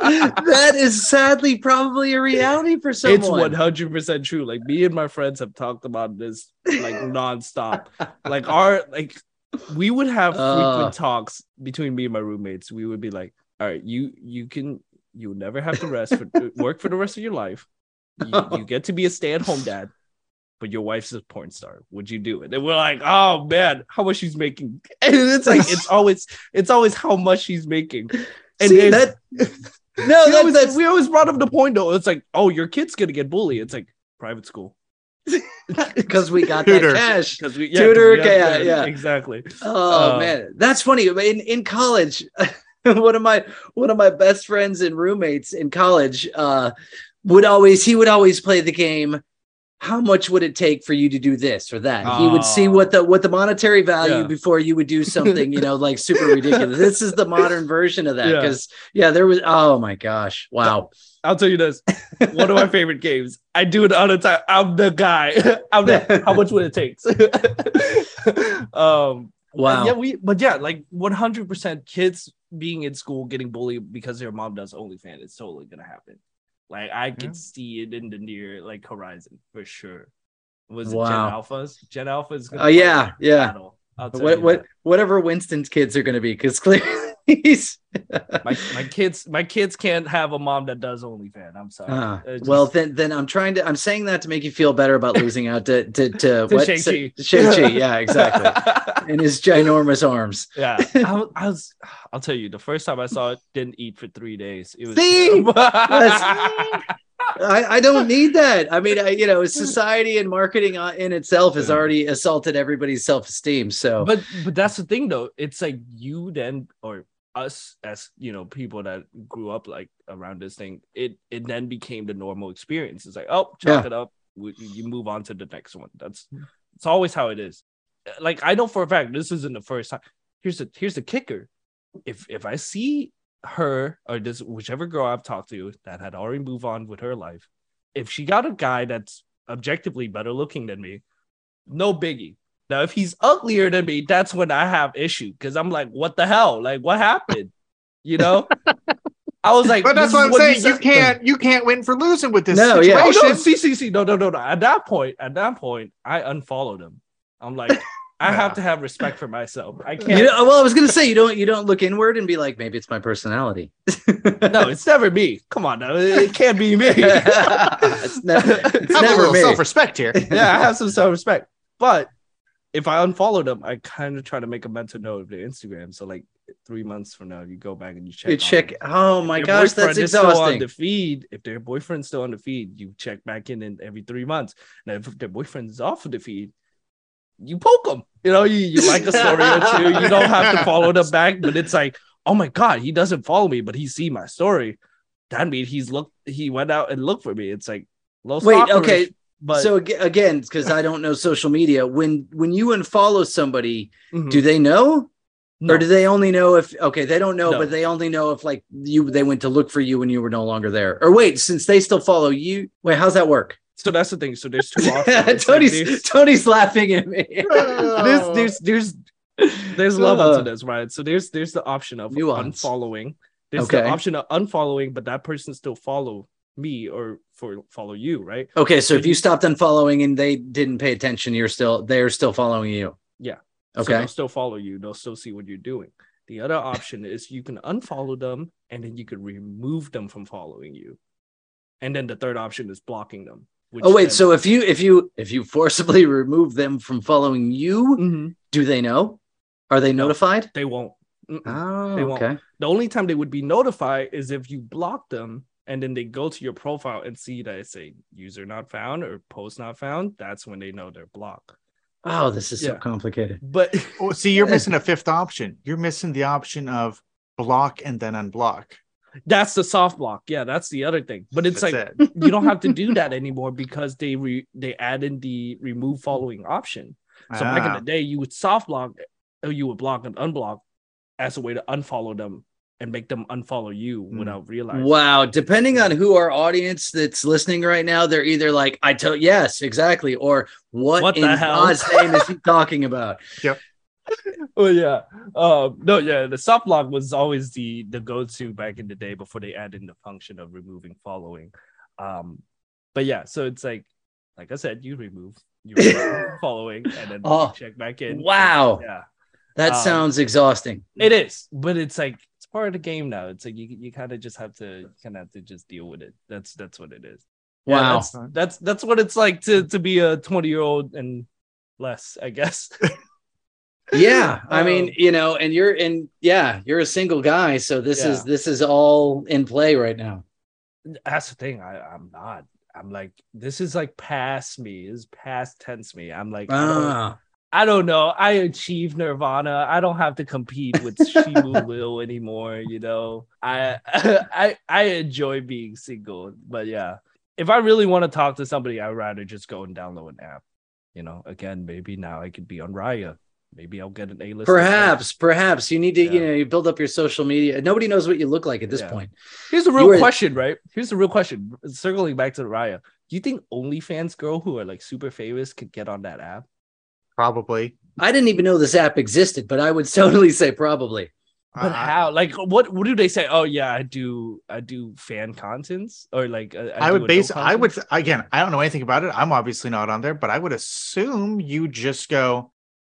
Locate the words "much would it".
50.00-50.54, 66.34-66.74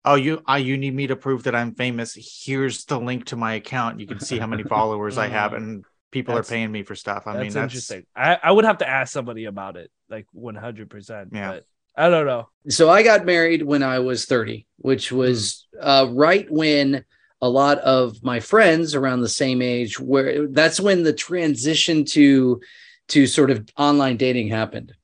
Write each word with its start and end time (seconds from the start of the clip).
Oh, 0.05 0.17
you. 0.17 0.43
I. 0.47 0.59
You 0.59 0.77
need 0.77 0.95
me 0.95 1.07
to 1.07 1.17
prove 1.17 1.45
that 1.45 1.55
I'm 1.55 1.75
famous. 1.75 2.17
Here's 2.45 2.85
the 2.87 2.99
link 2.99 3.27
to 3.27 3.37
my 3.37 3.55
account. 3.55 4.01
You 4.01 4.07
can 4.07 4.21
see 4.21 4.39
how 4.39 4.47
many 4.47 4.63
followers 4.77 5.17
I 5.19 5.29
have, 5.29 5.53
and 5.53 5.85
people 6.11 6.35
That's- 6.35 6.51
are 6.51 6.55
paying 6.55 6.73
me 6.73 6.83
for 6.83 6.95
stuff. 6.95 7.27
I 7.27 7.35
that's 7.35 7.43
mean, 7.43 7.53
that's 7.53 7.73
interesting. 7.73 8.07
I, 8.17 8.39
I 8.43 8.51
would 8.51 8.65
have 8.65 8.79
to 8.79 8.89
ask 8.89 9.13
somebody 9.13 9.45
about 9.45 9.77
it, 9.77 9.91
like 10.09 10.27
one 10.33 10.57
hundred 10.57 10.91
percent. 10.91 11.31
Yeah. 11.33 11.53
But 11.53 11.65
I 11.97 12.09
don't 12.09 12.27
know. 12.27 12.49
So 12.69 12.91
I 12.91 13.03
got 13.03 13.27
married 13.27 13.63
when 13.63 13.83
I 13.83 13.99
was 13.99 14.25
30, 14.25 14.67
which 14.79 15.13
was 15.13 15.67
uh, 15.79 16.07
right 16.11 16.51
when 16.51 17.05
a 17.43 17.49
lot 17.49 17.79
of 17.79 18.23
my 18.23 18.41
friends 18.41 18.95
around 18.95 19.21
the 19.21 19.29
same 19.29 19.61
age 19.61 20.01
where 20.01 20.47
that's 20.49 20.81
when 20.81 21.03
the 21.03 21.13
transition 21.13 22.05
to 22.07 22.61
to 23.09 23.27
sort 23.27 23.51
of 23.51 23.69
online 23.77 24.17
dating 24.17 24.49
happened 24.49 24.95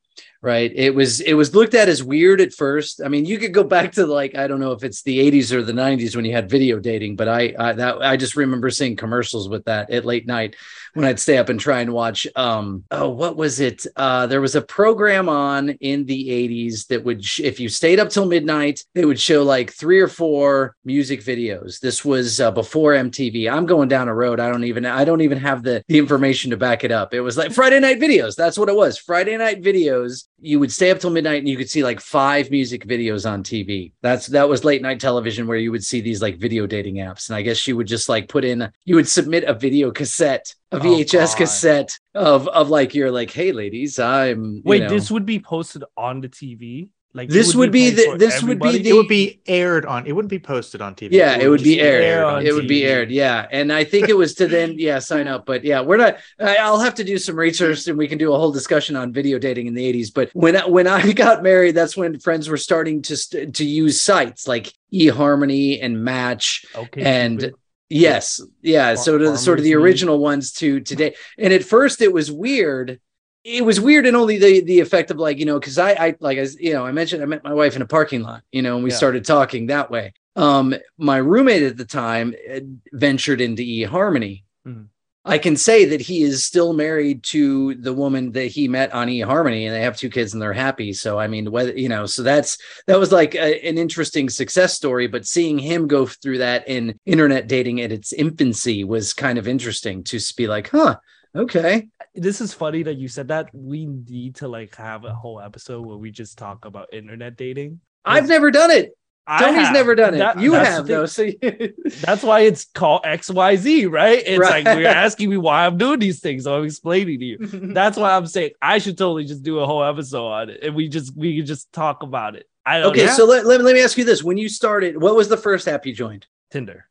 right? 0.43 0.73
It 0.75 0.95
was 0.95 1.21
it 1.21 1.35
was 1.35 1.55
looked 1.55 1.75
at 1.75 1.89
as 1.89 2.03
weird 2.03 2.41
at 2.41 2.53
first. 2.53 3.01
I 3.05 3.09
mean 3.09 3.25
you 3.25 3.39
could 3.39 3.55
go 3.55 3.65
back 3.65 3.93
to 3.93 4.07
like 4.07 4.35
i 4.37 4.47
don't 4.47 4.61
know 4.61 4.73
if 4.73 4.83
it's 4.85 5.03
the 5.03 5.19
80s 5.31 5.53
or 5.53 5.63
the 5.63 5.73
90s 5.73 6.17
when 6.17 6.25
you 6.25 6.33
had 6.33 6.51
video 6.51 6.79
dating 6.79 7.17
but 7.17 7.29
i 7.29 7.55
i 7.59 7.73
that 7.73 8.03
i 8.03 8.17
just 8.17 8.37
remember 8.37 8.71
seeing 8.71 8.97
commercials 8.97 9.49
with 9.49 9.65
that 9.67 9.91
at 9.91 10.05
late 10.05 10.27
night 10.27 10.57
when 10.95 11.05
i'd 11.05 11.21
stay 11.21 11.39
up 11.39 11.49
and 11.49 11.61
try 11.61 11.81
and 11.81 11.93
watch 11.93 12.27
um 12.37 12.85
oh 12.91 13.09
what 13.09 13.37
was 13.37 13.61
it? 13.61 13.87
Uh 13.97 14.27
there 14.27 14.41
was 14.41 14.55
a 14.55 14.63
program 14.63 15.29
on 15.29 15.71
in 15.71 16.05
the 16.07 16.29
80s 16.29 16.87
that 16.89 17.05
would 17.05 17.25
sh- 17.25 17.41
if 17.41 17.61
you 17.61 17.69
stayed 17.69 18.01
up 18.01 18.11
till 18.11 18.27
midnight 18.27 18.85
they 18.95 19.05
would 19.05 19.21
show 19.21 19.43
like 19.43 19.73
three 19.73 20.01
or 20.01 20.09
four 20.09 20.77
music 20.85 21.23
videos. 21.23 21.81
This 21.81 22.05
was 22.05 22.41
uh, 22.41 22.51
before 22.51 22.93
mtv 22.95 23.51
i'm 23.51 23.67
going 23.67 23.89
down 23.89 24.09
a 24.09 24.15
road. 24.15 24.41
I 24.41 24.51
don't 24.51 24.65
even 24.65 24.87
i 24.87 25.05
don't 25.05 25.21
even 25.21 25.39
have 25.39 25.63
the 25.63 25.83
the 25.89 25.99
information 25.99 26.51
to 26.51 26.57
back 26.57 26.85
it 26.85 26.91
up. 26.91 27.15
It 27.15 27.21
was 27.21 27.37
like 27.37 27.53
friday 27.53 27.81
night 27.81 28.01
videos. 28.01 28.35
That's 28.37 28.59
what 28.59 28.69
it 28.69 28.77
was. 28.77 28.99
Friday 28.99 29.37
night 29.37 29.63
videos 29.63 30.28
you 30.41 30.61
would 30.61 30.71
stay 30.71 30.91
up 30.91 30.99
till 31.01 31.11
midnight 31.11 31.39
and 31.39 31.49
you 31.49 31.57
could 31.57 31.69
see 31.69 31.83
like 31.83 32.01
five 32.01 32.51
music 32.51 32.87
videos 32.87 33.29
on 33.29 33.43
tv 33.43 33.93
that's 34.03 34.27
that 34.29 34.49
was 34.49 34.65
late 34.65 34.83
night 34.83 35.01
television 35.01 35.47
where 35.47 35.59
you 35.59 35.71
would 35.73 35.85
see 35.85 36.01
these 36.01 36.23
like 36.23 36.37
video 36.39 36.67
dating 36.67 36.97
apps 36.97 37.29
and 37.29 37.37
i 37.37 37.43
guess 37.43 37.67
you 37.67 37.77
would 37.77 37.87
just 37.89 38.09
like 38.09 38.29
put 38.29 38.45
in 38.45 38.71
you 38.85 38.95
would 38.95 39.09
submit 39.09 39.45
a 39.45 39.53
video 39.55 39.91
cassette 39.91 40.55
a 40.71 40.77
Oh, 40.77 40.81
vhs 40.81 41.13
God. 41.13 41.37
cassette 41.37 41.99
of 42.15 42.47
of 42.49 42.69
like 42.69 42.95
you're 42.95 43.11
like 43.11 43.31
hey 43.31 43.53
ladies 43.53 43.99
i'm 43.99 44.57
you 44.57 44.63
Wait, 44.65 44.83
know- 44.83 44.89
this 44.91 45.11
would 45.11 45.27
be 45.27 45.39
posted 45.41 45.83
on 45.97 46.21
the 46.21 46.29
TV. 46.29 46.89
Like 47.15 47.31
This 47.31 47.55
would 47.55 47.73
be 47.73 47.89
the- 47.91 48.03
for 48.05 48.19
this 48.19 48.43
would 48.43 48.61
be 48.61 48.79
the- 48.79 48.91
it 48.91 48.93
would 48.93 49.09
be 49.09 49.41
aired 49.47 49.87
on. 49.87 50.07
It 50.07 50.13
wouldn't 50.13 50.29
be 50.31 50.39
posted 50.39 50.83
on 50.83 50.95
TV. 50.95 51.13
Yeah, 51.17 51.39
it 51.39 51.49
would 51.49 51.63
be 51.63 51.77
just 51.77 51.87
aired. 51.87 52.05
air 52.05 52.25
on 52.25 52.47
it 52.47 52.53
would 52.55 52.69
be 52.69 52.85
aired. 52.85 53.11
Yeah, 53.11 53.47
and 53.51 53.73
I 53.73 53.83
think 53.85 54.11
it 54.11 54.17
was 54.17 54.35
to 54.35 54.47
then 54.47 54.75
yeah 54.77 54.99
sign 54.99 55.27
up. 55.27 55.47
But 55.47 55.65
yeah, 55.65 55.81
we're 55.81 55.97
not. 55.97 56.19
I- 56.39 56.57
I'll 56.57 56.79
have 56.79 56.95
to 56.97 57.05
do 57.05 57.17
some 57.17 57.35
research 57.37 57.87
and 57.89 57.97
we 57.97 58.09
can 58.09 58.19
do 58.19 58.35
a 58.35 58.39
whole 58.39 58.53
discussion 58.53 58.95
on 58.95 59.13
video 59.13 59.39
dating 59.39 59.69
in 59.69 59.75
the 59.75 59.85
'80s. 59.91 60.11
But 60.13 60.29
when 60.35 60.55
I- 60.55 60.67
when 60.67 60.87
I 60.87 61.13
got 61.25 61.43
married, 61.43 61.75
that's 61.75 61.97
when 61.97 62.19
friends 62.21 62.49
were 62.51 62.59
starting 62.59 63.01
to 63.03 63.17
st- 63.17 63.55
to 63.57 63.65
use 63.65 64.01
sites 64.03 64.47
like 64.47 64.73
eHarmony 64.93 65.79
and 65.83 66.05
Match. 66.05 66.65
okay, 66.77 67.03
and- 67.03 67.41
Cupid. 67.41 67.55
Yes, 67.91 68.39
yeah. 68.61 68.95
Far- 68.95 68.97
So 69.03 69.17
the, 69.17 69.39
sort 69.39 69.59
of 69.59 69.65
the 69.65 69.75
original 69.75 70.19
ones 70.19 70.53
to 70.55 70.79
today. 70.81 71.15
And 71.39 71.55
at 71.55 71.65
first, 71.65 72.03
it 72.03 72.13
was 72.13 72.31
weird. 72.31 73.01
It 73.45 73.65
was 73.65 73.81
weird 73.81 74.07
and 74.07 74.17
only 74.17 74.39
the 74.39 74.61
the 74.61 74.81
effect 74.81 75.11
of 75.11 75.19
like 75.19 75.39
you 75.39 75.47
know 75.47 75.59
because 75.59 75.79
I 75.79 75.93
I 75.93 76.15
like 76.21 76.39
as 76.39 76.59
you 76.61 76.73
know 76.73 76.85
I 76.85 76.93
mentioned 76.93 77.23
I 77.23 77.27
met 77.27 77.45
my 77.45 77.55
wife 77.55 77.77
in 77.77 77.83
a 77.83 77.87
parking 77.87 78.23
lot 78.23 78.43
you 78.53 78.63
know 78.63 78.75
and 78.75 78.85
we 78.85 78.91
Yeah. 78.91 78.97
started 78.97 79.25
talking 79.25 79.67
that 79.67 79.91
way. 79.91 80.13
Um, 80.37 80.75
my 80.99 81.17
roommate 81.17 81.63
at 81.63 81.77
the 81.77 81.85
time 81.85 82.35
uh, 82.53 82.61
ventured 82.93 83.41
into 83.41 83.63
eHarmony. 83.63 84.43
Mhm. 84.67 84.87
I 85.25 85.37
can 85.37 85.57
say 85.57 85.85
that 85.87 86.01
he 86.01 86.23
is 86.23 86.45
still 86.45 86.73
married 86.73 87.23
to 87.25 87.75
the 87.75 87.93
woman 87.93 88.33
that 88.33 88.47
he 88.47 88.67
met 88.67 88.93
on 88.95 89.09
eHarmony, 89.09 89.67
and 89.67 89.75
they 89.75 89.83
have 89.83 89.97
two 89.97 90.09
kids 90.09 90.33
and 90.33 90.41
they're 90.41 90.53
happy. 90.55 90.93
So 90.93 91.19
I 91.19 91.27
mean, 91.29 91.51
whether 91.51 91.73
you 91.77 91.89
know, 91.89 92.07
so 92.07 92.23
that's 92.23 92.57
that 92.87 92.99
was 92.99 93.13
like 93.13 93.35
a, 93.35 93.67
an 93.67 93.79
interesting 93.79 94.29
success 94.31 94.75
story. 94.75 95.07
But 95.07 95.27
seeing 95.27 95.59
him 95.59 95.87
go 95.87 96.07
through 96.07 96.39
that 96.39 96.67
in 96.69 96.99
internet 97.05 97.47
dating 97.47 97.81
at 97.83 97.93
its 97.93 98.13
infancy 98.13 98.85
was 98.85 99.13
kind 99.15 99.39
of 99.39 99.47
interesting 99.49 100.03
to 100.05 100.19
be 100.37 100.47
like, 100.47 100.71
huh, 100.71 100.97
okay, 101.39 101.89
this 102.15 102.41
is 102.41 102.53
funny 102.53 102.83
that 102.85 102.97
you 102.97 103.09
said 103.09 103.29
that. 103.29 103.49
We 103.55 103.87
need 103.87 104.37
to 104.37 104.49
like 104.49 104.75
have 104.77 105.05
a 105.05 105.15
whole 105.15 105.41
episode 105.41 105.87
where 105.87 105.97
we 105.97 106.11
just 106.11 106.37
talk 106.39 106.65
about 106.65 106.93
internet 106.93 107.37
dating. 107.37 107.81
I've 108.05 108.29
never 108.29 108.51
done 108.51 108.71
it. 108.71 108.93
I 109.31 109.41
Tony's 109.41 109.67
have. 109.67 109.75
never 109.75 109.95
done 109.95 110.15
it. 110.15 110.19
That- 110.19 110.41
you 110.41 110.55
have 110.55 110.87
though. 110.87 111.05
So 111.05 111.29
That's 112.01 112.23
why 112.23 112.41
it's 112.41 112.65
called 112.65 113.03
XYZ, 113.03 113.91
right? 113.91 114.23
It's 114.25 114.39
Right. 114.39 114.65
like 114.65 114.79
you're 114.79 114.89
asking 114.89 115.29
me 115.29 115.37
why 115.37 115.67
I'm 115.67 115.77
doing 115.77 115.99
these 115.99 116.21
things, 116.21 116.45
so 116.45 116.57
I'm 116.57 116.65
explaining 116.65 117.19
to 117.19 117.25
you. 117.27 117.39
That's 117.75 117.99
why 117.99 118.17
I'm 118.17 118.27
saying 118.27 118.53
I 118.63 118.79
should 118.79 118.97
totally 118.97 119.25
just 119.27 119.43
do 119.43 119.59
a 119.59 119.67
whole 119.67 119.85
episode 119.85 120.27
on 120.29 120.49
it, 120.51 120.61
and 120.63 120.75
we 120.75 120.89
just 120.89 121.15
we 121.15 121.37
can 121.37 121.45
just 121.47 121.71
talk 121.73 122.03
about 122.03 122.37
it. 122.37 122.47
I 122.65 122.81
don't 122.81 122.93
okay, 122.93 123.05
know. 123.07 123.13
so 123.13 123.25
let, 123.27 123.45
let, 123.47 123.61
let 123.61 123.75
me 123.75 123.83
ask 123.83 123.99
you 123.99 124.05
this: 124.05 124.25
When 124.25 124.39
you 124.39 124.49
started, 124.49 125.01
what 125.01 125.15
was 125.15 125.29
the 125.29 125.37
first 125.37 125.69
app 125.69 125.85
you 125.85 125.95
joined? 125.95 126.27
Tinder. 126.51 126.89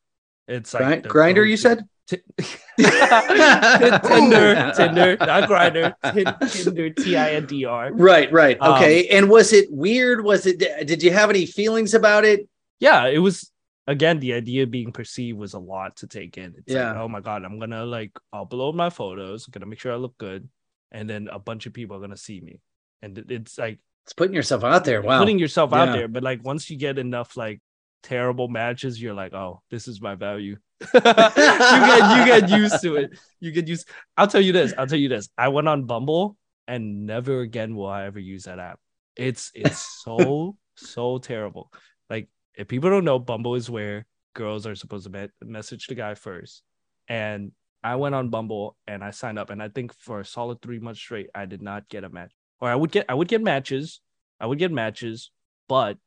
It's 0.47 0.73
like 0.75 1.03
Grindr, 1.03 1.47
you 1.47 1.57
said. 1.57 1.85
Ti- 2.07 2.21
Tinder, 2.77 4.71
Tinder, 4.75 5.17
not 5.19 5.49
Grindr. 5.49 5.93
Tinder, 6.51 6.89
T 6.91 7.17
I 7.17 7.31
N 7.33 7.45
D 7.45 7.65
R. 7.65 7.91
Right, 7.93 8.31
right. 8.31 8.57
Um, 8.61 8.73
Okay. 8.75 9.07
and 9.09 9.29
was 9.29 9.53
it 9.53 9.71
weird? 9.71 10.23
Was 10.23 10.45
it? 10.45 10.59
Did 10.87 11.03
you 11.03 11.11
have 11.11 11.29
any 11.29 11.45
feelings 11.45 11.93
about 11.93 12.25
it? 12.25 12.47
Yeah, 12.79 13.07
it 13.07 13.19
was 13.19 13.51
again 13.87 14.19
the 14.19 14.33
idea 14.33 14.63
of 14.63 14.71
being 14.71 14.91
perceived 14.91 15.37
was 15.37 15.53
a 15.53 15.59
lot 15.59 15.97
to 15.97 16.07
take 16.07 16.37
in. 16.37 16.55
It's 16.57 16.73
Yeah. 16.73 16.89
like, 16.91 16.97
oh 17.01 17.07
my 17.07 17.21
god, 17.21 17.43
I'm 17.43 17.59
gonna 17.59 17.85
like 17.85 18.11
upload 18.33 18.75
my 18.75 18.89
photos, 18.89 19.47
I'm 19.47 19.51
gonna 19.51 19.65
make 19.65 19.79
sure 19.79 19.93
I 19.93 19.97
look 19.97 20.17
good, 20.17 20.47
and 20.91 21.09
then 21.09 21.29
a 21.31 21.39
bunch 21.39 21.65
of 21.65 21.73
people 21.73 21.97
are 21.97 21.99
gonna 22.01 22.17
see 22.17 22.39
me, 22.41 22.59
and 23.01 23.17
it's 23.29 23.57
like 23.57 23.79
It's 24.05 24.13
putting 24.13 24.33
yourself 24.35 24.63
out 24.63 24.85
there. 24.85 25.01
Wow. 25.01 25.19
putting 25.19 25.39
yourself 25.39 25.73
out 25.73 25.91
there. 25.91 26.07
But 26.07 26.23
like 26.23 26.39
once 26.43 26.69
you 26.69 26.77
get 26.77 26.97
enough 26.97 27.35
like 27.35 27.59
terrible 28.07 28.47
matches, 28.47 29.01
you're 29.01 29.13
like, 29.13 29.33
oh, 29.33 29.61
this 29.69 29.87
is 29.87 30.01
my 30.01 30.15
value. 30.15 30.55
you 30.93 31.01
get 31.01 32.17
you 32.17 32.25
get 32.25 32.49
used 32.49 32.81
to 32.81 32.95
it. 32.95 33.19
You 33.39 33.51
get 33.51 33.67
used. 33.67 33.89
I'll 34.15 34.27
tell 34.27 34.41
you 34.41 34.53
this. 34.53 34.73
I'll 34.77 34.87
tell 34.87 34.97
you 34.97 35.09
this. 35.09 35.29
I 35.37 35.49
went 35.49 35.67
on 35.67 35.83
Bumble, 35.85 36.37
and 36.67 37.05
never 37.05 37.41
again 37.41 37.75
will 37.75 37.87
I 37.87 38.05
ever 38.05 38.19
use 38.19 38.43
that 38.43 38.59
app. 38.59 38.79
It's 39.15 39.51
it's 39.53 39.79
so 40.03 40.55
so 40.75 41.17
terrible. 41.17 41.71
Like 42.09 42.29
if 42.55 42.67
people 42.67 42.89
don't 42.89 43.05
know, 43.05 43.19
Bumble 43.19 43.55
is 43.55 43.69
where 43.69 44.05
girls 44.33 44.65
are 44.65 44.75
supposed 44.75 45.05
to 45.05 45.09
me- 45.09 45.29
message 45.43 45.87
the 45.87 45.95
guy 45.95 46.13
first. 46.13 46.63
And 47.09 47.51
I 47.83 47.95
went 47.95 48.15
on 48.15 48.29
Bumble 48.29 48.77
and 48.87 49.03
I 49.03 49.11
signed 49.11 49.39
up, 49.39 49.49
and 49.49 49.61
I 49.61 49.69
think 49.69 49.93
for 49.93 50.21
a 50.21 50.25
solid 50.25 50.61
three 50.61 50.79
months 50.79 50.99
straight, 50.99 51.29
I 51.35 51.45
did 51.45 51.61
not 51.61 51.89
get 51.89 52.03
a 52.03 52.09
match. 52.09 52.31
Or 52.61 52.69
I 52.69 52.75
would 52.75 52.91
get 52.91 53.05
I 53.09 53.13
would 53.15 53.27
get 53.27 53.41
matches, 53.41 53.99
I 54.39 54.45
would 54.45 54.59
get 54.59 54.71
matches, 54.71 55.31
but 55.67 55.97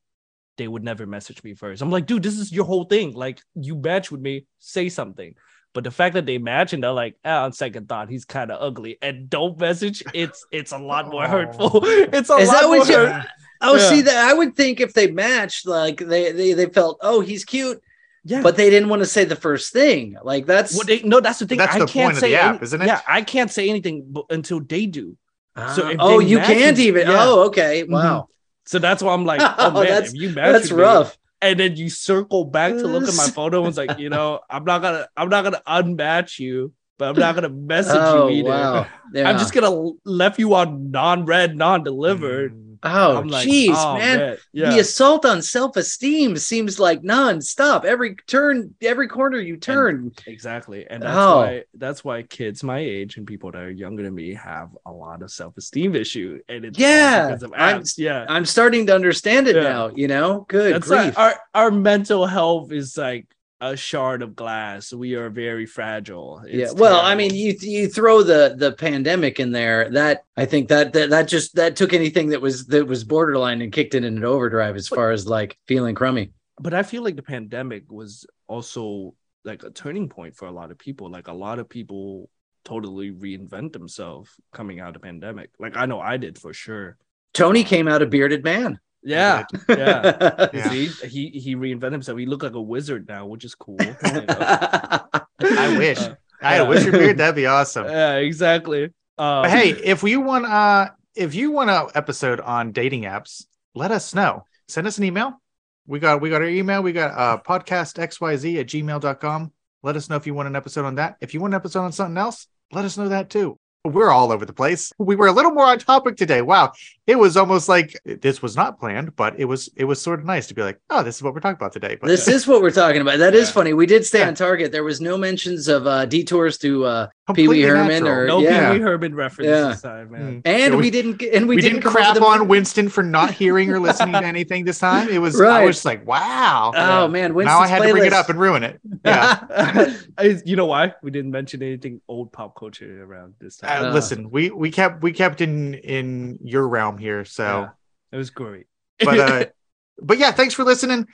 they 0.60 0.68
would 0.68 0.84
never 0.84 1.06
message 1.06 1.42
me 1.42 1.54
first. 1.54 1.80
I'm 1.82 1.90
like, 1.90 2.04
dude, 2.06 2.22
this 2.22 2.38
is 2.38 2.52
your 2.52 2.66
whole 2.66 2.84
thing. 2.84 3.14
Like, 3.14 3.40
you 3.54 3.74
match 3.76 4.10
with 4.12 4.20
me, 4.20 4.44
say 4.58 4.88
something. 4.90 5.34
But 5.72 5.84
the 5.84 5.90
fact 5.90 6.14
that 6.14 6.26
they 6.26 6.36
match 6.38 6.72
and 6.74 6.82
they're 6.82 6.90
like, 6.92 7.16
ah, 7.24 7.44
on 7.44 7.52
second 7.52 7.88
thought, 7.88 8.08
he's 8.10 8.24
kind 8.24 8.50
of 8.50 8.60
ugly, 8.60 8.98
and 9.00 9.30
don't 9.30 9.58
message, 9.58 10.02
it's 10.12 10.44
it's 10.52 10.72
a 10.72 10.78
lot 10.78 11.08
more 11.08 11.26
hurtful. 11.26 11.80
It's 11.84 12.28
a 12.28 12.36
Is 12.36 12.48
lot 12.48 12.54
that 12.60 12.66
more 12.66 12.78
what 12.78 12.88
hurt- 12.88 13.26
Oh, 13.62 13.76
Yeah. 13.76 13.88
see 13.90 14.00
that 14.02 14.16
I 14.28 14.32
would 14.34 14.56
think 14.56 14.80
if 14.80 14.92
they 14.94 15.10
matched, 15.10 15.66
like 15.66 15.98
they 15.98 16.32
they, 16.32 16.52
they 16.54 16.66
felt, 16.66 16.98
oh, 17.02 17.20
he's 17.20 17.44
cute, 17.44 17.80
Yeah. 18.24 18.42
but 18.42 18.56
they 18.56 18.68
didn't 18.68 18.88
want 18.88 19.00
to 19.00 19.06
say 19.06 19.24
the 19.24 19.36
first 19.36 19.72
thing. 19.72 20.16
Like 20.22 20.44
that's 20.46 20.74
Well, 20.76 20.86
they, 20.86 21.02
no, 21.02 21.20
that's 21.20 21.38
the 21.38 21.46
thing. 21.46 21.58
That's 21.58 21.76
I 21.76 21.78
the 21.80 21.86
can't 21.86 22.04
point 22.06 22.16
of 22.16 22.20
say 22.20 22.30
the 22.30 22.40
app, 22.42 22.54
any- 22.56 22.62
isn't 22.64 22.82
it? 22.82 22.86
Yeah, 22.86 23.00
I 23.06 23.22
can't 23.22 23.50
say 23.58 23.70
anything 23.70 23.96
b- 24.12 24.24
until 24.30 24.60
they 24.60 24.84
do. 24.86 25.16
so 25.56 25.62
Ah, 25.86 25.90
if 25.90 25.96
oh, 26.00 26.18
they 26.20 26.26
you 26.30 26.36
match 26.38 26.46
can't 26.48 26.78
even. 26.80 27.06
yeah. 27.06 27.16
Oh, 27.24 27.46
okay. 27.48 27.84
Wow, 27.84 28.28
So 28.70 28.78
that's 28.78 29.02
why 29.02 29.12
I'm 29.12 29.24
like, 29.24 29.40
oh, 29.58 29.72
man, 29.72 29.84
that's- 29.86 30.14
if 30.14 30.20
you 30.20 30.28
match 30.30 30.52
that's 30.52 30.70
rough. 30.70 31.18
and 31.42 31.58
then 31.58 31.74
you 31.74 31.90
circle 31.90 32.44
back 32.44 32.72
to 32.72 32.86
look 32.86 33.08
at 33.08 33.16
my 33.16 33.26
photo 33.34 33.58
and 33.60 33.68
it's 33.68 33.76
like, 33.76 33.98
you 33.98 34.08
know, 34.10 34.38
I'm 34.48 34.64
not 34.64 34.80
gonna, 34.80 35.08
I'm 35.16 35.28
not 35.28 35.42
gonna 35.42 35.60
unmatch 35.66 36.38
you, 36.38 36.72
but 36.96 37.08
I'm 37.08 37.16
not 37.18 37.34
gonna 37.34 37.48
message 37.48 37.96
Oh, 37.98 38.28
you 38.28 38.40
either. 38.40 38.48
wow. 38.48 38.86
Yeah. 39.12 39.28
I'm 39.28 39.38
just 39.38 39.52
gonna 39.52 39.90
left 40.04 40.38
you 40.38 40.54
on 40.54 40.92
non-read, 40.92 41.56
non-delivered. 41.56 42.52
Mm. 42.54 42.69
Oh, 42.82 43.16
I'm 43.18 43.28
like, 43.28 43.46
jeez, 43.46 43.74
oh, 43.76 43.96
man. 43.98 44.38
Yeah. 44.52 44.70
The 44.70 44.78
assault 44.80 45.26
on 45.26 45.42
self-esteem 45.42 46.36
seems 46.38 46.80
like 46.80 47.02
non-stop. 47.04 47.84
Every 47.84 48.14
turn, 48.26 48.74
every 48.80 49.06
corner 49.06 49.38
you 49.38 49.56
turn. 49.58 50.12
Exactly. 50.26 50.86
And 50.88 51.02
that's 51.02 51.14
Oh. 51.16 51.36
why 51.38 51.64
that's 51.74 52.02
why 52.04 52.22
kids 52.22 52.62
my 52.62 52.78
age 52.78 53.16
and 53.18 53.26
people 53.26 53.52
that 53.52 53.62
are 53.62 53.70
younger 53.70 54.02
than 54.02 54.14
me 54.14 54.32
have 54.34 54.70
a 54.86 54.92
lot 54.92 55.22
of 55.22 55.30
self-esteem 55.30 55.94
issue. 55.94 56.40
And 56.48 56.64
it's 56.64 56.78
Yeah, 56.78 57.26
because 57.28 57.42
of 57.42 57.52
I'm- 57.54 57.82
yeah. 57.98 58.24
I'm 58.28 58.46
starting 58.46 58.86
to 58.86 58.94
understand 58.94 59.46
it 59.48 59.56
Yeah. 59.56 59.62
now. 59.62 59.90
You 59.94 60.08
know, 60.08 60.46
good 60.48 60.74
That's 60.74 60.88
grief. 60.88 61.00
like 61.16 61.18
our 61.18 61.34
our 61.54 61.70
mental 61.70 62.26
health 62.26 62.72
is 62.72 62.96
like 62.96 63.26
a 63.60 63.76
shard 63.76 64.22
of 64.22 64.34
glass. 64.34 64.92
We 64.92 65.14
are 65.14 65.28
very 65.28 65.66
fragile. 65.66 66.42
yeah. 66.46 66.64
It's 66.64 66.74
Well, 66.74 67.00
I 67.00 67.14
mean, 67.14 67.34
you 67.34 67.54
you 67.60 67.88
throw 67.88 68.22
the 68.22 68.54
the 68.56 68.72
pandemic 68.72 69.38
in 69.38 69.52
there. 69.52 69.90
That 69.90 70.24
I 70.36 70.46
think 70.46 70.68
that 70.68 70.92
that 70.94 71.10
that 71.10 71.28
just 71.28 71.56
that 71.56 71.76
took 71.76 71.92
anything 71.92 72.30
that 72.30 72.40
was 72.40 72.66
that 72.66 72.86
was 72.86 73.04
borderline 73.04 73.60
and 73.62 73.72
kicked 73.72 73.94
it 73.94 74.04
in 74.04 74.16
an 74.16 74.24
overdrive 74.24 74.76
as 74.76 74.88
far 74.88 75.10
as 75.10 75.26
like 75.26 75.58
feeling 75.66 75.94
crummy. 75.94 76.32
but 76.58 76.74
I 76.74 76.82
feel 76.82 77.02
like 77.02 77.16
the 77.16 77.22
pandemic 77.22 77.90
was 77.90 78.26
also 78.46 79.14
like 79.44 79.62
a 79.62 79.70
turning 79.70 80.08
point 80.08 80.36
for 80.36 80.46
a 80.46 80.52
lot 80.52 80.70
of 80.70 80.78
people. 80.78 81.10
Like 81.10 81.28
a 81.28 81.32
lot 81.32 81.58
of 81.58 81.68
people 81.68 82.28
totally 82.64 83.10
reinvent 83.10 83.72
themselves 83.72 84.30
coming 84.52 84.80
out 84.80 84.96
of 84.96 85.02
pandemic. 85.02 85.50
Like 85.58 85.76
I 85.76 85.86
know 85.86 86.00
I 86.00 86.16
did 86.16 86.38
for 86.38 86.52
sure. 86.52 86.96
Tony 87.32 87.60
um, 87.60 87.66
came 87.66 87.88
out 87.88 88.02
a 88.02 88.06
bearded 88.06 88.44
man. 88.44 88.80
Yeah. 89.02 89.44
Yeah. 89.68 90.48
Yeah. 90.52 90.68
See, 90.70 90.86
he 91.08 91.28
he 91.30 91.56
reinvented 91.56 91.92
himself. 91.92 92.18
He 92.18 92.26
looked 92.26 92.42
like 92.42 92.54
a 92.54 92.60
wizard 92.60 93.08
now, 93.08 93.26
which 93.26 93.44
is 93.44 93.54
cool. 93.54 93.76
I 94.02 95.74
wish. 95.78 95.98
Uh, 95.98 96.14
I 96.42 96.54
had 96.54 96.60
a 96.60 96.64
yeah. 96.64 96.68
wizard 96.68 96.92
beard. 96.92 97.18
That'd 97.18 97.34
be 97.36 97.46
awesome. 97.46 97.86
yeah, 97.86 98.16
exactly. 98.16 98.84
Um, 99.18 99.42
But 99.42 99.50
hey, 99.50 99.70
if 99.70 100.02
you 100.02 100.20
want 100.20 100.46
uh 100.46 100.90
if 101.14 101.34
you 101.34 101.50
want 101.50 101.70
an 101.70 101.86
episode 101.94 102.40
on 102.40 102.72
dating 102.72 103.02
apps, 103.02 103.44
let 103.74 103.90
us 103.90 104.14
know. 104.14 104.44
Send 104.68 104.86
us 104.86 104.98
an 104.98 105.04
email. 105.04 105.40
We 105.86 105.98
got 105.98 106.20
we 106.20 106.30
got 106.30 106.42
our 106.42 106.48
email. 106.48 106.82
We 106.82 106.92
got 106.92 107.12
uh 107.18 107.38
podcast 107.42 107.96
xyz 107.98 108.60
at 108.60 108.66
gmail.com. 108.66 109.52
Let 109.82 109.96
us 109.96 110.08
know 110.10 110.16
if 110.16 110.26
you 110.26 110.34
want 110.34 110.48
an 110.48 110.56
episode 110.56 110.84
on 110.84 110.96
that. 110.96 111.16
If 111.20 111.34
you 111.34 111.40
want 111.40 111.54
an 111.54 111.56
episode 111.56 111.82
on 111.82 111.92
something 111.92 112.18
else, 112.18 112.46
let 112.72 112.84
us 112.84 112.96
know 112.98 113.08
that 113.08 113.30
too. 113.30 113.58
We're 113.84 114.10
all 114.10 114.30
over 114.30 114.44
the 114.44 114.52
place. 114.52 114.92
We 114.98 115.16
were 115.16 115.26
a 115.26 115.32
little 115.32 115.52
more 115.52 115.64
on 115.64 115.78
topic 115.78 116.16
today. 116.18 116.42
Wow. 116.42 116.72
It 117.06 117.16
was 117.18 117.36
almost 117.38 117.66
like 117.66 117.98
this 118.04 118.42
was 118.42 118.54
not 118.54 118.78
planned, 118.78 119.16
but 119.16 119.40
it 119.40 119.46
was 119.46 119.70
it 119.74 119.84
was 119.84 120.00
sort 120.02 120.20
of 120.20 120.26
nice 120.26 120.46
to 120.48 120.54
be 120.54 120.62
like, 120.62 120.78
oh, 120.90 121.02
this 121.02 121.16
is 121.16 121.22
what 121.22 121.32
we're 121.32 121.40
talking 121.40 121.56
about 121.56 121.72
today. 121.72 121.96
But 121.98 122.06
This 122.08 122.28
is 122.28 122.46
what 122.46 122.60
we're 122.60 122.70
talking 122.70 123.00
about. 123.00 123.18
That 123.18 123.34
is 123.34 123.48
Yeah. 123.48 123.54
funny. 123.54 123.72
We 123.72 123.86
did 123.86 124.04
stay 124.04 124.18
Yeah. 124.20 124.28
on 124.28 124.34
target. 124.34 124.70
There 124.70 124.84
was 124.84 125.00
no 125.00 125.16
mentions 125.16 125.66
of 125.66 125.86
uh, 125.86 126.04
detours 126.04 126.58
to, 126.58 126.84
uh, 126.84 127.06
Pee 127.34 127.48
Wee 127.48 127.62
Herman 127.62 128.04
natural. 128.04 128.08
or- 128.10 128.26
no 128.26 128.38
yeah. 128.40 128.72
Pee 128.72 128.78
Wee 128.78 128.84
Herman 128.84 129.14
reference 129.14 129.48
Yeah. 129.48 129.68
this 129.68 129.80
time, 129.82 130.10
man. 130.10 130.20
Mm. 130.20 130.42
and 130.44 130.74
It 130.74 130.76
we 130.76 130.76
was- 130.76 130.90
didn't, 130.90 131.22
and 131.22 131.48
we, 131.48 131.56
we, 131.56 131.62
didn't 131.62 131.80
come 131.80 131.92
up 131.92 131.94
with 131.96 132.04
crap 132.04 132.14
the- 132.16 132.24
on 132.24 132.48
Winston 132.48 132.88
for 132.88 133.02
not 133.02 133.30
hearing 133.42 133.70
or 133.70 133.80
listening 133.80 134.12
to 134.14 134.24
anything 134.24 134.64
this 134.66 134.78
time. 134.78 135.08
It 135.08 135.18
was 135.20 135.38
right. 135.40 135.62
I 135.62 135.64
was 135.64 135.76
just 135.76 135.84
like, 135.86 136.06
wow. 136.06 136.72
Oh 136.76 137.08
man, 137.08 137.32
Winston's 137.34 137.56
now 137.58 137.64
I 137.64 137.66
had 137.68 137.82
to 137.82 137.90
bring 137.92 138.04
it 138.04 138.12
up 138.12 138.28
and 138.28 138.38
ruin 138.38 138.62
it. 138.62 138.78
Yeah. 139.04 139.94
You 140.44 140.54
know 140.54 140.66
why 140.66 140.94
we 141.02 141.10
didn't 141.10 141.30
mention 141.30 141.62
anything 141.62 142.00
old 142.06 142.30
pop 142.32 142.54
culture 142.58 143.02
around 143.02 143.34
this 143.40 143.56
time? 143.56 143.69
Uh, 143.70 143.86
Uh. 143.88 143.92
listen, 143.92 144.30
we 144.30 144.50
we 144.50 144.70
kept 144.70 145.02
we 145.02 145.12
kept 145.12 145.40
in 145.40 145.74
in 145.74 146.38
your 146.42 146.68
realm 146.68 146.98
here. 146.98 147.24
So, 147.24 147.44
Yeah, 147.44 147.68
it 148.12 148.16
was 148.16 148.30
great. 148.30 148.66
but 148.98 149.18
uh, 149.18 149.44
but 150.02 150.18
yeah, 150.18 150.32
thanks 150.32 150.54
for 150.54 150.64
listening. 150.64 151.06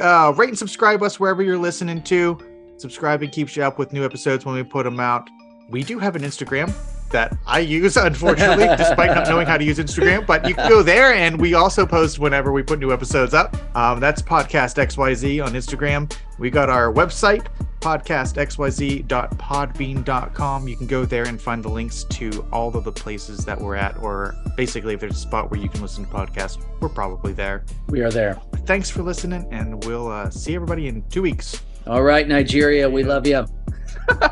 Uh, 0.00 0.32
rate 0.36 0.48
and 0.48 0.58
subscribe 0.58 1.02
us 1.02 1.18
wherever 1.20 1.42
you're 1.42 1.58
listening 1.58 2.02
to. 2.04 2.38
Subscribing 2.78 3.30
keeps 3.30 3.56
you 3.56 3.62
up 3.62 3.78
with 3.78 3.92
new 3.92 4.04
episodes 4.04 4.44
when 4.44 4.54
we 4.54 4.62
put 4.62 4.84
them 4.84 5.00
out. 5.00 5.28
We 5.70 5.82
do 5.82 5.98
have 5.98 6.14
an 6.16 6.22
Instagram 6.22 6.72
that 7.10 7.36
I 7.46 7.60
use, 7.60 7.96
unfortunately, 8.10 8.66
despite 8.76 9.08
not 9.14 9.28
knowing 9.28 9.46
how 9.46 9.56
to 9.56 9.64
use 9.64 9.78
Instagram. 9.78 10.26
But 10.26 10.46
you 10.48 10.54
can 10.54 10.68
go 10.68 10.82
there, 10.82 11.14
and 11.14 11.40
we 11.40 11.54
also 11.54 11.86
post 11.86 12.18
whenever 12.18 12.52
we 12.52 12.62
put 12.62 12.78
new 12.78 12.92
episodes 12.92 13.34
up. 13.34 13.56
Um, 13.76 13.98
that's 14.00 14.20
podcast 14.22 14.76
XYZ 14.76 15.44
on 15.44 15.52
Instagram. 15.52 16.12
We 16.38 16.50
got 16.50 16.68
our 16.70 16.92
website, 16.92 17.46
podcastxyz.podbean.com. 17.80 20.68
You 20.68 20.76
can 20.76 20.86
go 20.86 21.04
there 21.04 21.24
and 21.24 21.40
find 21.40 21.62
the 21.62 21.68
links 21.68 22.04
to 22.04 22.46
all 22.52 22.74
of 22.76 22.84
the 22.84 22.92
places 22.92 23.44
that 23.44 23.60
we're 23.60 23.76
at, 23.76 23.96
or 23.98 24.34
basically, 24.56 24.94
if 24.94 25.00
there's 25.00 25.16
a 25.16 25.16
spot 25.16 25.50
where 25.50 25.60
you 25.60 25.68
can 25.68 25.82
listen 25.82 26.04
to 26.04 26.10
podcasts, 26.10 26.64
we're 26.80 26.88
probably 26.88 27.32
there. 27.32 27.64
We 27.88 28.02
are 28.02 28.10
there. 28.10 28.40
Thanks 28.66 28.90
for 28.90 29.02
listening, 29.02 29.46
and 29.50 29.84
we'll 29.84 30.08
uh, 30.08 30.30
see 30.30 30.54
everybody 30.54 30.88
in 30.88 31.02
two 31.08 31.22
weeks. 31.22 31.62
All 31.86 32.02
right, 32.02 32.28
Nigeria, 32.28 32.88
we 32.88 33.04
love 33.04 33.26
you. 33.26 33.44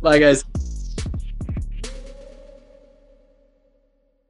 Bye, 0.00 0.18
guys. 0.18 0.44